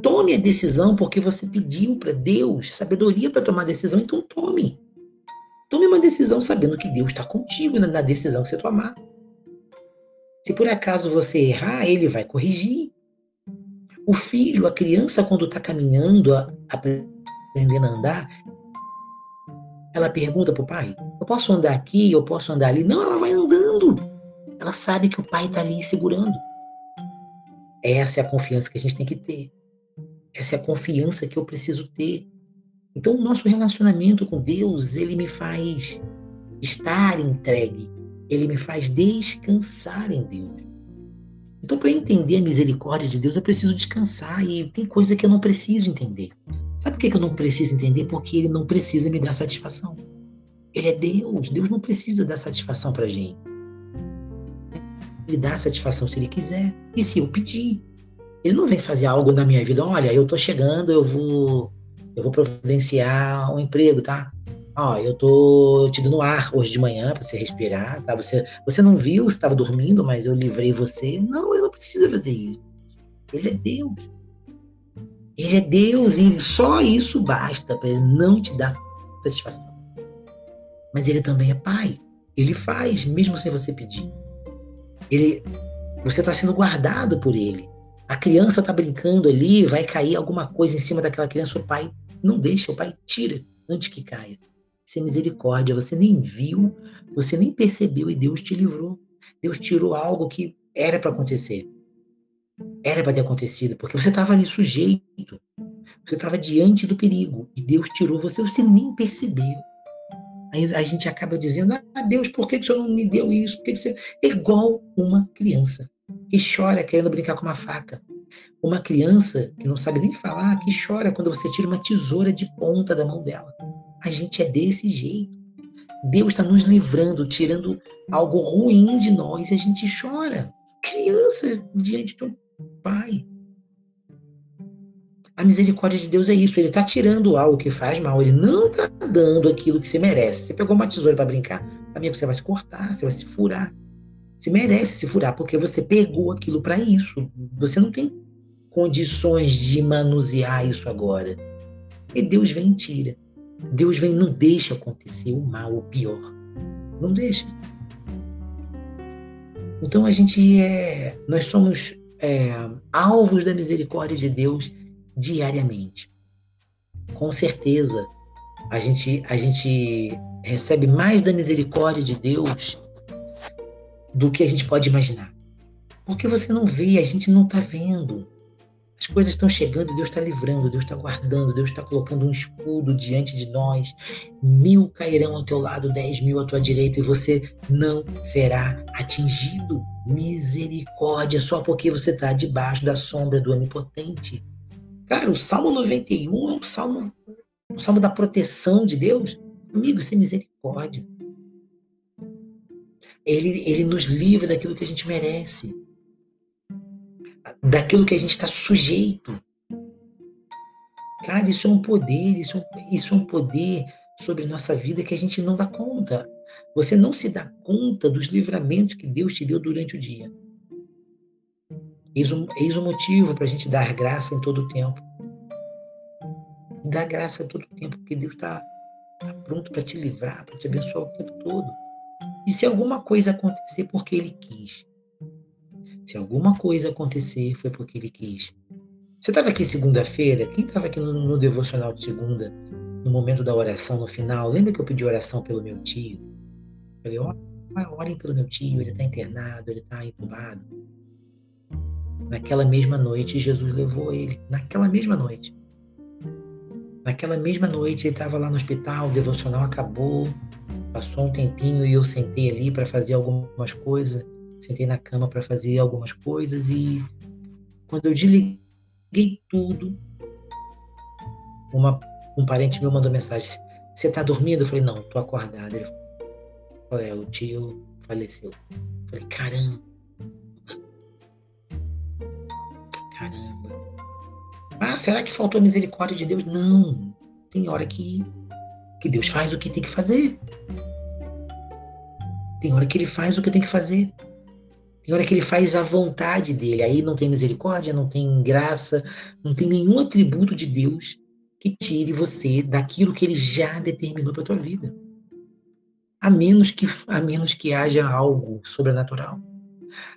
Tome 0.02 0.34
a 0.34 0.38
decisão 0.38 0.96
porque 0.96 1.20
você 1.20 1.48
pediu 1.48 1.98
para 1.98 2.12
Deus 2.12 2.72
sabedoria 2.72 3.30
para 3.30 3.42
tomar 3.42 3.64
a 3.64 3.66
decisão, 3.66 4.00
então 4.00 4.22
tome. 4.22 4.80
Tome 5.70 5.88
uma 5.88 6.00
decisão 6.00 6.42
sabendo 6.42 6.78
que 6.78 6.88
Deus 6.90 7.12
está 7.12 7.24
contigo 7.24 7.80
na 7.80 8.02
decisão 8.02 8.44
que 8.44 8.50
você 8.50 8.58
tomar. 8.58 8.96
Se 10.46 10.54
por 10.54 10.68
acaso 10.68 11.12
você 11.12 11.40
errar, 11.40 11.86
ele 11.86 12.08
vai 12.08 12.24
corrigir. 12.24 12.92
O 14.08 14.14
filho, 14.14 14.66
a 14.66 14.72
criança, 14.72 15.24
quando 15.24 15.46
está 15.46 15.60
caminhando, 15.60 16.34
aprendendo 16.70 17.86
a 17.86 17.90
andar, 17.90 18.28
ela 19.94 20.10
pergunta 20.10 20.52
para 20.52 20.64
o 20.64 20.66
pai: 20.66 20.96
Eu 21.20 21.26
posso 21.28 21.54
andar 21.54 21.74
aqui? 21.74 22.12
Eu 22.12 22.24
posso 22.24 22.52
andar 22.52 22.70
ali? 22.70 22.84
Não, 22.84 23.04
ela 23.04 23.20
vai 23.20 23.32
andando. 23.32 23.98
Ela 24.60 24.74
sabe 24.74 25.10
que 25.10 25.20
o 25.20 25.24
pai 25.24 25.46
está 25.46 25.62
ali 25.62 25.84
segurando. 25.84 26.34
Essa 27.84 28.20
é 28.20 28.24
a 28.24 28.30
confiança 28.30 28.70
que 28.70 28.78
a 28.78 28.82
gente 28.82 28.96
tem 28.96 29.06
que 29.06 29.16
ter. 29.16 29.52
Essa 30.34 30.56
é 30.56 30.60
a 30.60 30.64
confiança 30.64 31.28
que 31.28 31.38
eu 31.38 31.46
preciso 31.46 31.88
ter. 31.88 32.28
Então, 32.96 33.16
o 33.16 33.24
nosso 33.24 33.48
relacionamento 33.48 34.26
com 34.26 34.42
Deus, 34.42 34.96
ele 34.96 35.16
me 35.16 35.28
faz 35.28 36.02
estar 36.62 37.20
entregue, 37.20 37.90
ele 38.30 38.48
me 38.48 38.58
faz 38.58 38.90
descansar 38.90 40.12
em 40.12 40.24
Deus. 40.24 40.70
Então, 41.64 41.78
para 41.78 41.92
entender 41.92 42.38
a 42.38 42.42
misericórdia 42.42 43.08
de 43.08 43.20
Deus, 43.20 43.36
eu 43.36 43.42
preciso 43.42 43.76
descansar 43.76 44.44
e 44.44 44.70
tem 44.72 44.86
coisa 44.86 45.16
que 45.16 45.26
eu 45.26 45.30
não 45.30 45.40
preciso 45.40 45.90
entender. 45.90 46.30
Sabe 46.80 46.96
por 46.96 47.00
que 47.00 47.16
eu 47.16 47.22
não 47.22 47.36
preciso 47.36 47.76
entender? 47.76 48.06
Porque 48.06 48.38
ele 48.38 48.48
não 48.48 48.66
precisa 48.66 49.10
me 49.10 49.20
dar 49.20 49.34
satisfação. 49.34 49.98
Ele 50.74 50.88
é 50.88 50.98
Deus. 50.98 51.50
Deus 51.50 51.70
não 51.70 51.80
precisa 51.80 52.24
dar 52.24 52.38
satisfação 52.38 52.94
para 52.94 53.08
gente. 53.08 53.38
Ele 55.28 55.38
dá 55.38 55.58
satisfação 55.58 56.08
se 56.08 56.18
ele 56.18 56.28
quiser 56.28 56.74
e 56.96 57.04
se 57.04 57.20
eu 57.20 57.28
pedir. 57.28 57.84
Ele 58.44 58.56
não 58.56 58.68
vem 58.68 58.78
fazer 58.78 59.06
algo 59.06 59.32
na 59.32 59.46
minha 59.46 59.64
vida. 59.64 59.86
Olha, 59.86 60.14
eu 60.14 60.26
tô 60.26 60.38
chegando, 60.38 60.92
eu 60.92 61.04
vou, 61.04 61.72
eu 62.16 62.24
vou 62.24 62.32
providenciar 62.32 63.54
um 63.54 63.60
emprego, 63.60 64.02
tá? 64.02 64.32
Ó, 64.78 64.98
eu 64.98 65.14
tô 65.14 65.90
te 65.92 66.02
dando 66.02 66.22
ar 66.22 66.52
hoje 66.54 66.72
de 66.72 66.80
manhã 66.80 67.12
para 67.12 67.22
você 67.22 67.38
respirar, 67.38 68.02
tá? 68.04 68.16
Você, 68.16 68.46
você 68.66 68.82
não 68.82 68.96
viu, 68.96 69.26
você 69.26 69.36
estava 69.36 69.56
dormindo, 69.56 70.04
mas 70.04 70.26
eu 70.26 70.34
livrei 70.34 70.72
você. 70.72 71.20
Não, 71.20 71.54
ele 71.54 71.64
não 71.64 71.70
precisa 71.70 72.10
fazer 72.10 72.32
isso. 72.32 72.62
Ele 73.34 73.50
é 73.50 73.54
Deus. 73.54 73.94
Ele 75.38 75.58
é 75.58 75.62
Deus 75.62 76.18
e 76.18 76.40
só 76.40 76.82
isso 76.82 77.22
basta 77.22 77.78
para 77.78 77.90
ele 77.90 78.02
não 78.02 78.42
te 78.42 78.56
dar 78.58 78.74
satisfação. 79.24 79.70
Mas 80.94 81.08
ele 81.08 81.22
também 81.22 81.52
é 81.52 81.56
pai. 81.56 82.00
Ele 82.36 82.54
faz, 82.54 83.06
mesmo 83.06 83.38
sem 83.38 83.52
você 83.52 83.74
pedir. 83.74 84.12
Ele, 85.12 85.44
você 86.04 86.22
está 86.22 86.34
sendo 86.34 86.54
guardado 86.54 87.20
por 87.20 87.36
ele. 87.36 87.69
A 88.10 88.18
criança 88.18 88.60
está 88.60 88.74
brincando 88.74 89.30
ali, 89.30 89.68
vai 89.68 89.84
cair 89.84 90.16
alguma 90.16 90.48
coisa 90.48 90.76
em 90.76 90.80
cima 90.80 91.00
daquela 91.00 91.28
criança, 91.28 91.60
o 91.60 91.64
pai 91.64 91.94
não 92.24 92.40
deixa, 92.40 92.72
o 92.72 92.76
pai 92.76 92.92
tira 93.06 93.46
antes 93.70 93.90
que 93.90 94.02
caia. 94.02 94.36
Isso 94.84 94.98
é 94.98 95.04
misericórdia, 95.04 95.76
você 95.76 95.96
nem 95.96 96.20
viu, 96.20 96.76
você 97.16 97.38
nem 97.38 97.52
percebeu 97.54 98.10
e 98.10 98.16
Deus 98.16 98.42
te 98.42 98.56
livrou. 98.56 99.00
Deus 99.40 99.60
tirou 99.60 99.94
algo 99.94 100.28
que 100.28 100.56
era 100.76 101.00
para 101.00 101.12
acontecer. 101.12 101.70
Era 102.84 103.04
para 103.04 103.14
ter 103.14 103.22
acontecido, 103.22 103.78
porque 103.78 103.96
você 103.96 104.10
estava 104.10 104.34
ali 104.34 104.44
sujeito. 104.44 105.40
Você 106.04 106.16
estava 106.16 106.36
diante 106.36 106.88
do 106.88 106.96
perigo 106.96 107.48
e 107.56 107.64
Deus 107.64 107.88
tirou 107.90 108.20
você, 108.20 108.42
você 108.42 108.64
nem 108.64 108.96
percebeu. 108.96 109.46
Aí 110.52 110.66
a 110.74 110.82
gente 110.82 111.08
acaba 111.08 111.38
dizendo: 111.38 111.76
Ah, 111.94 112.02
Deus, 112.02 112.28
por 112.28 112.48
que, 112.48 112.58
que 112.58 112.64
o 112.64 112.74
Senhor 112.74 112.88
não 112.88 112.96
me 112.96 113.08
deu 113.08 113.32
isso? 113.32 113.58
Por 113.58 113.66
que, 113.66 113.74
que 113.74 113.78
você. 113.78 113.96
É 114.24 114.30
igual 114.30 114.82
uma 114.98 115.30
criança 115.36 115.88
que 116.30 116.38
chora 116.38 116.84
querendo 116.84 117.10
brincar 117.10 117.36
com 117.36 117.46
uma 117.46 117.56
faca. 117.56 118.02
Uma 118.62 118.80
criança 118.80 119.52
que 119.60 119.68
não 119.68 119.78
sabe 119.78 120.00
nem 120.00 120.14
falar, 120.14 120.60
que 120.60 120.72
chora 120.72 121.12
quando 121.12 121.34
você 121.34 121.50
tira 121.52 121.68
uma 121.68 121.82
tesoura 121.82 122.32
de 122.32 122.46
ponta 122.58 122.96
da 122.96 123.06
mão 123.06 123.24
dela. 123.24 123.52
A 124.04 124.10
gente 124.10 124.42
é 124.42 124.50
desse 124.50 124.90
jeito. 124.90 125.32
Deus 126.12 126.34
está 126.34 126.44
nos 126.44 126.64
livrando, 126.64 127.28
tirando 127.28 127.80
algo 128.12 128.38
ruim 128.40 128.98
de 128.98 129.12
nós 129.12 129.52
e 129.52 129.54
a 129.54 129.58
gente 129.58 129.88
chora. 130.02 130.54
Crianças 130.82 131.66
diante 131.76 132.16
um 132.24 132.34
pai. 132.82 133.26
A 135.36 135.44
misericórdia 135.44 135.98
de 135.98 136.08
Deus 136.08 136.28
é 136.28 136.34
isso. 136.34 136.60
Ele 136.60 136.68
está 136.68 136.84
tirando 136.84 137.38
algo 137.38 137.58
que 137.58 137.72
faz 137.72 138.00
mal. 138.00 138.22
Ele 138.22 138.32
não 138.32 138.68
está 138.68 138.88
dando 138.88 139.48
aquilo 139.48 139.80
que 139.80 139.88
você 139.88 139.98
merece. 139.98 140.48
Você 140.48 140.54
pegou 140.54 140.76
uma 140.76 140.88
tesoura 140.88 141.16
para 141.16 141.26
brincar. 141.26 141.66
Amigo, 141.96 142.14
você 142.14 142.26
vai 142.26 142.36
se 142.36 142.44
cortar, 142.44 142.94
você 142.94 143.06
vai 143.06 143.12
se 143.12 143.26
furar. 143.26 143.74
Você 144.40 144.50
merece 144.50 145.00
se 145.00 145.08
furar, 145.08 145.36
porque 145.36 145.58
você 145.58 145.82
pegou 145.82 146.32
aquilo 146.32 146.62
para 146.62 146.80
isso. 146.80 147.30
Você 147.58 147.78
não 147.78 147.92
tem 147.92 148.10
condições 148.70 149.52
de 149.52 149.82
manusear 149.82 150.66
isso 150.66 150.88
agora. 150.88 151.36
E 152.16 152.22
Deus 152.22 152.50
vem 152.50 152.72
e 152.72 152.76
tira. 152.76 153.18
Deus 153.74 153.98
vem 153.98 154.14
não 154.14 154.32
deixa 154.32 154.76
acontecer 154.76 155.34
o 155.34 155.42
mal, 155.42 155.76
o 155.76 155.82
pior. 155.82 156.22
Não 157.02 157.12
deixa. 157.12 157.46
Então 159.84 160.06
a 160.06 160.12
gente 160.12 160.62
é. 160.62 161.20
Nós 161.28 161.46
somos 161.46 162.00
é, 162.20 162.54
alvos 162.94 163.44
da 163.44 163.54
misericórdia 163.54 164.16
de 164.16 164.30
Deus 164.30 164.72
diariamente. 165.18 166.10
Com 167.14 167.30
certeza, 167.30 168.08
a 168.72 168.80
gente, 168.80 169.22
a 169.28 169.36
gente 169.36 170.18
recebe 170.46 170.88
mais 170.88 171.22
da 171.22 171.34
misericórdia 171.34 172.02
de 172.02 172.16
Deus 172.16 172.80
do 174.14 174.32
que 174.32 174.44
a 174.44 174.48
gente 174.48 174.66
pode 174.66 174.90
imaginar. 174.90 175.34
Porque 176.06 176.28
você 176.28 176.52
não 176.52 176.66
vê, 176.66 176.98
a 176.98 177.04
gente 177.04 177.30
não 177.30 177.44
está 177.44 177.60
vendo. 177.60 178.28
As 179.00 179.08
coisas 179.08 179.34
estão 179.34 179.48
chegando, 179.48 179.96
Deus 179.96 180.10
está 180.10 180.20
livrando, 180.20 180.70
Deus 180.70 180.84
está 180.84 180.94
guardando, 180.94 181.54
Deus 181.54 181.70
está 181.70 181.82
colocando 181.82 182.26
um 182.26 182.32
escudo 182.32 182.98
diante 182.98 183.34
de 183.36 183.46
nós. 183.46 183.94
Mil 184.44 184.90
cairão 184.90 185.36
ao 185.36 185.44
teu 185.44 185.58
lado, 185.58 185.94
dez 185.94 186.20
mil 186.20 186.38
à 186.38 186.46
tua 186.46 186.60
direita, 186.60 187.00
e 187.00 187.04
você 187.04 187.42
não 187.70 188.04
será 188.22 188.84
atingido. 188.96 189.82
Misericórdia, 190.06 191.40
só 191.40 191.62
porque 191.62 191.90
você 191.90 192.12
está 192.12 192.34
debaixo 192.34 192.84
da 192.84 192.96
sombra 192.96 193.40
do 193.40 193.54
Onipotente. 193.54 194.44
Cara, 195.08 195.32
o 195.32 195.38
Salmo 195.38 195.72
91 195.72 196.50
é 196.50 196.54
um 196.54 196.64
salmo, 196.64 197.14
um 197.72 197.80
salmo 197.80 198.02
da 198.02 198.10
proteção 198.10 198.86
de 198.86 198.98
Deus. 198.98 199.40
Amigo, 199.74 200.00
isso 200.00 200.14
é 200.14 200.18
misericórdia. 200.18 201.06
Ele, 203.30 203.64
ele 203.70 203.84
nos 203.84 204.06
livra 204.06 204.48
daquilo 204.48 204.74
que 204.74 204.84
a 204.84 204.88
gente 204.88 205.08
merece, 205.08 205.76
daquilo 207.62 208.04
que 208.04 208.16
a 208.16 208.20
gente 208.20 208.32
está 208.32 208.48
sujeito. 208.48 209.40
Cara, 211.24 211.48
isso 211.48 211.68
é 211.68 211.70
um 211.70 211.80
poder, 211.80 212.38
isso, 212.38 212.58
é 212.58 212.64
isso 212.92 213.14
é 213.14 213.18
um 213.18 213.26
poder 213.26 213.86
sobre 214.20 214.48
nossa 214.48 214.76
vida 214.76 215.04
que 215.04 215.14
a 215.14 215.18
gente 215.18 215.44
não 215.44 215.56
dá 215.56 215.68
conta. 215.68 216.28
Você 216.76 216.96
não 216.96 217.14
se 217.14 217.30
dá 217.30 217.46
conta 217.64 218.10
dos 218.10 218.26
livramentos 218.26 218.96
que 218.96 219.06
Deus 219.06 219.36
te 219.36 219.46
deu 219.46 219.60
durante 219.60 219.96
o 219.96 220.00
dia. 220.00 220.32
Eis 222.16 222.32
o, 222.32 222.48
eis 222.58 222.76
motivo 222.78 223.36
para 223.36 223.44
a 223.44 223.48
gente 223.48 223.70
dar 223.70 223.94
graça 223.94 224.34
em 224.34 224.42
todo 224.42 224.62
o 224.62 224.68
tempo. 224.70 225.00
Dar 226.86 227.06
graça 227.06 227.44
em 227.44 227.48
todo 227.48 227.64
o 227.64 227.76
tempo, 227.76 227.96
porque 228.00 228.16
Deus 228.16 228.34
está 228.34 228.60
está 229.22 229.34
pronto 229.42 229.72
para 229.72 229.84
te 229.84 229.98
livrar, 229.98 230.46
para 230.46 230.58
te 230.58 230.68
abençoar 230.68 231.04
o 231.04 231.12
tempo 231.12 231.32
todo. 231.44 231.89
E 232.48 232.52
se 232.52 232.66
alguma 232.66 233.02
coisa 233.02 233.32
acontecer, 233.32 233.86
porque 233.86 234.16
Ele 234.16 234.32
quis. 234.32 234.86
Se 236.06 236.18
alguma 236.18 236.58
coisa 236.58 236.90
acontecer, 236.90 237.54
foi 237.56 237.70
porque 237.70 237.98
Ele 237.98 238.10
quis. 238.10 238.54
Você 239.20 239.32
estava 239.32 239.50
aqui 239.50 239.66
segunda-feira? 239.66 240.48
Quem 240.48 240.66
estava 240.66 240.88
aqui 240.88 241.00
no, 241.00 241.14
no, 241.14 241.38
devocional 241.38 241.94
de 241.94 242.06
segunda, 242.06 242.50
no 243.04 243.12
momento 243.12 243.44
da 243.44 243.54
oração, 243.54 244.00
no 244.00 244.08
final? 244.08 244.50
Lembra 244.50 244.72
que 244.72 244.80
eu 244.80 244.86
pedi 244.86 245.04
oração 245.04 245.44
pelo 245.44 245.62
meu 245.62 245.78
tio? 245.84 246.20
Eu 247.04 247.24
falei, 247.26 247.88
orem 247.92 248.18
pelo 248.18 248.34
meu 248.34 248.46
tio, 248.46 248.82
ele 248.82 248.92
está 248.92 249.04
internado, 249.04 249.70
ele 249.70 249.82
está 249.82 250.06
entubado. 250.06 250.66
Naquela 252.30 252.64
mesma 252.64 252.98
noite, 252.98 253.40
Jesus 253.40 253.74
levou 253.74 254.14
ele. 254.14 254.40
Naquela 254.50 254.88
mesma 254.88 255.18
noite. 255.18 255.54
Naquela 257.04 257.38
mesma 257.38 257.68
noite, 257.68 258.08
ele 258.08 258.16
estava 258.16 258.38
lá 258.38 258.50
no 258.50 258.56
hospital, 258.56 259.10
o 259.10 259.12
devocional 259.12 259.64
acabou. 259.64 260.28
Passou 260.94 261.26
um 261.26 261.32
tempinho 261.32 261.86
e 261.86 261.94
eu 261.94 262.04
sentei 262.04 262.50
ali 262.50 262.72
para 262.72 262.86
fazer 262.86 263.14
algumas 263.14 263.74
coisas. 263.74 264.26
Sentei 264.62 264.86
na 264.86 264.98
cama 264.98 265.28
para 265.28 265.42
fazer 265.42 265.78
algumas 265.78 266.12
coisas 266.12 266.70
e 266.70 267.04
quando 267.88 268.06
eu 268.06 268.14
desliguei 268.14 269.42
tudo, 269.50 269.98
uma, 271.74 272.00
um 272.38 272.46
parente 272.46 272.82
meu 272.82 272.92
mandou 272.92 273.12
mensagem: 273.12 273.50
Você 273.96 274.08
está 274.08 274.24
dormindo? 274.24 274.62
Eu 274.62 274.66
falei: 274.66 274.82
Não, 274.82 275.00
estou 275.00 275.22
acordado. 275.22 275.76
Ele 275.76 275.86
falou: 276.90 277.06
É, 277.06 277.14
o 277.14 277.26
tio 277.26 277.84
faleceu. 278.02 278.52
Eu 278.72 279.08
falei: 279.10 279.26
Caramba. 279.26 279.82
Caramba. 283.18 283.70
Ah, 284.80 284.98
será 284.98 285.22
que 285.22 285.32
faltou 285.32 285.60
a 285.60 285.62
misericórdia 285.62 286.16
de 286.16 286.26
Deus? 286.26 286.44
Não. 286.46 287.14
Tem 287.50 287.68
hora 287.68 287.86
que, 287.86 288.24
que 289.00 289.10
Deus 289.10 289.28
faz 289.28 289.54
o 289.54 289.58
que 289.58 289.70
tem 289.70 289.84
que 289.84 289.90
fazer. 289.90 290.40
Tem 292.62 292.74
hora 292.74 292.86
que 292.86 292.98
ele 292.98 293.06
faz 293.06 293.38
o 293.38 293.42
que 293.42 293.52
tem 293.52 293.62
que 293.62 293.68
fazer. 293.68 294.12
Tem 295.04 295.14
hora 295.14 295.26
que 295.26 295.34
ele 295.34 295.42
faz 295.42 295.76
a 295.76 295.82
vontade 295.82 296.54
dele. 296.54 296.84
Aí 296.84 297.02
não 297.02 297.16
tem 297.16 297.30
misericórdia, 297.30 297.94
não 297.94 298.08
tem 298.08 298.44
graça, 298.44 299.04
não 299.44 299.56
tem 299.56 299.68
nenhum 299.68 300.00
atributo 300.00 300.56
de 300.56 300.66
Deus 300.66 301.18
que 301.60 301.76
tire 301.76 302.14
você 302.14 302.62
daquilo 302.62 303.14
que 303.14 303.26
ele 303.26 303.36
já 303.36 303.80
determinou 303.80 304.34
para 304.34 304.44
tua 304.44 304.56
vida. 304.56 304.94
A 306.22 306.30
menos 306.30 306.72
que 306.72 306.86
a 307.08 307.22
menos 307.22 307.54
que 307.54 307.74
haja 307.74 308.08
algo 308.08 308.62
sobrenatural 308.64 309.40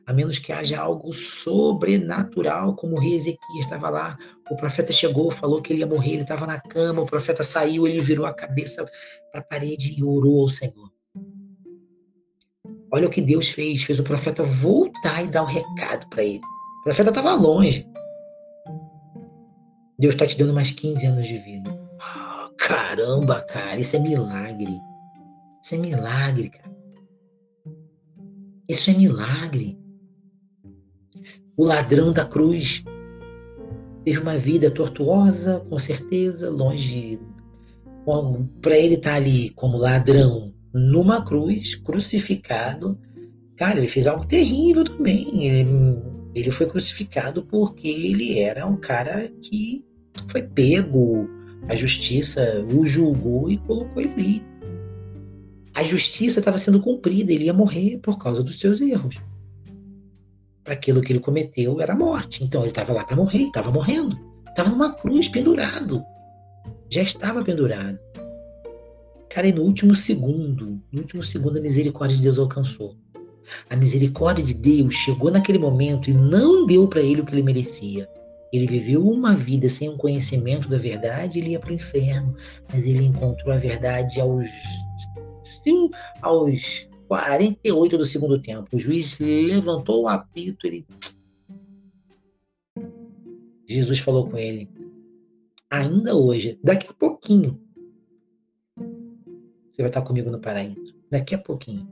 a 0.06 0.12
menos 0.12 0.38
que 0.38 0.52
haja 0.52 0.80
algo 0.80 1.12
sobrenatural, 1.12 2.74
como 2.74 2.96
o 2.96 3.00
rei 3.00 3.14
Ezequias 3.14 3.64
estava 3.64 3.90
lá. 3.90 4.16
O 4.50 4.56
profeta 4.56 4.92
chegou, 4.92 5.30
falou 5.30 5.62
que 5.62 5.72
ele 5.72 5.80
ia 5.80 5.86
morrer, 5.86 6.12
ele 6.12 6.22
estava 6.22 6.46
na 6.46 6.60
cama, 6.60 7.02
o 7.02 7.06
profeta 7.06 7.42
saiu, 7.42 7.86
ele 7.86 8.00
virou 8.00 8.26
a 8.26 8.34
cabeça 8.34 8.84
para 9.30 9.40
a 9.40 9.44
parede 9.44 9.94
e 9.98 10.04
orou 10.04 10.42
ao 10.42 10.48
Senhor. 10.48 10.90
Olha 12.92 13.06
o 13.06 13.10
que 13.10 13.22
Deus 13.22 13.48
fez, 13.48 13.82
fez 13.82 13.98
o 13.98 14.04
profeta 14.04 14.42
voltar 14.42 15.24
e 15.24 15.28
dar 15.28 15.42
o 15.42 15.46
um 15.46 15.48
recado 15.48 16.06
para 16.08 16.22
ele. 16.22 16.42
O 16.80 16.84
profeta 16.84 17.08
estava 17.08 17.34
longe. 17.34 17.88
Deus 19.98 20.14
está 20.14 20.26
te 20.26 20.36
dando 20.36 20.52
mais 20.52 20.70
15 20.70 21.06
anos 21.06 21.26
de 21.26 21.38
vida. 21.38 21.70
Oh, 21.70 22.54
caramba, 22.56 23.40
cara, 23.42 23.78
isso 23.78 23.96
é 23.96 24.00
milagre. 24.00 24.76
Isso 25.62 25.74
é 25.74 25.78
milagre, 25.78 26.50
cara. 26.50 26.71
Isso 28.68 28.90
é 28.90 28.94
milagre. 28.94 29.78
O 31.56 31.64
ladrão 31.64 32.12
da 32.12 32.24
cruz 32.24 32.84
teve 34.04 34.18
uma 34.18 34.38
vida 34.38 34.70
tortuosa, 34.70 35.60
com 35.68 35.78
certeza, 35.78 36.50
longe. 36.50 37.20
Para 38.60 38.76
ele 38.78 38.94
estar 38.94 39.10
tá 39.10 39.16
ali 39.16 39.50
como 39.50 39.76
ladrão 39.76 40.52
numa 40.72 41.24
cruz, 41.24 41.74
crucificado, 41.74 42.98
cara, 43.56 43.78
ele 43.78 43.86
fez 43.86 44.06
algo 44.06 44.26
terrível 44.26 44.84
também. 44.84 45.46
Ele, 45.46 45.68
ele 46.34 46.50
foi 46.50 46.66
crucificado 46.66 47.44
porque 47.44 47.88
ele 47.88 48.38
era 48.38 48.66
um 48.66 48.76
cara 48.76 49.28
que 49.40 49.84
foi 50.28 50.42
pego, 50.42 51.28
a 51.68 51.76
justiça 51.76 52.64
o 52.72 52.84
julgou 52.84 53.50
e 53.50 53.58
colocou 53.58 54.02
ele 54.02 54.12
ali 54.12 54.51
a 55.74 55.82
justiça 55.82 56.40
estava 56.40 56.58
sendo 56.58 56.80
cumprida, 56.80 57.32
ele 57.32 57.44
ia 57.44 57.52
morrer 57.52 57.98
por 57.98 58.18
causa 58.18 58.42
dos 58.42 58.60
seus 58.60 58.80
erros. 58.80 59.16
Aquilo 60.66 61.00
que 61.00 61.12
ele 61.12 61.20
cometeu 61.20 61.80
era 61.80 61.96
morte. 61.96 62.44
Então 62.44 62.62
ele 62.62 62.70
estava 62.70 62.92
lá 62.92 63.04
para 63.04 63.16
morrer, 63.16 63.44
estava 63.44 63.70
morrendo. 63.70 64.18
Estava 64.48 64.70
numa 64.70 64.92
cruz, 64.92 65.28
pendurado. 65.28 66.04
Já 66.90 67.02
estava 67.02 67.42
pendurado. 67.42 67.98
Cara, 69.30 69.48
e 69.48 69.52
no 69.52 69.62
último 69.62 69.94
segundo, 69.94 70.80
no 70.92 71.00
último 71.00 71.22
segundo, 71.22 71.58
a 71.58 71.60
misericórdia 71.60 72.16
de 72.16 72.22
Deus 72.22 72.38
alcançou. 72.38 72.94
A 73.70 73.74
misericórdia 73.74 74.44
de 74.44 74.52
Deus 74.52 74.94
chegou 74.94 75.30
naquele 75.30 75.58
momento 75.58 76.10
e 76.10 76.12
não 76.12 76.66
deu 76.66 76.86
para 76.86 77.00
ele 77.00 77.22
o 77.22 77.24
que 77.24 77.34
ele 77.34 77.42
merecia. 77.42 78.06
Ele 78.52 78.66
viveu 78.66 79.02
uma 79.02 79.34
vida 79.34 79.70
sem 79.70 79.88
um 79.88 79.96
conhecimento 79.96 80.68
da 80.68 80.76
verdade, 80.76 81.38
ele 81.38 81.50
ia 81.50 81.58
para 81.58 81.70
o 81.70 81.74
inferno, 81.74 82.36
mas 82.70 82.86
ele 82.86 83.06
encontrou 83.06 83.52
a 83.52 83.56
verdade 83.56 84.20
aos 84.20 84.46
sim 85.42 85.90
aos 86.20 86.88
48 87.08 87.98
do 87.98 88.06
segundo 88.06 88.40
tempo. 88.40 88.68
O 88.72 88.78
juiz 88.78 89.18
levantou 89.18 90.04
o 90.04 90.08
apito, 90.08 90.66
ele. 90.66 90.86
Jesus 93.66 93.98
falou 93.98 94.28
com 94.28 94.36
ele: 94.38 94.68
ainda 95.70 96.14
hoje, 96.14 96.58
daqui 96.62 96.88
a 96.88 96.92
pouquinho, 96.92 97.60
você 99.72 99.80
vai 99.80 99.86
estar 99.88 100.02
comigo 100.02 100.30
no 100.30 100.38
paraíso. 100.38 100.94
Daqui 101.10 101.34
a 101.34 101.38
pouquinho. 101.38 101.88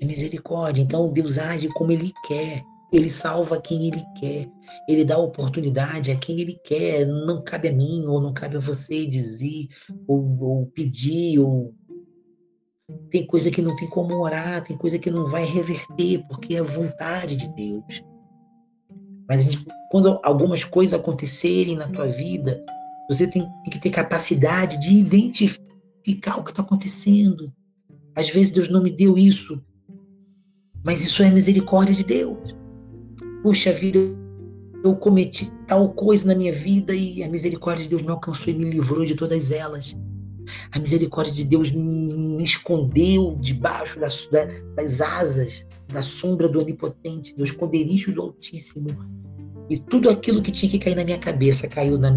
É 0.00 0.04
misericórdia. 0.04 0.82
Então 0.82 1.12
Deus 1.12 1.38
age 1.38 1.68
como 1.68 1.92
Ele 1.92 2.12
quer. 2.26 2.64
Ele 2.94 3.10
salva 3.10 3.60
quem 3.60 3.88
Ele 3.88 4.04
quer. 4.14 4.48
Ele 4.88 5.04
dá 5.04 5.18
oportunidade 5.18 6.12
a 6.12 6.16
quem 6.16 6.40
Ele 6.40 6.54
quer. 6.64 7.04
Não 7.04 7.42
cabe 7.42 7.66
a 7.66 7.72
mim 7.72 8.04
ou 8.06 8.20
não 8.20 8.32
cabe 8.32 8.56
a 8.56 8.60
você 8.60 9.04
dizer 9.04 9.66
ou, 10.06 10.38
ou 10.40 10.66
pedir 10.66 11.40
ou 11.40 11.74
tem 13.10 13.26
coisa 13.26 13.50
que 13.50 13.62
não 13.62 13.74
tem 13.74 13.88
como 13.88 14.14
orar, 14.14 14.62
tem 14.62 14.76
coisa 14.76 14.98
que 14.98 15.10
não 15.10 15.26
vai 15.26 15.44
reverter, 15.44 16.24
porque 16.28 16.54
é 16.54 16.62
vontade 16.62 17.34
de 17.34 17.48
Deus. 17.54 18.04
Mas 19.28 19.42
gente, 19.42 19.66
quando 19.90 20.20
algumas 20.22 20.62
coisas 20.62 20.98
acontecerem 20.98 21.76
na 21.76 21.88
tua 21.88 22.06
vida, 22.06 22.62
você 23.08 23.26
tem, 23.26 23.42
tem 23.42 23.70
que 23.72 23.80
ter 23.80 23.90
capacidade 23.90 24.78
de 24.78 24.94
identificar 24.96 26.38
o 26.38 26.44
que 26.44 26.50
está 26.50 26.62
acontecendo. 26.62 27.52
Às 28.14 28.28
vezes 28.28 28.52
Deus 28.52 28.68
não 28.68 28.82
me 28.82 28.90
deu 28.90 29.16
isso, 29.16 29.60
mas 30.84 31.02
isso 31.02 31.22
é 31.22 31.30
misericórdia 31.30 31.94
de 31.94 32.04
Deus 32.04 32.54
puxa 33.44 33.74
vida, 33.74 33.98
eu 34.82 34.96
cometi 34.96 35.52
tal 35.68 35.92
coisa 35.92 36.26
na 36.26 36.34
minha 36.34 36.52
vida 36.52 36.94
e 36.94 37.22
a 37.22 37.28
misericórdia 37.28 37.84
de 37.84 37.90
Deus 37.90 38.00
me 38.00 38.08
alcançou 38.08 38.48
e 38.48 38.56
me 38.56 38.64
livrou 38.64 39.04
de 39.04 39.14
todas 39.14 39.52
elas. 39.52 39.94
A 40.72 40.78
misericórdia 40.78 41.34
de 41.34 41.44
Deus 41.44 41.70
me 41.70 42.42
escondeu 42.42 43.36
debaixo 43.38 44.00
das, 44.00 44.26
das 44.74 45.00
asas, 45.02 45.66
da 45.88 46.00
sombra 46.00 46.48
do 46.48 46.58
Onipotente, 46.58 47.34
do 47.36 47.44
esconderijo 47.44 48.14
do 48.14 48.22
Altíssimo. 48.22 48.88
E 49.68 49.76
tudo 49.76 50.08
aquilo 50.08 50.40
que 50.40 50.50
tinha 50.50 50.70
que 50.70 50.78
cair 50.78 50.96
na 50.96 51.04
minha 51.04 51.18
cabeça 51.18 51.68
caiu 51.68 51.98
na 51.98 52.10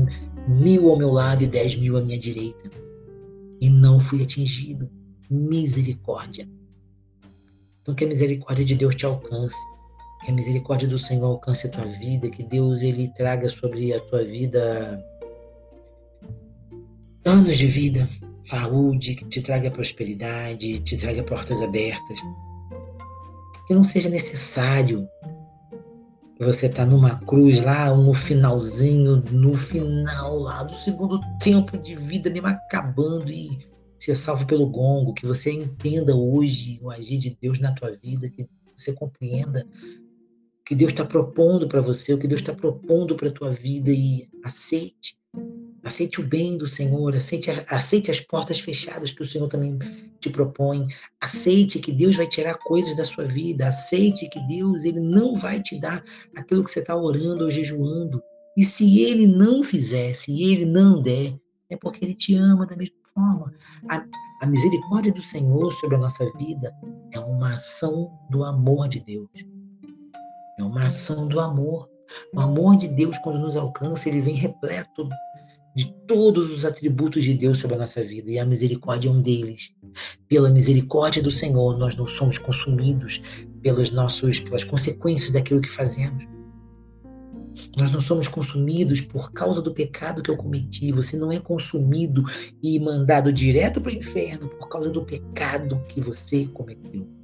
mil 0.47 0.89
ao 0.89 0.97
meu 0.97 1.11
lado 1.11 1.43
e 1.43 1.47
dez 1.47 1.75
mil 1.75 1.97
à 1.97 2.01
minha 2.01 2.17
direita. 2.17 2.71
E 3.59 3.69
não 3.69 3.99
fui 3.99 4.23
atingido. 4.23 4.89
Misericórdia. 5.30 6.49
Então 7.82 7.93
que 7.93 8.05
a 8.05 8.07
misericórdia 8.07 8.63
de 8.63 8.75
Deus 8.75 8.95
te 8.95 9.05
alcance 9.05 9.57
que 10.24 10.32
a 10.32 10.34
misericórdia 10.34 10.88
do 10.88 10.97
Senhor 10.97 11.26
alcance 11.26 11.68
a 11.68 11.70
tua 11.70 11.86
vida, 11.86 12.30
que 12.30 12.43
Deus 12.43 12.82
ele 12.82 13.09
traga 13.09 13.49
sobre 13.49 13.93
a 13.93 13.99
tua 13.99 14.24
vida 14.24 15.03
anos 17.26 17.57
de 17.57 17.68
vida, 17.68 18.07
saúde, 18.41 19.15
que 19.15 19.26
te 19.26 19.41
traga 19.41 19.70
prosperidade, 19.70 20.80
te 20.80 20.97
traga 20.97 21.24
portas 21.24 21.61
abertas. 21.61 22.20
Que 23.68 23.74
não 23.74 23.84
seja 23.84 24.09
necessário 24.09 25.07
você 26.39 26.68
estar 26.68 26.86
tá 26.86 26.89
numa 26.89 27.20
cruz 27.22 27.63
lá, 27.63 27.93
no 27.93 28.13
finalzinho, 28.13 29.24
no 29.32 29.57
final 29.57 30.38
lá 30.39 30.63
do 30.63 30.74
segundo 30.76 31.20
tempo 31.39 31.78
de 31.78 31.95
vida, 31.95 32.30
mesmo 32.30 32.47
acabando 32.47 33.32
e 33.32 33.57
ser 33.97 34.15
salvo 34.15 34.45
pelo 34.45 34.68
gongo, 34.68 35.13
que 35.13 35.26
você 35.26 35.51
entenda 35.51 36.15
hoje 36.15 36.80
o 36.82 36.91
agir 36.91 37.18
de 37.18 37.36
Deus 37.41 37.59
na 37.59 37.74
tua 37.74 37.91
vida, 37.91 38.30
que 38.30 38.47
você 38.76 38.93
compreenda 38.93 39.65
que 40.68 40.76
Deus 40.76 40.91
está 40.91 41.05
propondo 41.05 41.65
para 41.65 41.80
você, 41.80 42.13
o 42.13 42.18
que 42.18 42.28
Deus 42.28 42.41
está 42.41 42.53
propondo 42.53 43.15
para 43.15 43.30
a 43.30 43.32
tua 43.32 43.49
vida 43.49 43.89
e 43.89 44.28
aceite. 44.43 45.18
Aceite 45.82 46.20
o 46.20 46.24
bem 46.28 46.57
do 46.57 46.68
Senhor, 46.68 47.15
aceite, 47.15 47.49
aceite 47.70 48.11
as 48.11 48.20
portas 48.20 48.59
fechadas 48.59 49.13
que 49.13 49.22
o 49.22 49.26
Senhor 49.26 49.47
também 49.47 49.80
te 50.20 50.30
propõe. 50.30 50.86
Aceite 51.22 51.80
que 51.80 51.93
Deus 51.93 52.18
vai 52.18 52.28
tirar 52.28 52.55
coisas 52.55 52.97
da 52.97 53.05
sua 53.05 53.24
vida. 53.24 53.65
Aceite 53.65 54.28
que 54.28 54.45
Deus 54.45 54.84
ele 54.84 54.99
não 54.99 55.38
vai 55.38 55.61
te 55.61 55.80
dar 55.80 56.03
aquilo 56.36 56.65
que 56.65 56.70
você 56.70 56.82
está 56.82 56.93
orando 56.97 57.45
ou 57.45 57.51
jejuando. 57.51 58.22
E 58.57 58.65
se 58.65 59.03
Ele 59.03 59.26
não 59.26 59.63
fizer, 59.63 60.13
se 60.15 60.43
Ele 60.43 60.65
não 60.65 61.01
der, 61.01 61.34
é 61.70 61.78
porque 61.78 62.03
Ele 62.03 62.13
te 62.13 62.36
ama 62.36 62.65
da 62.65 62.76
mesma 62.76 62.97
forma. 63.13 63.53
A, 63.88 64.05
a 64.41 64.45
misericórdia 64.45 65.13
do 65.13 65.22
Senhor 65.22 65.72
sobre 65.72 65.95
a 65.95 65.99
nossa 65.99 66.30
vida 66.38 66.76
é 67.13 67.20
uma 67.22 67.53
ação 67.53 68.11
do 68.30 68.43
amor 68.43 68.89
de 68.89 68.99
Deus. 68.99 69.56
É 70.57 70.63
uma 70.63 70.85
ação 70.85 71.27
do 71.27 71.39
amor. 71.39 71.89
O 72.33 72.39
amor 72.39 72.77
de 72.77 72.87
Deus, 72.87 73.17
quando 73.19 73.39
nos 73.39 73.55
alcança, 73.55 74.09
ele 74.09 74.21
vem 74.21 74.35
repleto 74.35 75.07
de 75.75 75.93
todos 76.07 76.51
os 76.51 76.65
atributos 76.65 77.23
de 77.23 77.35
Deus 77.35 77.59
sobre 77.59 77.75
a 77.75 77.79
nossa 77.79 78.03
vida, 78.03 78.31
e 78.31 78.39
a 78.39 78.45
misericórdia 78.45 79.09
é 79.09 79.11
um 79.11 79.21
deles. 79.21 79.75
Pela 80.27 80.49
misericórdia 80.49 81.21
do 81.21 81.29
Senhor, 81.29 81.77
nós 81.77 81.95
não 81.95 82.07
somos 82.07 82.39
consumidos 82.39 83.21
pelas, 83.61 83.91
nossos, 83.91 84.39
pelas 84.39 84.63
consequências 84.63 85.31
daquilo 85.31 85.61
que 85.61 85.69
fazemos. 85.69 86.25
Nós 87.75 87.91
não 87.91 87.99
somos 87.99 88.27
consumidos 88.27 89.01
por 89.01 89.31
causa 89.31 89.61
do 89.61 89.71
pecado 89.71 90.23
que 90.23 90.31
eu 90.31 90.37
cometi. 90.37 90.91
Você 90.91 91.15
não 91.15 91.31
é 91.31 91.39
consumido 91.39 92.23
e 92.61 92.79
mandado 92.79 93.31
direto 93.31 93.79
para 93.79 93.91
o 93.91 93.95
inferno 93.95 94.49
por 94.49 94.67
causa 94.69 94.89
do 94.89 95.05
pecado 95.05 95.83
que 95.87 96.01
você 96.01 96.47
cometeu. 96.47 97.16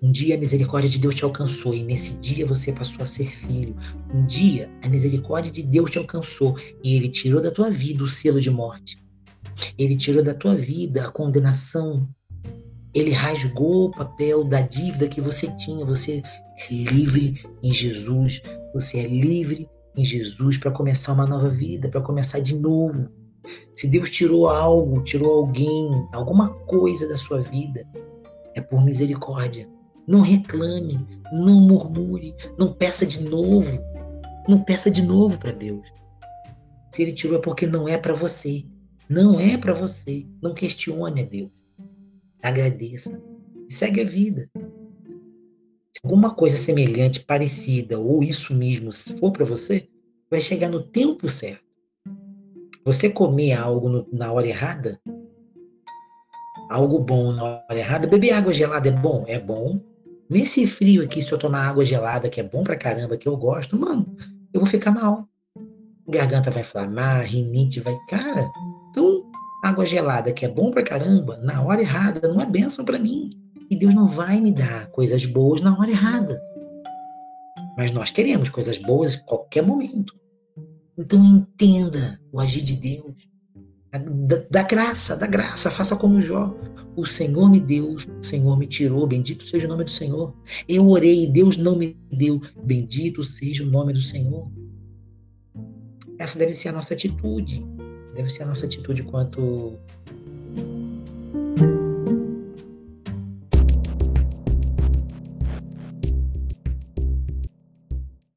Um 0.00 0.12
dia 0.12 0.36
a 0.36 0.38
misericórdia 0.38 0.88
de 0.88 0.98
Deus 0.98 1.16
te 1.16 1.24
alcançou 1.24 1.74
e 1.74 1.82
nesse 1.82 2.14
dia 2.18 2.46
você 2.46 2.72
passou 2.72 3.02
a 3.02 3.06
ser 3.06 3.28
filho. 3.28 3.74
Um 4.14 4.24
dia 4.24 4.70
a 4.82 4.88
misericórdia 4.88 5.50
de 5.50 5.62
Deus 5.62 5.90
te 5.90 5.98
alcançou 5.98 6.56
e 6.84 6.94
ele 6.94 7.08
tirou 7.08 7.42
da 7.42 7.50
tua 7.50 7.68
vida 7.68 8.04
o 8.04 8.06
selo 8.06 8.40
de 8.40 8.50
morte. 8.50 9.02
Ele 9.76 9.96
tirou 9.96 10.22
da 10.22 10.34
tua 10.34 10.54
vida 10.54 11.04
a 11.04 11.10
condenação. 11.10 12.08
Ele 12.94 13.10
rasgou 13.10 13.86
o 13.86 13.90
papel 13.90 14.44
da 14.44 14.60
dívida 14.60 15.08
que 15.08 15.20
você 15.20 15.50
tinha. 15.56 15.84
Você 15.84 16.22
é 16.22 16.72
livre 16.72 17.44
em 17.60 17.72
Jesus. 17.72 18.40
Você 18.74 18.98
é 18.98 19.06
livre 19.08 19.68
em 19.96 20.04
Jesus 20.04 20.58
para 20.58 20.70
começar 20.70 21.12
uma 21.12 21.26
nova 21.26 21.48
vida, 21.48 21.88
para 21.88 22.00
começar 22.00 22.38
de 22.38 22.54
novo. 22.54 23.10
Se 23.74 23.88
Deus 23.88 24.10
tirou 24.10 24.48
algo, 24.48 25.02
tirou 25.02 25.38
alguém, 25.38 26.06
alguma 26.12 26.50
coisa 26.66 27.08
da 27.08 27.16
sua 27.16 27.40
vida, 27.40 27.84
é 28.54 28.60
por 28.60 28.84
misericórdia. 28.84 29.68
Não 30.08 30.22
reclame, 30.22 31.06
não 31.30 31.60
murmure, 31.60 32.34
não 32.58 32.72
peça 32.72 33.04
de 33.04 33.24
novo. 33.24 33.78
Não 34.48 34.64
peça 34.64 34.90
de 34.90 35.02
novo 35.02 35.38
para 35.38 35.52
Deus. 35.52 35.86
Se 36.90 37.02
ele 37.02 37.12
tirou 37.12 37.38
é 37.38 37.42
porque 37.42 37.66
não 37.66 37.86
é 37.86 37.98
para 37.98 38.14
você. 38.14 38.64
Não 39.06 39.38
é 39.38 39.58
para 39.58 39.74
você. 39.74 40.26
Não 40.42 40.54
questione 40.54 41.20
a 41.20 41.24
Deus. 41.24 41.50
Agradeça 42.42 43.20
e 43.68 43.72
segue 43.72 44.00
a 44.00 44.04
vida. 44.04 44.48
Se 44.56 46.00
alguma 46.02 46.34
coisa 46.34 46.56
semelhante, 46.56 47.20
parecida 47.24 47.98
ou 47.98 48.22
isso 48.22 48.54
mesmo 48.54 48.90
for 49.18 49.30
para 49.30 49.44
você, 49.44 49.88
vai 50.30 50.40
chegar 50.40 50.70
no 50.70 50.82
tempo 50.82 51.28
certo. 51.28 51.68
Você 52.84 53.10
comer 53.10 53.52
algo 53.52 53.88
no, 53.90 54.08
na 54.10 54.32
hora 54.32 54.46
errada, 54.46 54.98
algo 56.70 56.98
bom 57.00 57.32
na 57.32 57.44
hora 57.44 57.78
errada, 57.78 58.06
beber 58.06 58.32
água 58.32 58.54
gelada 58.54 58.88
é 58.88 58.92
bom? 58.92 59.24
É 59.26 59.38
bom. 59.38 59.87
Nesse 60.28 60.66
frio 60.66 61.02
aqui, 61.02 61.22
se 61.22 61.32
eu 61.32 61.38
tomar 61.38 61.66
água 61.66 61.84
gelada, 61.84 62.28
que 62.28 62.38
é 62.38 62.42
bom 62.42 62.62
pra 62.62 62.76
caramba, 62.76 63.16
que 63.16 63.26
eu 63.26 63.36
gosto, 63.36 63.78
mano, 63.78 64.14
eu 64.52 64.60
vou 64.60 64.68
ficar 64.68 64.90
mal. 64.90 65.26
Garganta 66.06 66.50
vai 66.50 66.62
inflamar, 66.62 67.24
rinite 67.24 67.80
vai. 67.80 67.96
Cara, 68.08 68.50
então, 68.90 69.30
água 69.64 69.86
gelada, 69.86 70.32
que 70.32 70.44
é 70.44 70.48
bom 70.48 70.70
pra 70.70 70.82
caramba, 70.82 71.38
na 71.38 71.62
hora 71.62 71.80
errada, 71.80 72.28
não 72.28 72.40
é 72.40 72.46
bênção 72.46 72.84
para 72.84 72.98
mim. 72.98 73.30
E 73.70 73.76
Deus 73.76 73.94
não 73.94 74.06
vai 74.06 74.40
me 74.40 74.52
dar 74.52 74.88
coisas 74.88 75.24
boas 75.24 75.62
na 75.62 75.78
hora 75.78 75.90
errada. 75.90 76.40
Mas 77.76 77.90
nós 77.90 78.10
queremos 78.10 78.48
coisas 78.48 78.78
boas 78.78 79.16
a 79.16 79.20
qualquer 79.20 79.62
momento. 79.62 80.14
Então 80.96 81.22
entenda 81.22 82.20
o 82.32 82.40
agir 82.40 82.62
de 82.62 82.74
Deus. 82.74 83.27
Da, 83.98 84.36
da, 84.50 84.62
graça, 84.62 85.16
da 85.16 85.26
graça, 85.26 85.70
faça 85.70 85.96
como 85.96 86.20
Jó. 86.20 86.54
O 86.96 87.06
Senhor 87.06 87.50
me 87.50 87.60
deu, 87.60 87.94
o 87.94 88.24
Senhor 88.24 88.58
me 88.58 88.66
tirou, 88.66 89.06
bendito 89.06 89.44
seja 89.44 89.66
o 89.66 89.70
nome 89.70 89.84
do 89.84 89.90
Senhor. 89.90 90.34
Eu 90.68 90.88
orei 90.88 91.26
Deus 91.26 91.56
não 91.56 91.76
me 91.76 91.96
deu, 92.10 92.40
bendito 92.64 93.22
seja 93.22 93.62
o 93.62 93.66
nome 93.66 93.92
do 93.92 94.02
Senhor. 94.02 94.50
Essa 96.18 96.38
deve 96.38 96.54
ser 96.54 96.70
a 96.70 96.72
nossa 96.72 96.94
atitude, 96.94 97.64
deve 98.14 98.28
ser 98.28 98.42
a 98.42 98.46
nossa 98.46 98.66
atitude 98.66 99.04
quanto 99.04 99.78